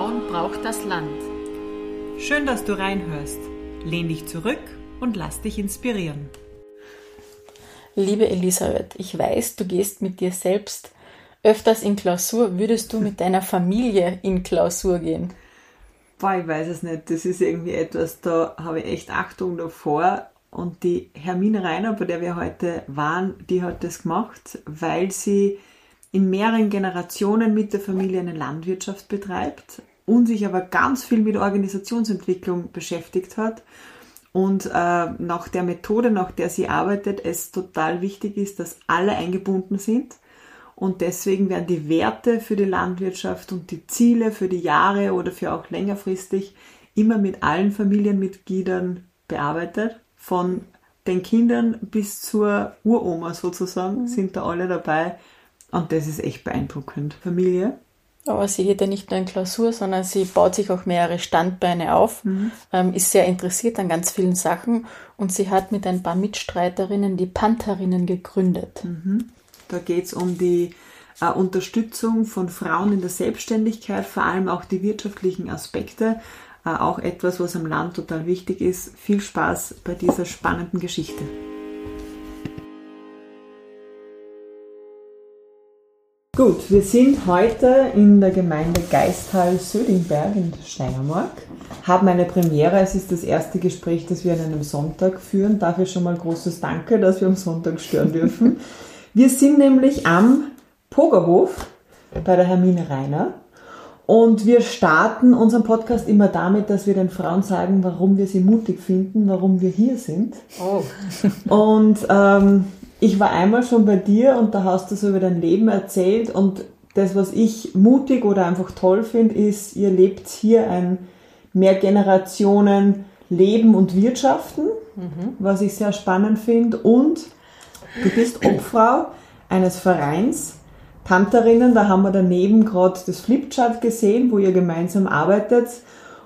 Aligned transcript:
Frauen 0.00 0.28
braucht 0.28 0.64
das 0.64 0.82
Land. 0.86 1.20
Schön, 2.18 2.46
dass 2.46 2.64
du 2.64 2.72
reinhörst. 2.72 3.38
Lehn 3.84 4.08
dich 4.08 4.26
zurück 4.26 4.62
und 4.98 5.14
lass 5.14 5.42
dich 5.42 5.58
inspirieren. 5.58 6.30
Liebe 7.94 8.26
Elisabeth, 8.26 8.94
ich 8.96 9.18
weiß, 9.18 9.56
du 9.56 9.66
gehst 9.66 10.00
mit 10.00 10.20
dir 10.20 10.32
selbst 10.32 10.92
öfters 11.42 11.82
in 11.82 11.96
Klausur. 11.96 12.58
Würdest 12.58 12.94
du 12.94 13.00
mit 13.00 13.20
deiner 13.20 13.42
Familie 13.42 14.18
in 14.22 14.42
Klausur 14.42 15.00
gehen? 15.00 15.34
Boah, 16.18 16.34
ich 16.36 16.48
weiß 16.48 16.68
es 16.68 16.82
nicht. 16.82 17.10
Das 17.10 17.26
ist 17.26 17.42
irgendwie 17.42 17.74
etwas, 17.74 18.22
da 18.22 18.54
habe 18.56 18.80
ich 18.80 18.86
echt 18.86 19.10
Achtung 19.10 19.58
davor. 19.58 20.30
Und 20.50 20.82
die 20.82 21.10
Hermine 21.12 21.62
Reiner, 21.62 21.92
bei 21.92 22.06
der 22.06 22.22
wir 22.22 22.36
heute 22.36 22.84
waren, 22.86 23.34
die 23.50 23.62
hat 23.62 23.84
das 23.84 24.04
gemacht, 24.04 24.60
weil 24.64 25.10
sie 25.10 25.58
in 26.10 26.30
mehreren 26.30 26.70
Generationen 26.70 27.52
mit 27.52 27.74
der 27.74 27.80
Familie 27.80 28.20
eine 28.20 28.32
Landwirtschaft 28.32 29.06
betreibt 29.08 29.82
und 30.10 30.26
sich 30.26 30.44
aber 30.44 30.60
ganz 30.60 31.04
viel 31.04 31.20
mit 31.20 31.36
Organisationsentwicklung 31.36 32.72
beschäftigt 32.72 33.36
hat. 33.36 33.62
Und 34.32 34.66
äh, 34.66 34.70
nach 35.18 35.46
der 35.46 35.62
Methode, 35.62 36.10
nach 36.10 36.32
der 36.32 36.50
sie 36.50 36.68
arbeitet, 36.68 37.24
es 37.24 37.52
total 37.52 38.00
wichtig 38.00 38.36
ist, 38.36 38.58
dass 38.58 38.80
alle 38.88 39.12
eingebunden 39.16 39.78
sind. 39.78 40.16
Und 40.74 41.00
deswegen 41.00 41.48
werden 41.48 41.68
die 41.68 41.88
Werte 41.88 42.40
für 42.40 42.56
die 42.56 42.64
Landwirtschaft 42.64 43.52
und 43.52 43.70
die 43.70 43.86
Ziele 43.86 44.32
für 44.32 44.48
die 44.48 44.58
Jahre 44.58 45.12
oder 45.12 45.30
für 45.30 45.52
auch 45.52 45.70
längerfristig 45.70 46.56
immer 46.96 47.18
mit 47.18 47.44
allen 47.44 47.70
Familienmitgliedern 47.70 49.04
bearbeitet. 49.28 50.00
Von 50.16 50.62
den 51.06 51.22
Kindern 51.22 51.78
bis 51.82 52.20
zur 52.20 52.74
Uroma 52.82 53.34
sozusagen 53.34 54.02
mhm. 54.02 54.06
sind 54.08 54.36
da 54.36 54.42
alle 54.42 54.66
dabei. 54.66 55.18
Und 55.70 55.92
das 55.92 56.08
ist 56.08 56.18
echt 56.18 56.42
beeindruckend. 56.42 57.14
Familie. 57.14 57.78
Aber 58.26 58.46
sie 58.48 58.64
geht 58.64 58.80
ja 58.80 58.86
nicht 58.86 59.10
nur 59.10 59.18
in 59.18 59.24
Klausur, 59.24 59.72
sondern 59.72 60.04
sie 60.04 60.24
baut 60.24 60.54
sich 60.54 60.70
auch 60.70 60.84
mehrere 60.84 61.18
Standbeine 61.18 61.94
auf, 61.94 62.24
mhm. 62.24 62.52
ähm, 62.72 62.92
ist 62.92 63.10
sehr 63.10 63.24
interessiert 63.24 63.78
an 63.78 63.88
ganz 63.88 64.10
vielen 64.10 64.34
Sachen 64.34 64.86
und 65.16 65.32
sie 65.32 65.48
hat 65.48 65.72
mit 65.72 65.86
ein 65.86 66.02
paar 66.02 66.16
Mitstreiterinnen 66.16 67.16
die 67.16 67.26
Pantherinnen 67.26 68.04
gegründet. 68.06 68.84
Mhm. 68.84 69.30
Da 69.68 69.78
geht 69.78 70.04
es 70.04 70.12
um 70.12 70.36
die 70.36 70.74
äh, 71.20 71.30
Unterstützung 71.30 72.26
von 72.26 72.50
Frauen 72.50 72.92
in 72.92 73.00
der 73.00 73.10
Selbstständigkeit, 73.10 74.04
vor 74.04 74.24
allem 74.24 74.48
auch 74.48 74.64
die 74.64 74.82
wirtschaftlichen 74.82 75.48
Aspekte. 75.48 76.20
Äh, 76.64 76.70
auch 76.70 76.98
etwas, 76.98 77.40
was 77.40 77.56
am 77.56 77.66
Land 77.66 77.96
total 77.96 78.26
wichtig 78.26 78.60
ist. 78.60 78.96
Viel 78.98 79.20
Spaß 79.20 79.76
bei 79.82 79.94
dieser 79.94 80.26
spannenden 80.26 80.78
Geschichte. 80.78 81.24
Gut, 86.36 86.70
wir 86.70 86.82
sind 86.82 87.26
heute 87.26 87.90
in 87.92 88.20
der 88.20 88.30
Gemeinde 88.30 88.80
Geisthal-Södingberg 88.88 90.36
in 90.36 90.52
Steiermark, 90.64 91.32
haben 91.82 92.06
eine 92.06 92.24
Premiere. 92.24 92.78
Es 92.78 92.94
ist 92.94 93.10
das 93.10 93.24
erste 93.24 93.58
Gespräch, 93.58 94.06
das 94.06 94.24
wir 94.24 94.34
an 94.34 94.40
einem 94.40 94.62
Sonntag 94.62 95.20
führen. 95.20 95.58
Dafür 95.58 95.86
schon 95.86 96.04
mal 96.04 96.14
großes 96.14 96.60
Danke, 96.60 97.00
dass 97.00 97.20
wir 97.20 97.26
am 97.26 97.34
Sonntag 97.34 97.80
stören 97.80 98.12
dürfen. 98.12 98.60
Wir 99.12 99.28
sind 99.28 99.58
nämlich 99.58 100.06
am 100.06 100.52
Pogerhof 100.88 101.66
bei 102.24 102.36
der 102.36 102.44
Hermine 102.44 102.88
Reiner 102.88 103.34
und 104.06 104.46
wir 104.46 104.60
starten 104.60 105.34
unseren 105.34 105.64
Podcast 105.64 106.08
immer 106.08 106.28
damit, 106.28 106.70
dass 106.70 106.86
wir 106.86 106.94
den 106.94 107.10
Frauen 107.10 107.42
sagen, 107.42 107.82
warum 107.82 108.16
wir 108.18 108.28
sie 108.28 108.38
mutig 108.38 108.78
finden, 108.78 109.28
warum 109.28 109.60
wir 109.60 109.70
hier 109.70 109.98
sind. 109.98 110.36
Oh. 110.60 110.84
Und 111.52 111.98
ähm, 112.08 112.66
ich 113.00 113.18
war 113.18 113.30
einmal 113.30 113.62
schon 113.62 113.84
bei 113.84 113.96
dir 113.96 114.36
und 114.36 114.54
da 114.54 114.64
hast 114.64 114.90
du 114.90 114.96
so 114.96 115.08
über 115.08 115.20
dein 115.20 115.40
Leben 115.40 115.68
erzählt 115.68 116.30
und 116.30 116.64
das, 116.94 117.14
was 117.14 117.32
ich 117.32 117.74
mutig 117.74 118.24
oder 118.24 118.46
einfach 118.46 118.72
toll 118.72 119.04
finde, 119.04 119.34
ist, 119.34 119.76
ihr 119.76 119.90
lebt 119.90 120.28
hier 120.28 120.68
ein 120.70 120.98
mehr 121.52 121.74
Generationen 121.74 123.04
Leben 123.28 123.74
und 123.74 123.94
Wirtschaften, 123.94 124.64
mhm. 124.96 125.34
was 125.38 125.60
ich 125.60 125.74
sehr 125.74 125.92
spannend 125.92 126.38
finde. 126.38 126.78
Und 126.78 127.20
du 128.02 128.10
bist 128.10 128.44
Obfrau 128.44 129.06
eines 129.48 129.78
Vereins, 129.78 130.56
Pantherinnen, 131.04 131.74
da 131.74 131.88
haben 131.88 132.02
wir 132.02 132.10
daneben 132.10 132.64
gerade 132.64 133.00
das 133.06 133.20
Flipchart 133.20 133.80
gesehen, 133.80 134.30
wo 134.30 134.38
ihr 134.38 134.52
gemeinsam 134.52 135.06
arbeitet. 135.06 135.68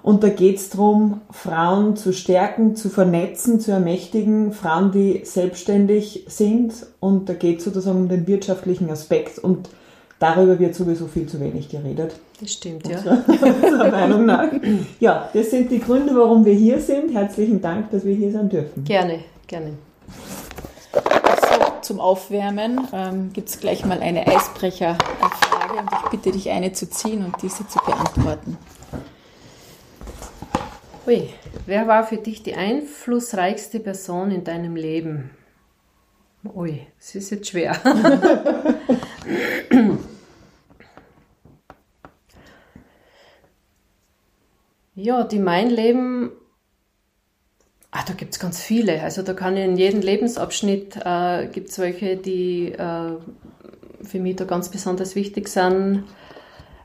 Und 0.05 0.23
da 0.23 0.29
geht 0.29 0.59
es 0.59 0.69
darum, 0.69 1.23
Frauen 1.31 1.97
zu 1.97 2.13
stärken, 2.13 2.77
zu 2.77 2.91
vernetzen, 2.91 3.59
zu 3.59 3.71
ermächtigen, 3.71 4.53
Frauen, 4.53 4.93
die 4.93 5.23
selbstständig 5.25 6.27
sind. 6.29 6.75
Und 7.01 7.31
da 7.31 7.33
geht 7.33 7.61
es 7.61 7.65
sozusagen 7.65 8.03
um 8.03 8.09
den 8.11 8.27
wirtschaftlichen 8.27 8.91
Aspekt. 8.91 9.39
Und 9.39 9.71
darüber 10.19 10.59
wird 10.59 10.75
sowieso 10.75 11.07
viel 11.07 11.27
zu 11.27 11.41
wenig 11.41 11.71
geredet. 11.71 12.17
Das 12.39 12.53
stimmt, 12.53 12.87
ja. 12.87 12.99
Unserer 13.27 13.91
Meinung 13.91 14.27
nach. 14.27 14.49
Ja, 15.01 15.31
das 15.33 15.51
sind 15.51 15.71
die 15.71 15.81
Gründe, 15.81 16.15
warum 16.15 16.45
wir 16.45 16.53
hier 16.53 16.81
sind. 16.81 17.15
Herzlichen 17.15 17.63
Dank, 17.63 17.91
dass 17.91 18.05
wir 18.05 18.15
hier 18.15 18.31
sein 18.31 18.51
dürfen. 18.51 18.85
Gerne, 18.85 19.21
gerne. 19.47 19.71
So, 20.93 21.65
zum 21.81 22.01
Aufwärmen 22.01 22.79
ähm, 22.93 23.31
gibt 23.33 23.49
es 23.49 23.59
gleich 23.59 23.87
mal 23.87 24.01
eine 24.01 24.27
Eisbrecherfrage 24.27 25.81
und 25.81 25.89
ich 25.91 26.11
bitte 26.11 26.31
dich, 26.31 26.51
eine 26.51 26.75
zu 26.75 26.91
ziehen 26.91 27.25
und 27.25 27.41
diese 27.41 27.67
zu 27.67 27.79
beantworten. 27.87 28.59
Ui, 31.07 31.29
wer 31.67 31.87
war 31.87 32.05
für 32.05 32.17
dich 32.17 32.43
die 32.43 32.55
einflussreichste 32.55 33.79
Person 33.79 34.31
in 34.31 34.43
deinem 34.43 34.75
Leben? 34.75 35.33
Ui, 36.55 36.81
es 36.99 37.15
ist 37.15 37.29
jetzt 37.29 37.49
schwer. 37.49 37.75
ja, 44.95 45.25
die 45.25 45.39
mein 45.39 45.69
Leben, 45.69 46.33
ah, 47.91 48.05
da 48.07 48.15
gibt 48.15 48.33
es 48.33 48.41
ganz 48.41 48.63
viele. 48.63 49.03
Also 49.03 49.21
da 49.21 49.35
kann 49.35 49.59
in 49.59 49.77
jedem 49.77 50.01
Lebensabschnitt, 50.01 50.97
äh, 51.05 51.49
gibt 51.49 51.69
es 51.69 51.79
welche, 51.79 52.17
die 52.17 52.73
äh, 52.73 53.19
für 54.01 54.21
mich 54.21 54.37
da 54.37 54.45
ganz 54.45 54.71
besonders 54.71 55.17
wichtig 55.17 55.49
sind. 55.49 56.05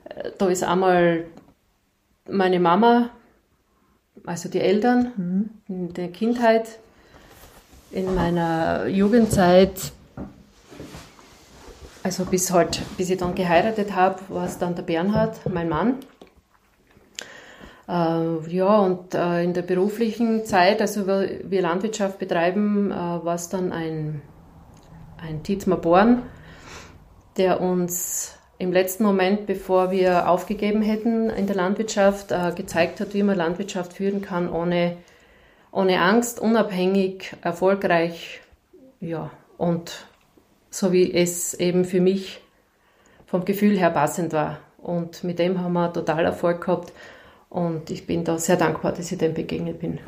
Äh, 0.10 0.32
da 0.38 0.50
ist 0.50 0.66
einmal 0.66 1.24
meine 2.28 2.60
Mama, 2.60 3.12
also 4.26 4.50
die 4.50 4.60
Eltern 4.60 5.12
mhm. 5.16 5.50
in 5.68 5.94
der 5.94 6.10
Kindheit, 6.10 6.80
in 7.92 8.14
meiner 8.16 8.88
Jugendzeit, 8.88 9.92
also 12.04 12.26
bis 12.26 12.52
halt, 12.52 12.82
bis 12.98 13.10
ich 13.10 13.18
dann 13.18 13.36
geheiratet 13.36 13.94
habe, 13.94 14.20
war 14.30 14.46
es 14.46 14.58
dann 14.58 14.76
der 14.76 14.84
Bernhard, 14.84 15.40
mein 15.50 15.70
Mann. 15.70 15.96
Äh, 17.88 18.50
ja, 18.50 18.78
und 18.80 19.16
äh, 19.16 19.44
in 19.44 19.54
der 19.54 19.64
beruflichen 19.64 20.46
Zeit, 20.46 20.82
also 20.82 21.08
wir 21.08 21.62
Landwirtschaft 21.62 22.20
betreiben, 22.20 22.92
äh, 22.92 22.96
war 22.96 23.36
es 23.36 23.50
dann 23.50 23.72
ein, 23.72 24.22
ein 25.18 25.42
Dietmar 25.44 25.80
Born, 25.80 26.22
der 27.38 27.62
uns 27.62 28.39
im 28.60 28.74
letzten 28.74 29.04
Moment, 29.04 29.48
bevor 29.48 29.90
wir 29.90 30.30
aufgegeben 30.30 30.82
hätten 30.82 31.30
in 31.30 31.48
der 31.48 31.56
Landwirtschaft, 31.56 32.32
äh, 32.32 32.52
gezeigt 32.54 33.00
hat, 33.00 33.14
wie 33.14 33.24
man 33.24 33.38
Landwirtschaft 33.38 33.94
führen 33.94 34.22
kann, 34.22 34.52
ohne, 34.52 34.98
ohne 35.72 36.02
Angst, 36.02 36.40
unabhängig, 36.42 37.36
erfolgreich, 37.42 38.42
ja, 39.00 39.32
und 39.58 40.06
so 40.70 40.92
wie 40.92 41.12
es 41.14 41.54
eben 41.54 41.86
für 41.86 42.02
mich 42.02 42.42
vom 43.26 43.46
Gefühl 43.46 43.80
her 43.80 43.92
passend 43.92 44.34
war. 44.34 44.60
Und 44.78 45.24
mit 45.24 45.40
dem 45.40 45.62
haben 45.62 45.74
wir 45.74 45.94
total 45.94 46.26
Erfolg 46.26 46.66
gehabt 46.66 46.92
und 47.50 47.90
ich 47.90 48.06
bin 48.06 48.26
da 48.26 48.38
sehr 48.38 48.58
dankbar, 48.58 48.92
dass 48.92 49.12
ich 49.12 49.18
dem 49.18 49.34
begegnet 49.34 49.80
bin. 49.80 50.00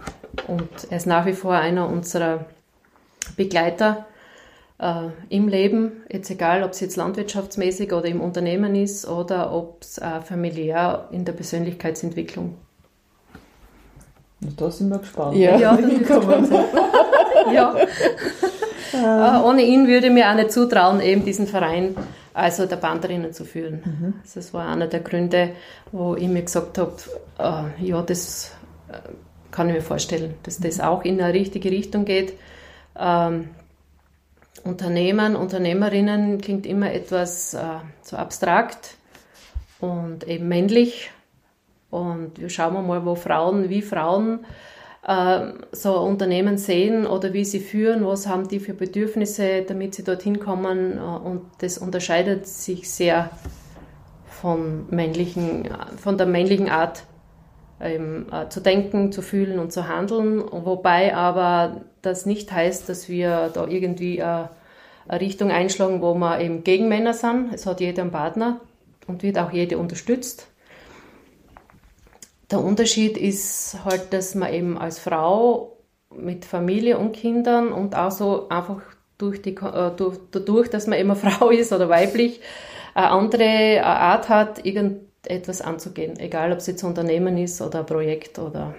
Und 0.48 0.70
er 0.90 0.98
ist 0.98 1.08
nach 1.08 1.26
wie 1.26 1.34
vor 1.34 1.54
einer 1.54 1.88
unserer 1.88 2.46
Begleiter 3.38 4.06
äh, 4.82 5.10
im 5.30 5.48
Leben, 5.48 6.04
jetzt 6.12 6.30
egal, 6.32 6.64
ob 6.64 6.72
es 6.72 6.80
jetzt 6.80 6.96
landwirtschaftsmäßig 6.96 7.94
oder 7.94 8.06
im 8.06 8.20
Unternehmen 8.20 8.76
ist 8.76 9.08
oder 9.08 9.54
ob 9.54 9.82
es 9.82 10.00
äh, 10.00 10.22
familiär 10.22 11.08
in 11.12 11.24
der 11.24 11.34
Persönlichkeitsentwicklung. 11.34 12.56
Da 14.58 14.72
sind 14.72 14.90
wir 14.90 14.98
gespannt. 14.98 15.38
Ja, 15.38 15.56
ja, 15.56 15.78
ja. 17.54 17.76
äh, 18.94 19.44
ohne 19.44 19.62
ihn 19.62 19.88
würde 19.88 20.10
mir 20.10 20.32
auch 20.32 20.36
nicht 20.36 20.52
zutrauen, 20.52 21.00
eben 21.00 21.24
diesen 21.24 21.46
Verein, 21.46 21.96
also 22.34 22.66
der 22.66 22.78
Banderinnen 22.78 23.34
zu 23.34 23.46
führen. 23.46 23.84
Mhm. 23.86 24.14
Also 24.24 24.40
das 24.40 24.52
war 24.52 24.68
einer 24.68 24.88
der 24.88 25.02
Gründe, 25.02 25.52
wo 25.92 26.16
ich 26.16 26.28
mir 26.28 26.42
gesagt 26.42 26.80
habe, 26.80 26.96
äh, 27.38 27.86
ja, 27.86 28.02
das 28.02 28.52
äh, 28.90 28.94
kann 29.52 29.70
ich 29.70 29.76
mir 29.76 29.82
vorstellen, 29.82 30.34
dass 30.42 30.58
das 30.58 30.80
auch 30.80 31.04
in 31.04 31.22
eine 31.22 31.36
richtige 31.36 31.70
Richtung 31.70 32.06
geht. 32.06 32.34
Ähm, 33.00 33.50
Unternehmern, 34.64 35.36
Unternehmerinnen 35.36 36.40
klingt 36.40 36.66
immer 36.66 36.92
etwas 36.92 37.54
äh, 37.54 37.60
so 38.02 38.18
abstrakt 38.18 38.96
und 39.80 40.28
eben 40.28 40.48
männlich. 40.48 41.12
Und 41.90 42.40
wir 42.40 42.50
schauen 42.50 42.86
mal, 42.88 43.06
wo 43.06 43.16
Frauen, 43.16 43.70
wie 43.70 43.82
Frauen 43.82 44.46
äh, 45.06 45.48
so 45.72 46.00
Unternehmen 46.00 46.58
sehen 46.58 47.06
oder 47.06 47.34
wie 47.34 47.46
sie 47.46 47.60
führen, 47.60 48.06
was 48.06 48.28
haben 48.28 48.48
die 48.48 48.60
für 48.60 48.74
Bedürfnisse, 48.74 49.64
damit 49.64 49.96
sie 49.96 50.04
dorthin 50.04 50.40
kommen. 50.40 50.98
Äh, 50.98 51.02
und 51.02 51.42
das 51.60 51.78
unterscheidet 51.78 52.48
sich 52.48 52.90
sehr 52.90 53.30
von, 54.26 54.86
männlichen, 54.90 55.70
von 55.98 56.18
der 56.18 56.28
männlichen 56.28 56.70
Art 56.70 57.04
ähm, 57.80 58.28
äh, 58.32 58.48
zu 58.50 58.60
denken, 58.60 59.12
zu 59.12 59.22
fühlen 59.22 59.60
und 59.60 59.74
zu 59.74 59.88
handeln, 59.88 60.44
wobei 60.52 61.16
aber 61.16 61.82
das 62.02 62.26
nicht 62.26 62.52
heißt, 62.52 62.90
dass 62.90 63.10
wir 63.10 63.50
da 63.54 63.68
irgendwie 63.68 64.20
äh, 64.20 64.46
eine 65.08 65.22
Richtung 65.22 65.52
einschlagen, 65.52 66.02
wo 66.02 66.14
wir 66.14 66.40
eben 66.40 66.64
gegen 66.64 66.88
Männer 66.88 67.14
sind. 67.14 67.54
Es 67.54 67.66
hat 67.66 67.80
jeder 67.80 68.04
einen 68.04 68.12
Partner 68.12 68.62
und 69.08 69.24
wird 69.24 69.38
auch 69.38 69.52
jede 69.52 69.78
unterstützt. 69.78 70.48
Der 72.50 72.60
Unterschied 72.60 73.18
ist 73.18 73.78
halt, 73.86 74.14
dass 74.14 74.36
man 74.36 74.54
eben 74.54 74.78
als 74.78 75.00
Frau 75.00 75.78
mit 76.14 76.46
Familie 76.46 76.98
und 76.98 77.14
Kindern 77.14 77.72
und 77.72 77.96
auch 77.96 78.12
so 78.12 78.50
einfach 78.50 78.82
durch 79.18 79.42
die, 79.42 79.56
äh, 79.56 79.92
durch, 79.96 80.18
dadurch, 80.32 80.70
dass 80.70 80.88
man 80.88 81.00
immer 81.00 81.16
Frau 81.18 81.50
ist 81.50 81.72
oder 81.72 81.90
weiblich, 81.90 82.42
eine 82.94 83.10
andere 83.10 83.84
Art 83.86 84.28
hat, 84.28 84.66
irgendetwas 84.66 85.62
anzugehen. 85.62 86.20
Egal, 86.20 86.52
ob 86.52 86.58
es 86.58 86.68
jetzt 86.68 86.84
ein 86.84 86.88
Unternehmen 86.88 87.38
ist 87.38 87.62
oder 87.62 87.80
ein 87.80 87.86
Projekt 87.86 88.38
oder 88.38 88.76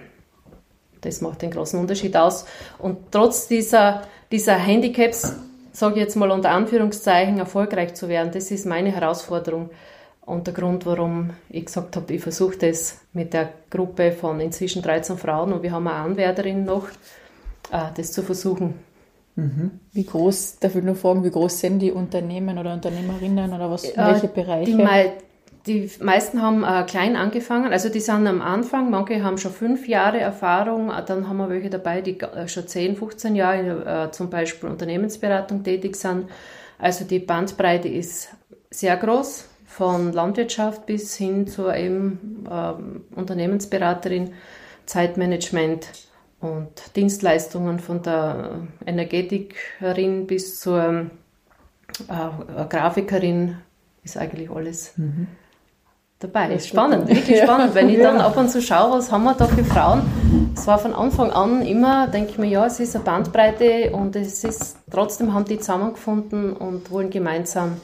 das 1.05 1.21
macht 1.21 1.41
den 1.41 1.51
großen 1.51 1.79
Unterschied 1.79 2.15
aus. 2.15 2.45
Und 2.79 2.97
trotz 3.11 3.47
dieser, 3.47 4.03
dieser 4.31 4.55
Handicaps, 4.55 5.35
sage 5.71 5.95
ich 5.95 6.01
jetzt 6.01 6.15
mal 6.15 6.31
unter 6.31 6.51
Anführungszeichen, 6.51 7.37
erfolgreich 7.39 7.93
zu 7.93 8.09
werden, 8.09 8.31
das 8.31 8.51
ist 8.51 8.65
meine 8.65 8.91
Herausforderung 8.91 9.69
und 10.25 10.47
der 10.47 10.53
Grund, 10.53 10.85
warum 10.85 11.31
ich 11.49 11.65
gesagt 11.65 11.95
habe, 11.95 12.13
ich 12.13 12.21
versuche 12.21 12.57
das 12.57 12.99
mit 13.11 13.33
der 13.33 13.49
Gruppe 13.69 14.11
von 14.11 14.39
inzwischen 14.39 14.81
13 14.81 15.17
Frauen 15.17 15.51
und 15.51 15.63
wir 15.63 15.71
haben 15.71 15.87
eine 15.87 15.97
Anwärterin 15.97 16.63
noch, 16.63 16.87
äh, 17.71 17.89
das 17.95 18.11
zu 18.11 18.23
versuchen. 18.23 18.75
Mhm. 19.35 19.79
Wie 19.91 20.05
groß, 20.05 20.59
darf 20.59 20.75
ich 20.75 20.83
nur 20.83 20.95
fragen, 20.95 21.23
wie 21.23 21.31
groß 21.31 21.59
sind 21.59 21.79
die 21.79 21.91
Unternehmen 21.91 22.57
oder 22.57 22.73
Unternehmerinnen 22.73 23.51
oder 23.53 23.69
was, 23.69 23.83
äh, 23.83 23.97
welche 23.97 24.27
Bereiche? 24.27 24.77
Die, 24.77 24.77
die 25.65 25.89
meisten 26.01 26.41
haben 26.41 26.63
äh, 26.63 26.83
klein 26.83 27.15
angefangen, 27.15 27.71
also 27.71 27.87
die 27.87 28.01
sind 28.01 28.27
am 28.27 28.41
Anfang, 28.41 28.89
manche 28.89 29.23
haben 29.23 29.37
schon 29.37 29.53
fünf 29.53 29.87
Jahre 29.87 30.19
Erfahrung, 30.19 30.91
dann 31.07 31.29
haben 31.29 31.37
wir 31.37 31.49
welche 31.49 31.69
dabei, 31.69 32.01
die 32.01 32.19
äh, 32.19 32.47
schon 32.47 32.67
10, 32.67 32.97
15 32.97 33.35
Jahre 33.35 34.07
äh, 34.07 34.11
zum 34.11 34.29
Beispiel 34.29 34.69
Unternehmensberatung 34.69 35.63
tätig 35.63 35.95
sind. 35.95 36.29
Also 36.79 37.05
die 37.05 37.19
Bandbreite 37.19 37.87
ist 37.87 38.29
sehr 38.71 38.97
groß, 38.97 39.47
von 39.65 40.11
Landwirtschaft 40.11 40.85
bis 40.85 41.15
hin 41.15 41.47
zur 41.47 41.75
eben, 41.75 42.45
äh, 42.49 43.15
Unternehmensberaterin, 43.15 44.33
Zeitmanagement 44.85 45.87
und 46.41 46.95
Dienstleistungen 46.97 47.79
von 47.79 48.01
der 48.01 48.67
Energetikerin 48.85 50.27
bis 50.27 50.59
zur 50.59 51.09
äh, 52.09 52.65
Grafikerin 52.67 53.59
ist 54.03 54.17
eigentlich 54.17 54.51
alles 54.51 54.97
mhm. 54.97 55.27
Dabei. 56.23 56.53
Ist 56.53 56.69
spannend, 56.69 57.07
wirklich 57.07 57.41
spannend. 57.41 57.75
Wenn 57.75 57.89
ich 57.89 57.99
dann 57.99 58.17
ab 58.17 58.37
und 58.37 58.49
zu 58.49 58.61
schaue, 58.61 58.97
was 58.97 59.11
haben 59.11 59.23
wir 59.23 59.33
da 59.33 59.45
für 59.45 59.63
Frauen, 59.63 60.01
es 60.55 60.65
war 60.67 60.79
von 60.79 60.93
Anfang 60.93 61.31
an 61.31 61.61
immer, 61.63 62.07
denke 62.07 62.31
ich 62.31 62.37
mir, 62.37 62.47
ja, 62.47 62.65
es 62.65 62.79
ist 62.79 62.95
eine 62.95 63.03
Bandbreite 63.03 63.91
und 63.91 64.15
es 64.15 64.43
ist, 64.43 64.77
trotzdem 64.91 65.33
haben 65.33 65.45
die 65.45 65.59
zusammengefunden 65.59 66.53
und 66.53 66.89
wollen 66.91 67.09
gemeinsam 67.09 67.77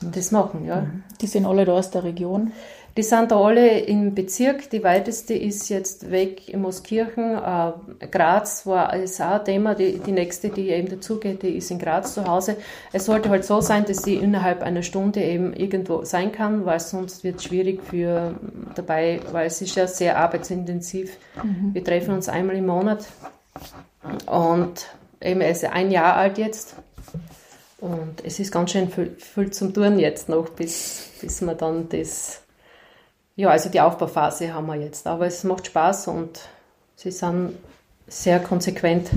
das 0.00 0.30
machen, 0.32 0.64
ja. 0.66 0.82
Mhm. 0.82 1.02
Die 1.20 1.26
sind 1.26 1.46
alle 1.46 1.64
da 1.64 1.72
aus 1.72 1.90
der 1.90 2.04
Region? 2.04 2.52
Die 2.96 3.02
sind 3.02 3.32
da 3.32 3.40
alle 3.40 3.80
im 3.80 4.14
Bezirk. 4.14 4.70
Die 4.70 4.84
weiteste 4.84 5.34
ist 5.34 5.68
jetzt 5.68 6.12
weg 6.12 6.48
in 6.48 6.62
Moskirchen. 6.62 7.36
Äh, 7.36 8.06
Graz 8.06 8.66
war 8.66 8.94
ist 8.94 9.20
auch 9.20 9.40
ein 9.40 9.44
Thema. 9.44 9.74
Die, 9.74 9.98
die 9.98 10.12
nächste, 10.12 10.48
die 10.48 10.68
eben 10.68 10.88
dazugeht, 10.88 11.42
die 11.42 11.56
ist 11.56 11.72
in 11.72 11.80
Graz 11.80 12.14
zu 12.14 12.24
Hause. 12.26 12.56
Es 12.92 13.06
sollte 13.06 13.30
halt 13.30 13.44
so 13.44 13.60
sein, 13.60 13.84
dass 13.84 14.04
sie 14.04 14.14
innerhalb 14.14 14.62
einer 14.62 14.82
Stunde 14.82 15.22
eben 15.24 15.54
irgendwo 15.54 16.04
sein 16.04 16.30
kann, 16.30 16.66
weil 16.66 16.78
sonst 16.78 17.24
wird 17.24 17.36
es 17.36 17.44
schwierig 17.44 17.82
für 17.82 18.34
dabei, 18.76 19.20
weil 19.32 19.48
es 19.48 19.60
ist 19.60 19.74
ja 19.74 19.88
sehr 19.88 20.16
arbeitsintensiv. 20.16 21.16
Mhm. 21.42 21.74
Wir 21.74 21.82
treffen 21.82 22.14
uns 22.14 22.28
einmal 22.28 22.54
im 22.54 22.66
Monat 22.66 23.06
und 24.26 24.86
eben 25.20 25.40
er 25.40 25.50
ist 25.50 25.64
ein 25.64 25.90
Jahr 25.90 26.14
alt 26.14 26.38
jetzt. 26.38 26.76
Und 27.80 28.24
es 28.24 28.38
ist 28.38 28.52
ganz 28.52 28.70
schön 28.70 28.88
viel, 28.88 29.16
viel 29.18 29.50
zum 29.50 29.74
Tun 29.74 29.98
jetzt 29.98 30.28
noch, 30.28 30.48
bis, 30.50 31.10
bis 31.20 31.42
wir 31.42 31.54
dann 31.54 31.88
das, 31.88 32.43
ja, 33.36 33.48
also 33.50 33.68
die 33.68 33.80
Aufbauphase 33.80 34.54
haben 34.54 34.66
wir 34.66 34.76
jetzt. 34.76 35.06
Aber 35.06 35.26
es 35.26 35.44
macht 35.44 35.66
Spaß 35.66 36.08
und 36.08 36.40
sie 36.96 37.10
sind 37.10 37.54
sehr 38.06 38.40
konsequent. 38.40 39.10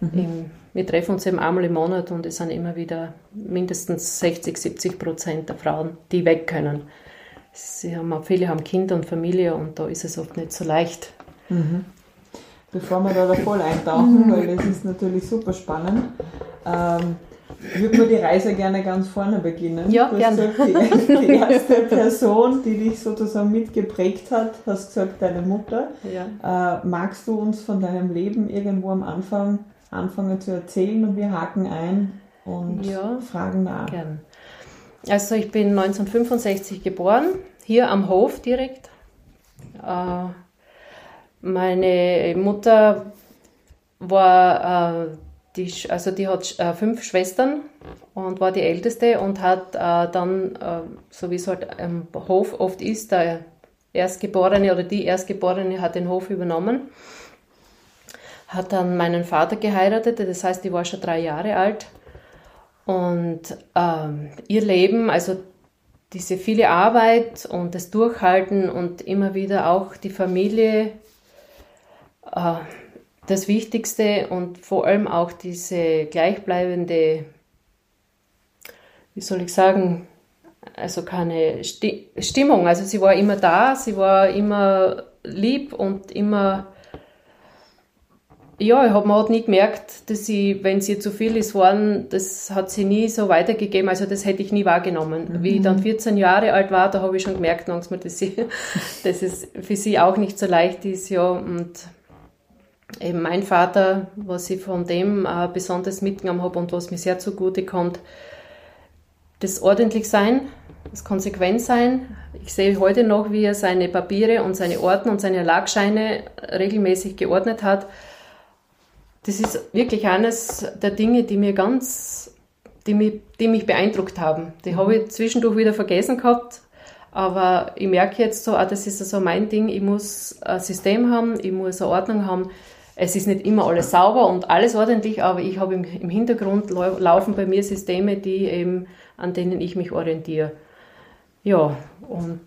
Mhm. 0.00 0.10
Im, 0.12 0.50
wir 0.74 0.86
treffen 0.86 1.12
uns 1.12 1.26
eben 1.26 1.38
einmal 1.38 1.64
im 1.64 1.72
Monat 1.72 2.10
und 2.10 2.26
es 2.26 2.36
sind 2.36 2.50
immer 2.50 2.76
wieder 2.76 3.14
mindestens 3.32 4.20
60, 4.20 4.56
70 4.56 4.98
Prozent 4.98 5.48
der 5.48 5.56
Frauen, 5.56 5.96
die 6.12 6.24
weg 6.24 6.46
können. 6.46 6.82
Sie 7.52 7.96
haben, 7.96 8.22
viele 8.22 8.48
haben 8.48 8.62
Kinder 8.62 8.94
und 8.94 9.06
Familie 9.06 9.54
und 9.54 9.78
da 9.78 9.88
ist 9.88 10.04
es 10.04 10.18
oft 10.18 10.36
nicht 10.36 10.52
so 10.52 10.64
leicht. 10.64 11.12
Mhm. 11.48 11.86
Bevor 12.70 13.02
wir 13.02 13.14
da 13.14 13.34
voll 13.34 13.62
eintauchen, 13.62 14.26
mhm. 14.26 14.32
weil 14.32 14.56
das 14.56 14.66
ist 14.66 14.84
natürlich 14.84 15.26
super 15.26 15.54
spannend. 15.54 16.04
Ähm, 16.66 17.16
würde 17.74 17.96
nur 17.96 18.06
die 18.06 18.16
Reise 18.16 18.54
gerne 18.54 18.82
ganz 18.82 19.08
vorne 19.08 19.38
beginnen. 19.38 19.90
Ja, 19.90 20.08
gerne. 20.10 20.52
Die, 20.58 21.26
die, 21.26 21.32
erste 21.34 21.74
Person, 21.82 22.62
die 22.62 22.76
dich 22.76 23.00
sozusagen 23.00 23.50
mitgeprägt 23.50 24.30
hat, 24.30 24.54
hast 24.66 24.94
gesagt, 24.94 25.20
deine 25.20 25.42
Mutter. 25.42 25.88
Ja. 26.04 26.80
Äh, 26.82 26.86
magst 26.86 27.26
du 27.26 27.38
uns 27.38 27.62
von 27.62 27.80
deinem 27.80 28.12
Leben 28.12 28.48
irgendwo 28.48 28.90
am 28.90 29.02
Anfang 29.02 29.60
anfangen 29.90 30.40
zu 30.40 30.52
erzählen 30.52 31.04
und 31.04 31.16
wir 31.16 31.32
haken 31.32 31.66
ein 31.66 32.20
und 32.44 32.84
ja, 32.84 33.18
fragen 33.20 33.64
nach? 33.64 33.86
Gern. 33.90 34.20
Also 35.08 35.34
ich 35.34 35.50
bin 35.50 35.70
1965 35.70 36.82
geboren, 36.82 37.26
hier 37.64 37.90
am 37.90 38.08
Hof 38.08 38.40
direkt. 38.40 38.90
Äh, 39.82 40.24
meine 41.40 42.34
Mutter 42.36 43.12
war 44.00 45.04
äh, 45.04 45.08
die, 45.58 45.90
also 45.90 46.10
die 46.10 46.28
hat 46.28 46.58
äh, 46.58 46.72
fünf 46.72 47.02
Schwestern 47.02 47.62
und 48.14 48.40
war 48.40 48.52
die 48.52 48.62
älteste 48.62 49.20
und 49.20 49.42
hat 49.42 49.74
äh, 49.74 50.10
dann, 50.10 50.56
äh, 50.56 50.80
so 51.10 51.30
wie 51.30 51.34
es 51.34 51.48
halt 51.48 51.80
am 51.80 52.06
Hof 52.14 52.58
oft 52.60 52.80
ist, 52.80 53.12
der 53.12 53.40
Erstgeborene 53.92 54.72
oder 54.72 54.84
die 54.84 55.04
Erstgeborene 55.04 55.80
hat 55.80 55.96
den 55.96 56.08
Hof 56.08 56.30
übernommen, 56.30 56.88
hat 58.46 58.72
dann 58.72 58.96
meinen 58.96 59.24
Vater 59.24 59.56
geheiratet, 59.56 60.20
das 60.20 60.44
heißt, 60.44 60.64
die 60.64 60.72
war 60.72 60.84
schon 60.84 61.00
drei 61.00 61.18
Jahre 61.18 61.56
alt. 61.56 61.86
Und 62.86 63.58
ähm, 63.74 64.30
ihr 64.46 64.62
Leben, 64.62 65.10
also 65.10 65.36
diese 66.14 66.38
viele 66.38 66.70
Arbeit 66.70 67.44
und 67.44 67.74
das 67.74 67.90
Durchhalten 67.90 68.70
und 68.70 69.02
immer 69.02 69.34
wieder 69.34 69.68
auch 69.68 69.96
die 69.96 70.08
Familie, 70.08 70.92
äh, 72.34 72.54
das 73.28 73.48
Wichtigste 73.48 74.28
und 74.28 74.58
vor 74.58 74.86
allem 74.86 75.06
auch 75.06 75.32
diese 75.32 76.06
gleichbleibende, 76.06 77.24
wie 79.14 79.20
soll 79.20 79.42
ich 79.42 79.52
sagen, 79.52 80.08
also 80.76 81.02
keine 81.02 81.62
Stimmung. 81.64 82.66
Also 82.66 82.84
sie 82.84 83.00
war 83.00 83.14
immer 83.14 83.36
da, 83.36 83.76
sie 83.76 83.96
war 83.96 84.28
immer 84.28 85.04
lieb 85.22 85.72
und 85.72 86.10
immer, 86.10 86.68
ja, 88.58 88.84
ich 88.84 88.92
habe 88.92 89.06
mir 89.06 89.30
nie 89.30 89.44
gemerkt, 89.44 90.10
dass 90.10 90.26
sie, 90.26 90.60
wenn 90.62 90.80
sie 90.80 90.98
zu 90.98 91.10
viel 91.10 91.36
ist, 91.36 91.54
waren, 91.54 92.08
das 92.08 92.50
hat 92.50 92.70
sie 92.70 92.84
nie 92.84 93.08
so 93.08 93.28
weitergegeben, 93.28 93.88
also 93.88 94.04
das 94.06 94.24
hätte 94.24 94.42
ich 94.42 94.52
nie 94.52 94.64
wahrgenommen. 94.64 95.28
Mhm. 95.30 95.42
Wie 95.42 95.56
ich 95.56 95.62
dann 95.62 95.80
14 95.80 96.16
Jahre 96.16 96.52
alt 96.52 96.70
war, 96.70 96.90
da 96.90 97.00
habe 97.00 97.16
ich 97.16 97.22
schon 97.22 97.34
gemerkt 97.34 97.68
langsam, 97.68 98.00
dass, 98.00 98.18
sie, 98.18 98.34
dass 99.04 99.22
es 99.22 99.48
für 99.60 99.76
sie 99.76 99.98
auch 99.98 100.16
nicht 100.16 100.38
so 100.38 100.46
leicht 100.46 100.84
ist, 100.84 101.08
ja, 101.08 101.30
und 101.30 101.72
eben 103.00 103.20
mein 103.20 103.42
Vater, 103.42 104.08
was 104.16 104.48
ich 104.50 104.62
von 104.62 104.86
dem 104.86 105.26
äh, 105.26 105.48
besonders 105.52 106.02
mitgenommen 106.02 106.42
habe 106.42 106.58
und 106.58 106.72
was 106.72 106.90
mir 106.90 106.98
sehr 106.98 107.18
zugute 107.18 107.64
kommt, 107.64 108.00
das 109.40 109.62
ordentlich 109.62 110.08
sein, 110.08 110.48
das 110.90 111.04
konsequent 111.04 111.60
sein. 111.60 112.16
Ich 112.42 112.52
sehe 112.52 112.78
heute 112.80 113.04
noch, 113.04 113.30
wie 113.30 113.44
er 113.44 113.54
seine 113.54 113.88
Papiere 113.88 114.42
und 114.42 114.56
seine 114.56 114.80
Orten 114.80 115.10
und 115.10 115.20
seine 115.20 115.38
Erlagscheine 115.38 116.24
regelmäßig 116.50 117.16
geordnet 117.16 117.62
hat. 117.62 117.86
Das 119.26 119.40
ist 119.40 119.60
wirklich 119.72 120.06
eines 120.06 120.66
der 120.82 120.90
Dinge, 120.90 121.24
die 121.24 121.36
mir 121.36 121.52
ganz, 121.52 122.34
die 122.86 122.94
mich, 122.94 123.20
die 123.38 123.48
mich 123.48 123.66
beeindruckt 123.66 124.18
haben. 124.18 124.54
Die 124.64 124.72
mhm. 124.72 124.76
habe 124.78 124.96
ich 124.96 125.10
zwischendurch 125.10 125.56
wieder 125.56 125.74
vergessen 125.74 126.16
gehabt, 126.16 126.62
aber 127.12 127.72
ich 127.76 127.88
merke 127.88 128.22
jetzt 128.22 128.44
so, 128.44 128.56
ah, 128.56 128.64
das 128.64 128.86
ist 128.86 128.98
so 128.98 129.20
mein 129.20 129.48
Ding, 129.48 129.68
ich 129.68 129.82
muss 129.82 130.40
ein 130.42 130.60
System 130.60 131.12
haben, 131.12 131.38
ich 131.40 131.52
muss 131.52 131.80
eine 131.82 131.90
Ordnung 131.90 132.26
haben, 132.26 132.50
es 133.00 133.14
ist 133.14 133.28
nicht 133.28 133.46
immer 133.46 133.66
alles 133.66 133.92
sauber 133.92 134.26
und 134.26 134.50
alles 134.50 134.74
ordentlich, 134.74 135.22
aber 135.22 135.40
ich 135.40 135.58
habe 135.58 135.74
im, 135.74 136.10
Hintergrund 136.10 136.70
laufen 136.70 137.34
bei 137.34 137.46
mir 137.46 137.62
Systeme, 137.62 138.16
die 138.16 138.46
eben, 138.46 138.88
an 139.16 139.32
denen 139.32 139.60
ich 139.60 139.76
mich 139.76 139.92
orientiere. 139.92 140.50
Ja, 141.44 141.76
und 142.08 142.40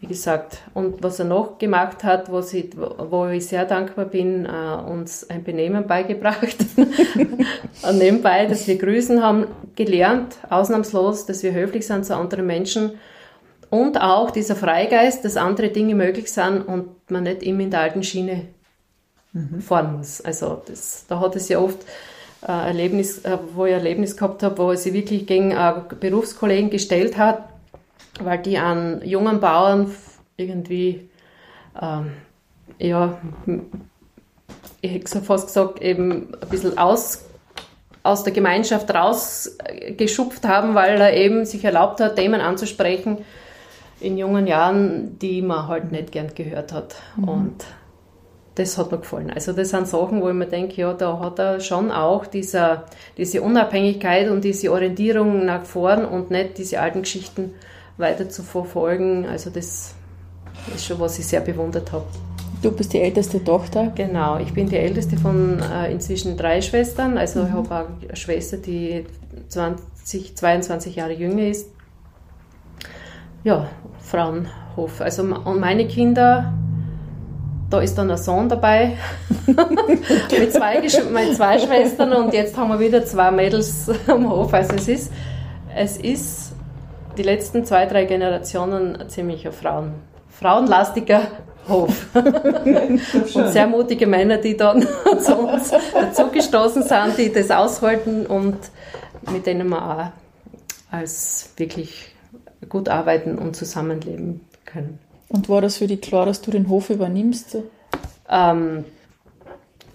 wie 0.00 0.06
gesagt, 0.06 0.58
und 0.74 1.02
was 1.02 1.18
er 1.18 1.24
noch 1.24 1.56
gemacht 1.56 2.04
hat, 2.04 2.30
was 2.30 2.52
ich, 2.52 2.76
wo 2.76 3.28
ich 3.28 3.46
sehr 3.46 3.64
dankbar 3.64 4.04
bin, 4.04 4.44
äh, 4.44 4.90
uns 4.90 5.28
ein 5.30 5.42
Benehmen 5.42 5.86
beigebracht. 5.86 6.58
nebenbei, 7.92 8.44
dass 8.44 8.68
wir 8.68 8.76
grüßen 8.76 9.22
haben 9.22 9.46
gelernt, 9.74 10.36
ausnahmslos, 10.50 11.24
dass 11.24 11.42
wir 11.42 11.54
höflich 11.54 11.86
sind 11.86 12.04
zu 12.04 12.14
anderen 12.14 12.46
Menschen 12.46 12.92
Und 13.70 13.98
auch 13.98 14.30
dieser 14.30 14.54
Freigeist, 14.54 15.24
dass 15.24 15.38
andere 15.38 15.70
Dinge 15.70 15.94
möglich 15.94 16.30
sind 16.30 16.60
und 16.60 17.10
man 17.10 17.22
nicht 17.22 17.42
immer 17.42 17.62
in 17.62 17.70
der 17.70 17.80
alten 17.80 18.02
Schiene 18.02 18.42
mhm. 19.34 19.60
fahren 19.60 19.98
muss. 19.98 20.20
Also 20.22 20.62
das, 20.66 21.04
da 21.06 21.20
hat 21.20 21.36
es 21.36 21.48
ja 21.48 21.58
oft 21.58 21.84
äh, 22.46 22.52
Erlebnis, 22.52 23.18
äh, 23.18 23.38
wo 23.54 23.66
ich 23.66 23.72
ein 23.72 23.80
Erlebnis 23.80 24.16
gehabt 24.16 24.42
habe, 24.42 24.56
wo 24.56 24.70
er 24.70 24.76
sich 24.76 24.92
wirklich 24.92 25.26
gegen 25.26 25.50
äh, 25.50 25.74
Berufskollegen 26.00 26.70
gestellt 26.70 27.18
hat, 27.18 27.48
weil 28.20 28.38
die 28.38 28.56
an 28.56 29.02
jungen 29.04 29.40
Bauern 29.40 29.90
irgendwie, 30.36 31.08
ähm, 31.80 32.12
ja, 32.78 33.18
ich 34.80 34.92
hätte 34.92 35.20
fast 35.22 35.48
gesagt, 35.48 35.82
eben 35.82 36.34
ein 36.40 36.48
bisschen 36.48 36.78
aus, 36.78 37.24
aus 38.02 38.24
der 38.24 38.32
Gemeinschaft 38.32 38.92
rausgeschupft 38.92 40.46
haben, 40.46 40.74
weil 40.74 41.00
er 41.00 41.14
eben 41.14 41.44
sich 41.44 41.64
erlaubt 41.64 42.00
hat, 42.00 42.16
Themen 42.16 42.40
anzusprechen 42.40 43.18
in 44.00 44.18
jungen 44.18 44.46
Jahren, 44.46 45.18
die 45.18 45.40
man 45.40 45.68
halt 45.68 45.90
nicht 45.90 46.12
gern 46.12 46.34
gehört 46.34 46.72
hat. 46.72 46.96
Mhm. 47.16 47.28
Und 47.28 47.64
das 48.54 48.78
hat 48.78 48.92
mir 48.92 48.98
gefallen. 48.98 49.30
Also 49.30 49.52
das 49.52 49.70
sind 49.70 49.88
Sachen, 49.88 50.22
wo 50.22 50.28
ich 50.28 50.34
mir 50.34 50.46
denke, 50.46 50.80
ja, 50.80 50.92
da 50.92 51.18
hat 51.18 51.38
er 51.38 51.60
schon 51.60 51.90
auch 51.90 52.26
dieser, 52.26 52.84
diese 53.16 53.42
Unabhängigkeit 53.42 54.30
und 54.30 54.44
diese 54.44 54.70
Orientierung 54.70 55.44
nach 55.44 55.64
vorn 55.64 56.04
und 56.04 56.30
nicht 56.30 56.58
diese 56.58 56.80
alten 56.80 57.02
Geschichten 57.02 57.52
weiter 57.96 58.28
zu 58.28 58.42
verfolgen. 58.42 59.26
Also 59.26 59.50
das 59.50 59.94
ist 60.74 60.86
schon, 60.86 61.00
was 61.00 61.18
ich 61.18 61.26
sehr 61.26 61.40
bewundert 61.40 61.90
habe. 61.90 62.06
Du 62.62 62.70
bist 62.70 62.92
die 62.92 63.00
älteste 63.00 63.42
Tochter? 63.42 63.92
Genau, 63.94 64.38
ich 64.38 64.54
bin 64.54 64.68
die 64.68 64.76
älteste 64.76 65.16
von 65.18 65.60
äh, 65.60 65.92
inzwischen 65.92 66.36
drei 66.36 66.62
Schwestern. 66.62 67.18
Also 67.18 67.40
mhm. 67.40 67.46
ich 67.46 67.52
habe 67.52 67.74
auch 67.74 68.08
eine 68.08 68.16
Schwester, 68.16 68.56
die 68.56 69.04
20, 69.48 70.36
22 70.36 70.96
Jahre 70.96 71.12
jünger 71.12 71.48
ist. 71.48 71.68
Ja, 73.42 73.68
Frauenhof. 74.00 75.00
Also 75.00 75.22
und 75.24 75.60
meine 75.60 75.86
Kinder 75.86 76.54
da 77.70 77.80
ist 77.80 77.96
dann 77.96 78.10
ein 78.10 78.16
Sohn 78.16 78.48
dabei 78.48 78.96
mit, 79.46 80.52
zwei, 80.52 80.80
mit 80.80 81.36
zwei 81.36 81.58
Schwestern 81.58 82.12
und 82.12 82.32
jetzt 82.32 82.56
haben 82.56 82.68
wir 82.68 82.80
wieder 82.80 83.04
zwei 83.04 83.30
Mädels 83.30 83.90
am 84.06 84.30
Hof. 84.30 84.52
Also 84.52 84.74
es 84.76 84.88
ist, 84.88 85.12
es 85.74 85.96
ist 85.96 86.52
die 87.16 87.22
letzten 87.22 87.64
zwei, 87.64 87.86
drei 87.86 88.04
Generationen 88.04 88.96
ein 88.96 89.08
ziemlicher 89.08 89.52
Frauen, 89.52 89.94
frauenlastiger 90.28 91.22
Hof. 91.68 92.06
und 92.14 93.48
sehr 93.48 93.66
mutige 93.66 94.06
Männer, 94.06 94.36
die 94.38 94.56
dann 94.56 94.82
zu 95.20 95.36
uns 95.36 95.72
dazugestoßen 95.92 96.82
sind, 96.82 97.18
die 97.18 97.32
das 97.32 97.50
aushalten 97.50 98.26
und 98.26 98.58
mit 99.32 99.46
denen 99.46 99.68
wir 99.68 99.82
auch 99.82 100.12
als 100.90 101.50
wirklich 101.56 102.14
gut 102.68 102.88
arbeiten 102.88 103.38
und 103.38 103.56
zusammenleben 103.56 104.42
können. 104.64 104.98
Und 105.34 105.48
war 105.48 105.60
das 105.60 105.78
für 105.78 105.88
dich 105.88 106.00
klar, 106.00 106.26
dass 106.26 106.42
du 106.42 106.52
den 106.52 106.68
Hof 106.68 106.90
übernimmst? 106.90 107.58
Ähm, 108.30 108.84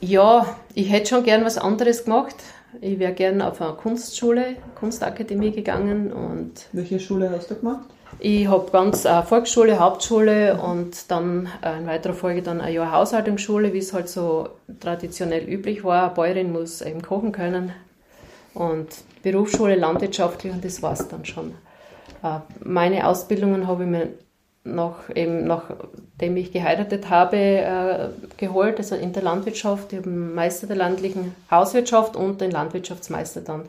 ja, 0.01 0.45
ich 0.73 0.91
hätte 0.91 1.07
schon 1.07 1.23
gern 1.23 1.45
was 1.45 1.57
anderes 1.57 2.03
gemacht. 2.03 2.35
Ich 2.81 2.99
wäre 2.99 3.13
gern 3.13 3.41
auf 3.41 3.61
eine 3.61 3.71
Kunstschule, 3.71 4.57
Kunstakademie 4.75 5.51
gegangen. 5.51 6.11
Und 6.11 6.65
Welche 6.73 6.99
Schule 6.99 7.29
hast 7.31 7.49
du 7.49 7.55
gemacht? 7.55 7.85
Ich 8.19 8.47
habe 8.47 8.69
ganz 8.69 9.05
äh, 9.05 9.23
Volksschule, 9.23 9.79
Hauptschule 9.79 10.59
und 10.61 11.09
dann 11.09 11.47
äh, 11.63 11.77
in 11.77 11.87
weiterer 11.87 12.13
Folge 12.13 12.41
dann 12.41 12.59
ein 12.59 12.73
Jahr 12.73 12.91
Haushaltungsschule, 12.91 13.71
wie 13.71 13.77
es 13.77 13.93
halt 13.93 14.09
so 14.09 14.49
traditionell 14.81 15.47
üblich 15.47 15.85
war. 15.85 16.07
Eine 16.07 16.15
Bäuerin 16.15 16.51
muss 16.51 16.81
eben 16.81 17.01
kochen 17.01 17.31
können. 17.31 17.71
Und 18.53 18.89
Berufsschule 19.23 19.75
landwirtschaftlich 19.75 20.51
und 20.51 20.65
das 20.65 20.81
war 20.81 20.91
es 20.91 21.07
dann 21.07 21.23
schon. 21.23 21.53
Äh, 22.23 22.39
meine 22.61 23.07
Ausbildungen 23.07 23.67
habe 23.67 23.85
ich 23.85 23.89
mir 23.89 24.09
noch 24.63 25.09
eben 25.13 25.45
nachdem 25.45 26.37
ich 26.37 26.51
geheiratet 26.51 27.09
habe, 27.09 27.37
äh, 27.37 28.09
geholt, 28.37 28.77
also 28.77 28.95
in 28.95 29.13
der 29.13 29.23
Landwirtschaft. 29.23 29.93
Ich 29.93 29.99
habe 29.99 30.09
einen 30.09 30.35
Meister 30.35 30.67
der 30.67 30.75
landlichen 30.75 31.35
Hauswirtschaft 31.49 32.15
und 32.15 32.41
den 32.41 32.51
Landwirtschaftsmeister 32.51 33.41
dann 33.41 33.63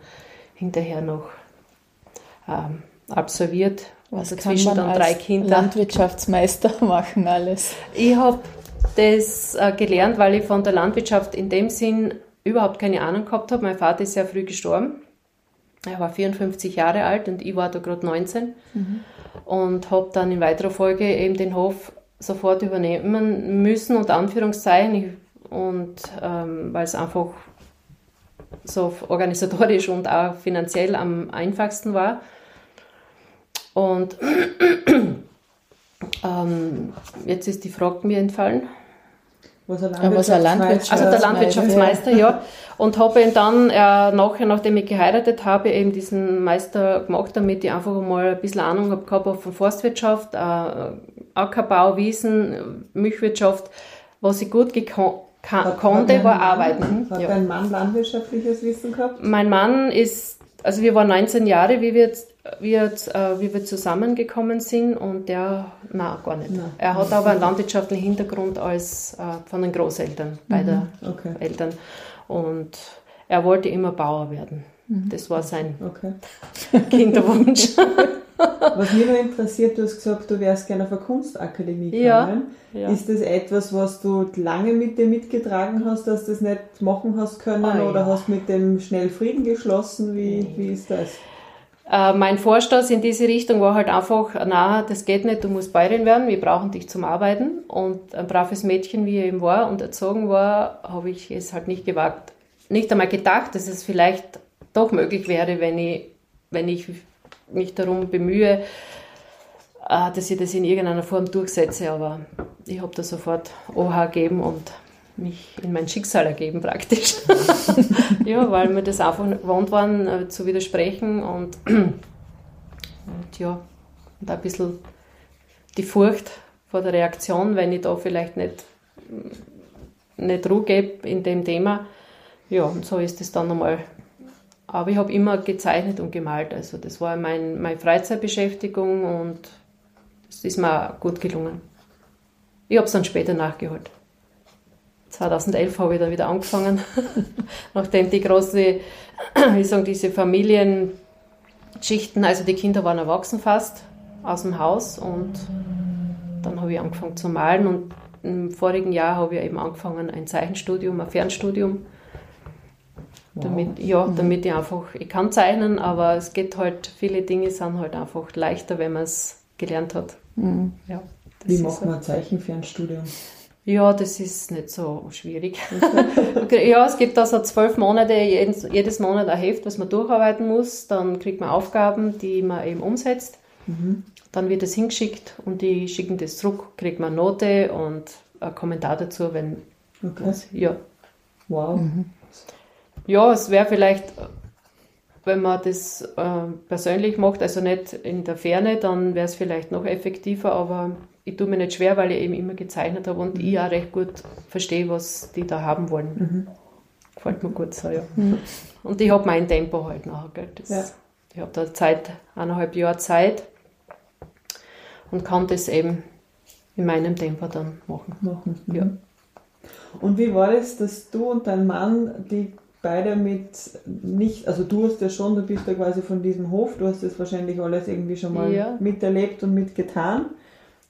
hinterher 0.55 1.01
noch 1.01 1.29
ähm, 2.49 2.83
absolviert. 3.09 3.87
Was 4.11 4.33
also 4.33 4.37
zwischen 4.37 4.75
dann 4.75 4.95
drei 4.95 5.15
Kinder. 5.15 5.49
Landwirtschaftsmeister 5.49 6.73
machen 6.85 7.29
alles. 7.29 7.75
Ich 7.95 8.17
habe 8.17 8.41
das 8.97 9.55
äh, 9.55 9.73
gelernt, 9.77 10.19
weil 10.19 10.35
ich 10.35 10.45
von 10.45 10.65
der 10.65 10.73
Landwirtschaft 10.73 11.35
in 11.35 11.49
dem 11.49 11.71
Sinn 11.71 12.15
überhaupt 12.43 12.81
keine 12.81 13.03
Ahnung 13.03 13.25
gehabt 13.25 13.53
habe. 13.53 13.63
Mein 13.63 13.79
Vater 13.79 14.03
ist 14.03 14.15
sehr 14.15 14.27
früh 14.27 14.45
gestorben. 14.45 15.03
Er 15.87 16.01
war 16.01 16.11
54 16.11 16.77
Jahre 16.77 17.05
alt 17.05 17.29
und 17.29 17.41
ich 17.41 17.55
war 17.55 17.71
da 17.71 17.79
gerade 17.79 18.05
19. 18.05 18.55
Mhm 18.75 19.01
und 19.51 19.91
habe 19.91 20.11
dann 20.13 20.31
in 20.31 20.39
weiterer 20.39 20.71
Folge 20.71 21.05
eben 21.05 21.37
den 21.37 21.57
Hof 21.57 21.91
sofort 22.21 22.63
übernehmen 22.63 23.63
müssen, 23.63 23.97
unter 23.97 24.15
Anführungszeichen, 24.15 25.17
und 25.49 25.97
ähm, 26.23 26.73
weil 26.73 26.85
es 26.85 26.95
einfach 26.95 27.31
so 28.63 28.95
organisatorisch 29.09 29.89
und 29.89 30.07
auch 30.07 30.37
finanziell 30.37 30.95
am 30.95 31.33
einfachsten 31.33 31.95
war. 31.95 32.21
Und 33.75 34.17
ähm, 36.25 36.93
jetzt 37.27 37.49
ist 37.49 37.65
die 37.65 37.71
Frage 37.71 38.07
mir 38.07 38.19
entfallen. 38.19 38.69
Was 39.71 40.31
ein 40.31 40.43
Landwirtschaftsmeister. 40.43 40.93
Also 40.93 41.11
der 41.11 41.21
Landwirtschaftsmeister, 41.21 42.11
ja. 42.13 42.43
Und 42.77 42.99
habe 42.99 43.21
ihn 43.21 43.35
dann 43.35 43.69
äh, 43.69 43.75
nachher, 44.13 44.47
nachdem 44.47 44.77
ich 44.79 44.87
geheiratet 44.87 45.45
habe, 45.45 45.71
eben 45.71 45.93
diesen 45.93 46.43
Meister 46.43 47.01
gemacht, 47.01 47.37
damit 47.37 47.63
ich 47.63 47.71
einfach 47.71 48.01
mal 48.01 48.29
ein 48.29 48.41
bisschen 48.41 48.61
Ahnung 48.61 48.91
habe 48.91 49.05
gehabt 49.05 49.43
von 49.43 49.53
Forstwirtschaft, 49.53 50.35
äh, 50.35 50.39
Ackerbau, 51.35 51.97
Wiesen, 51.97 52.87
Milchwirtschaft. 52.95 53.71
Was 54.21 54.43
ich 54.43 54.51
gut 54.51 54.73
konnte, 54.75 56.25
war 56.25 56.41
Arbeiten. 56.41 57.07
Hat 57.11 57.21
ja. 57.21 57.29
dein 57.29 57.47
Mann 57.47 57.71
landwirtschaftliches 57.71 58.63
Wissen 58.63 58.93
gehabt? 58.93 59.23
Mein 59.23 59.49
Mann 59.49 59.91
ist, 59.91 60.40
also 60.63 60.83
wir 60.83 60.95
waren 60.95 61.09
19 61.09 61.47
Jahre, 61.47 61.81
wie 61.81 61.95
wir 61.95 62.13
jetzt 62.63 63.15
äh, 63.15 63.41
wie 63.41 63.53
wir 63.53 63.65
zusammengekommen 63.65 64.61
sind 64.61 64.97
und 64.97 65.29
der, 65.29 65.67
na 65.93 66.19
gar 66.25 66.37
nicht. 66.37 66.51
Nein. 66.51 66.73
Er 66.79 66.95
hat 66.95 67.13
aber 67.13 67.31
einen 67.31 67.41
landwirtschaftlichen 67.41 68.03
Hintergrund 68.03 68.59
als 68.59 69.15
äh, 69.15 69.49
von 69.49 69.63
den 69.63 69.73
Großeltern, 69.73 70.39
beider 70.49 70.89
mhm. 71.01 71.09
okay. 71.09 71.35
Eltern. 71.41 71.71
Und 72.29 72.79
er 73.29 73.45
wollte 73.45 73.69
immer 73.69 73.93
Bauer 73.93 74.31
werden. 74.31 74.65
Mhm. 74.91 75.09
Das 75.09 75.31
war 75.31 75.43
sein 75.43 75.77
okay. 75.87 76.13
Kinderwunsch. 76.91 77.77
Was 78.77 78.93
mich 78.93 79.07
noch 79.07 79.19
interessiert, 79.19 79.77
du 79.77 79.83
hast 79.83 79.97
gesagt, 79.97 80.31
du 80.31 80.41
wärst 80.41 80.67
gerne 80.67 80.85
auf 80.85 80.93
eine 80.93 81.01
Kunstakademie 81.01 81.91
gegangen. 81.91 82.43
Ja, 82.73 82.81
ja. 82.81 82.89
Ist 82.91 83.09
das 83.09 83.21
etwas, 83.21 83.75
was 83.75 84.01
du 84.01 84.31
lange 84.37 84.73
mit 84.73 84.97
dir 84.97 85.07
mitgetragen 85.07 85.85
hast, 85.85 86.07
dass 86.07 86.25
du 86.25 86.33
das 86.33 86.41
nicht 86.41 86.81
machen 86.81 87.15
hast 87.19 87.39
können 87.41 87.65
oh, 87.65 87.91
oder 87.91 88.01
ja. 88.01 88.07
hast 88.07 88.29
mit 88.31 88.49
dem 88.49 88.81
schnell 88.81 89.11
Frieden 89.11 89.45
geschlossen? 89.45 90.17
Wie, 90.17 90.47
wie 90.57 90.73
ist 90.73 90.91
das? 90.91 91.11
Äh, 91.91 92.15
mein 92.15 92.39
Vorstoß 92.39 92.89
in 92.91 93.03
diese 93.03 93.29
Richtung 93.29 93.61
war 93.61 93.75
halt 93.75 93.89
einfach, 93.89 94.35
na, 94.47 94.83
das 94.83 95.05
geht 95.05 95.27
nicht, 95.27 95.45
du 95.45 95.49
musst 95.49 95.73
Bäuerin 95.73 96.07
werden, 96.07 96.29
wir 96.29 96.41
brauchen 96.41 96.71
dich 96.71 96.89
zum 96.89 97.05
Arbeiten. 97.05 97.59
Und 97.69 98.15
ein 98.15 98.27
braves 98.27 98.63
Mädchen, 98.63 99.05
wie 99.05 99.19
er 99.19 99.27
eben 99.27 99.43
war 99.43 99.69
und 99.69 99.83
erzogen 99.83 100.31
war, 100.31 100.81
habe 100.83 101.11
ich 101.11 101.31
es 101.31 101.53
halt 101.53 101.69
nicht 101.69 101.85
gewagt. 101.85 102.33
Nicht 102.71 102.91
einmal 102.91 103.09
gedacht, 103.09 103.55
dass 103.55 103.69
es 103.69 103.83
vielleicht 103.83 104.40
doch 104.73 104.93
möglich 104.93 105.29
wäre, 105.29 105.61
wenn 105.61 105.79
ich, 105.79 106.07
wenn 106.51 106.69
ich 106.69 106.87
mich 107.53 107.75
darum 107.75 108.09
bemühe, 108.09 108.65
äh, 109.89 110.13
dass 110.13 110.31
ich 110.31 110.39
das 110.39 110.55
in 110.55 110.65
irgendeiner 110.65 111.03
Form 111.03 111.31
durchsetze. 111.31 111.91
Aber 111.91 112.21
ich 112.67 112.81
habe 112.81 112.95
da 112.95 113.03
sofort 113.03 113.51
OH 113.75 114.07
gegeben 114.07 114.43
und 114.43 114.73
mich 115.17 115.57
in 115.63 115.73
mein 115.73 115.89
Schicksal 115.89 116.27
ergeben 116.27 116.61
praktisch. 116.61 117.17
ja, 118.25 118.51
weil 118.51 118.69
mir 118.69 118.83
das 118.83 119.01
einfach 119.01 119.29
gewohnt 119.29 119.71
waren 119.71 120.07
äh, 120.07 120.29
zu 120.29 120.47
widersprechen 120.47 121.23
und, 121.23 121.59
und 121.67 121.95
ja, 123.39 123.61
und 124.21 124.31
ein 124.31 124.41
bisschen 124.41 124.79
die 125.77 125.83
Furcht 125.83 126.31
vor 126.71 126.83
der 126.83 126.93
Reaktion, 126.93 127.57
wenn 127.57 127.73
ich 127.73 127.83
da 127.83 127.97
vielleicht 127.97 128.37
nicht, 128.37 128.65
nicht 130.17 130.49
Ruhe 130.49 130.63
gebe 130.63 131.09
in 131.09 131.23
dem 131.23 131.45
Thema. 131.45 131.87
Ja, 132.49 132.65
und 132.65 132.85
so 132.85 132.99
ist 132.99 133.21
es 133.21 133.33
dann 133.33 133.49
nochmal. 133.49 133.79
Aber 134.73 134.89
ich 134.89 134.97
habe 134.97 135.13
immer 135.13 135.39
gezeichnet 135.39 135.99
und 135.99 136.13
gemalt. 136.13 136.55
Also 136.55 136.79
das 136.79 137.01
war 137.01 137.17
mein, 137.17 137.61
meine 137.61 137.79
Freizeitbeschäftigung 137.79 139.05
und 139.05 139.41
es 140.29 140.45
ist 140.45 140.59
mir 140.59 140.97
gut 141.01 141.21
gelungen. 141.21 141.61
Ich 142.69 142.77
habe 142.77 142.87
es 142.87 142.93
dann 142.93 143.05
später 143.05 143.35
nachgeholt. 143.35 143.91
2011 145.09 145.77
habe 145.81 145.95
ich 145.95 146.01
dann 146.01 146.13
wieder 146.13 146.29
angefangen, 146.29 146.79
nachdem 147.75 148.11
die 148.11 148.21
große, 148.21 148.79
wie 149.55 149.65
sagen, 149.65 149.85
diese 149.85 150.13
Familienschichten, 150.13 152.25
also 152.25 152.45
die 152.45 152.55
Kinder 152.55 152.85
waren 152.85 152.99
erwachsen 152.99 153.41
fast 153.41 153.83
aus 154.23 154.43
dem 154.43 154.61
Haus 154.61 155.01
und 155.01 155.33
dann 156.43 156.61
habe 156.61 156.73
ich 156.73 156.79
angefangen 156.79 157.17
zu 157.17 157.29
malen 157.29 157.67
und 157.67 157.93
im 158.23 158.53
vorigen 158.53 158.93
Jahr 158.93 159.17
habe 159.17 159.35
ich 159.35 159.43
eben 159.43 159.59
angefangen 159.59 160.11
ein 160.11 160.29
Zeichenstudium, 160.29 161.01
ein 161.01 161.11
Fernstudium. 161.11 161.87
Damit, 163.35 163.79
ja, 163.79 164.07
mhm. 164.07 164.17
damit 164.17 164.45
ich 164.45 164.53
einfach, 164.53 164.95
ich 164.95 165.09
kann 165.09 165.31
zeichnen, 165.31 165.79
aber 165.79 166.17
es 166.17 166.33
geht 166.33 166.57
halt, 166.57 166.89
viele 166.89 167.23
Dinge 167.23 167.51
sind 167.51 167.79
halt 167.79 167.95
einfach 167.95 168.35
leichter, 168.35 168.79
wenn 168.79 168.93
man 168.93 169.05
es 169.05 169.39
gelernt 169.57 169.95
hat. 169.95 170.17
Mhm. 170.37 170.73
Ja, 170.89 171.03
das 171.41 171.49
Wie 171.49 171.63
macht 171.63 171.85
man 171.85 171.95
ein 171.95 172.03
Zeichen 172.03 172.41
für 172.41 172.53
ein 172.55 172.65
Studium? 172.65 173.05
Ja, 173.65 173.93
das 173.93 174.19
ist 174.19 174.51
nicht 174.51 174.71
so 174.71 175.07
schwierig. 175.11 175.59
Ja, 176.51 176.87
es 176.87 176.97
gibt 176.99 177.17
also 177.17 177.41
zwölf 177.43 177.77
Monate, 177.77 178.15
jedes, 178.15 178.67
jedes 178.73 178.99
Monat 178.99 179.29
ein 179.29 179.39
Heft, 179.39 179.65
was 179.65 179.79
man 179.79 179.89
durcharbeiten 179.89 180.49
muss. 180.49 180.89
Dann 180.89 181.21
kriegt 181.21 181.41
man 181.41 181.51
Aufgaben, 181.51 182.19
die 182.19 182.43
man 182.43 182.67
eben 182.67 182.81
umsetzt. 182.81 183.39
Dann 184.33 184.49
wird 184.49 184.65
es 184.65 184.75
hingeschickt 184.75 185.35
und 185.45 185.63
die 185.63 185.87
schicken 185.87 186.19
das 186.19 186.39
zurück, 186.39 186.77
kriegt 186.77 186.99
man 186.99 187.15
Note 187.15 187.71
und 187.71 188.11
einen 188.41 188.55
Kommentar 188.57 188.97
dazu, 188.97 189.33
wenn 189.33 189.59
Okay. 190.03 190.25
was. 190.25 190.47
Ja, 190.51 190.77
Wow. 191.49 191.81
Ja 193.11 193.33
es 193.33 193.51
wäre 193.51 193.67
vielleicht, 193.67 194.05
wenn 195.25 195.43
man 195.43 195.61
das 195.63 196.03
äh, 196.03 196.45
persönlich 196.69 197.19
macht, 197.19 197.43
also 197.43 197.61
nicht 197.61 197.93
in 197.93 198.25
der 198.25 198.37
Ferne, 198.37 198.77
dann 198.77 199.15
wäre 199.15 199.27
es 199.27 199.35
vielleicht 199.35 199.73
noch 199.73 199.85
effektiver, 199.85 200.53
aber 200.53 200.93
ich 201.25 201.37
tue 201.37 201.47
mir 201.47 201.57
nicht 201.59 201.75
schwer, 201.75 201.97
weil 201.97 202.13
ich 202.13 202.23
eben 202.23 202.35
immer 202.35 202.55
gezeichnet 202.55 203.07
habe 203.07 203.21
und 203.21 203.39
ich 203.39 203.59
auch 203.59 203.71
recht 203.71 203.93
gut 203.93 204.13
verstehe, 204.49 204.89
was 204.89 205.33
die 205.33 205.47
da 205.47 205.61
haben 205.63 205.91
wollen. 205.91 206.47
Gefällt 207.15 207.43
mir 207.43 207.51
gut 207.51 207.75
so, 207.75 207.91
ja. 207.91 208.03
Und 208.83 209.01
ich 209.01 209.11
habe 209.11 209.27
mein 209.27 209.47
Tempo 209.47 209.87
halt 209.87 210.07
nachher. 210.07 210.31
Gell? 210.33 210.49
Das, 210.55 210.69
Ja. 210.71 210.85
Ich 211.35 211.41
habe 211.41 211.51
da 211.53 211.73
Zeit, 211.73 212.11
eineinhalb 212.35 212.75
Jahre 212.75 212.97
Zeit 212.97 213.45
und 215.13 215.25
kann 215.25 215.47
das 215.47 215.69
eben 215.69 216.03
in 216.77 216.87
meinem 216.87 217.15
Tempo 217.15 217.47
dann 217.47 217.81
machen. 217.87 218.17
machen. 218.21 218.61
Ja. 218.67 218.87
Und 220.01 220.19
wie 220.19 220.35
war 220.35 220.53
es, 220.53 220.77
dass 220.79 221.11
du 221.11 221.31
und 221.31 221.47
dein 221.47 221.67
Mann, 221.67 222.25
die 222.31 222.53
beide 222.83 223.17
mit 223.17 223.51
nicht, 223.87 224.49
also 224.49 224.65
du 224.65 224.87
hast 224.87 225.01
ja 225.01 225.09
schon, 225.11 225.37
du 225.37 225.43
bist 225.43 225.67
ja 225.67 225.75
quasi 225.75 226.03
von 226.03 226.23
diesem 226.23 226.51
Hof, 226.51 226.77
du 226.79 226.87
hast 226.87 227.03
das 227.03 227.19
wahrscheinlich 227.19 227.61
alles 227.61 227.89
irgendwie 227.89 228.17
schon 228.17 228.35
mal 228.35 228.53
Ja. 228.53 228.77
miterlebt 228.81 229.43
und 229.43 229.55
mitgetan. 229.55 230.27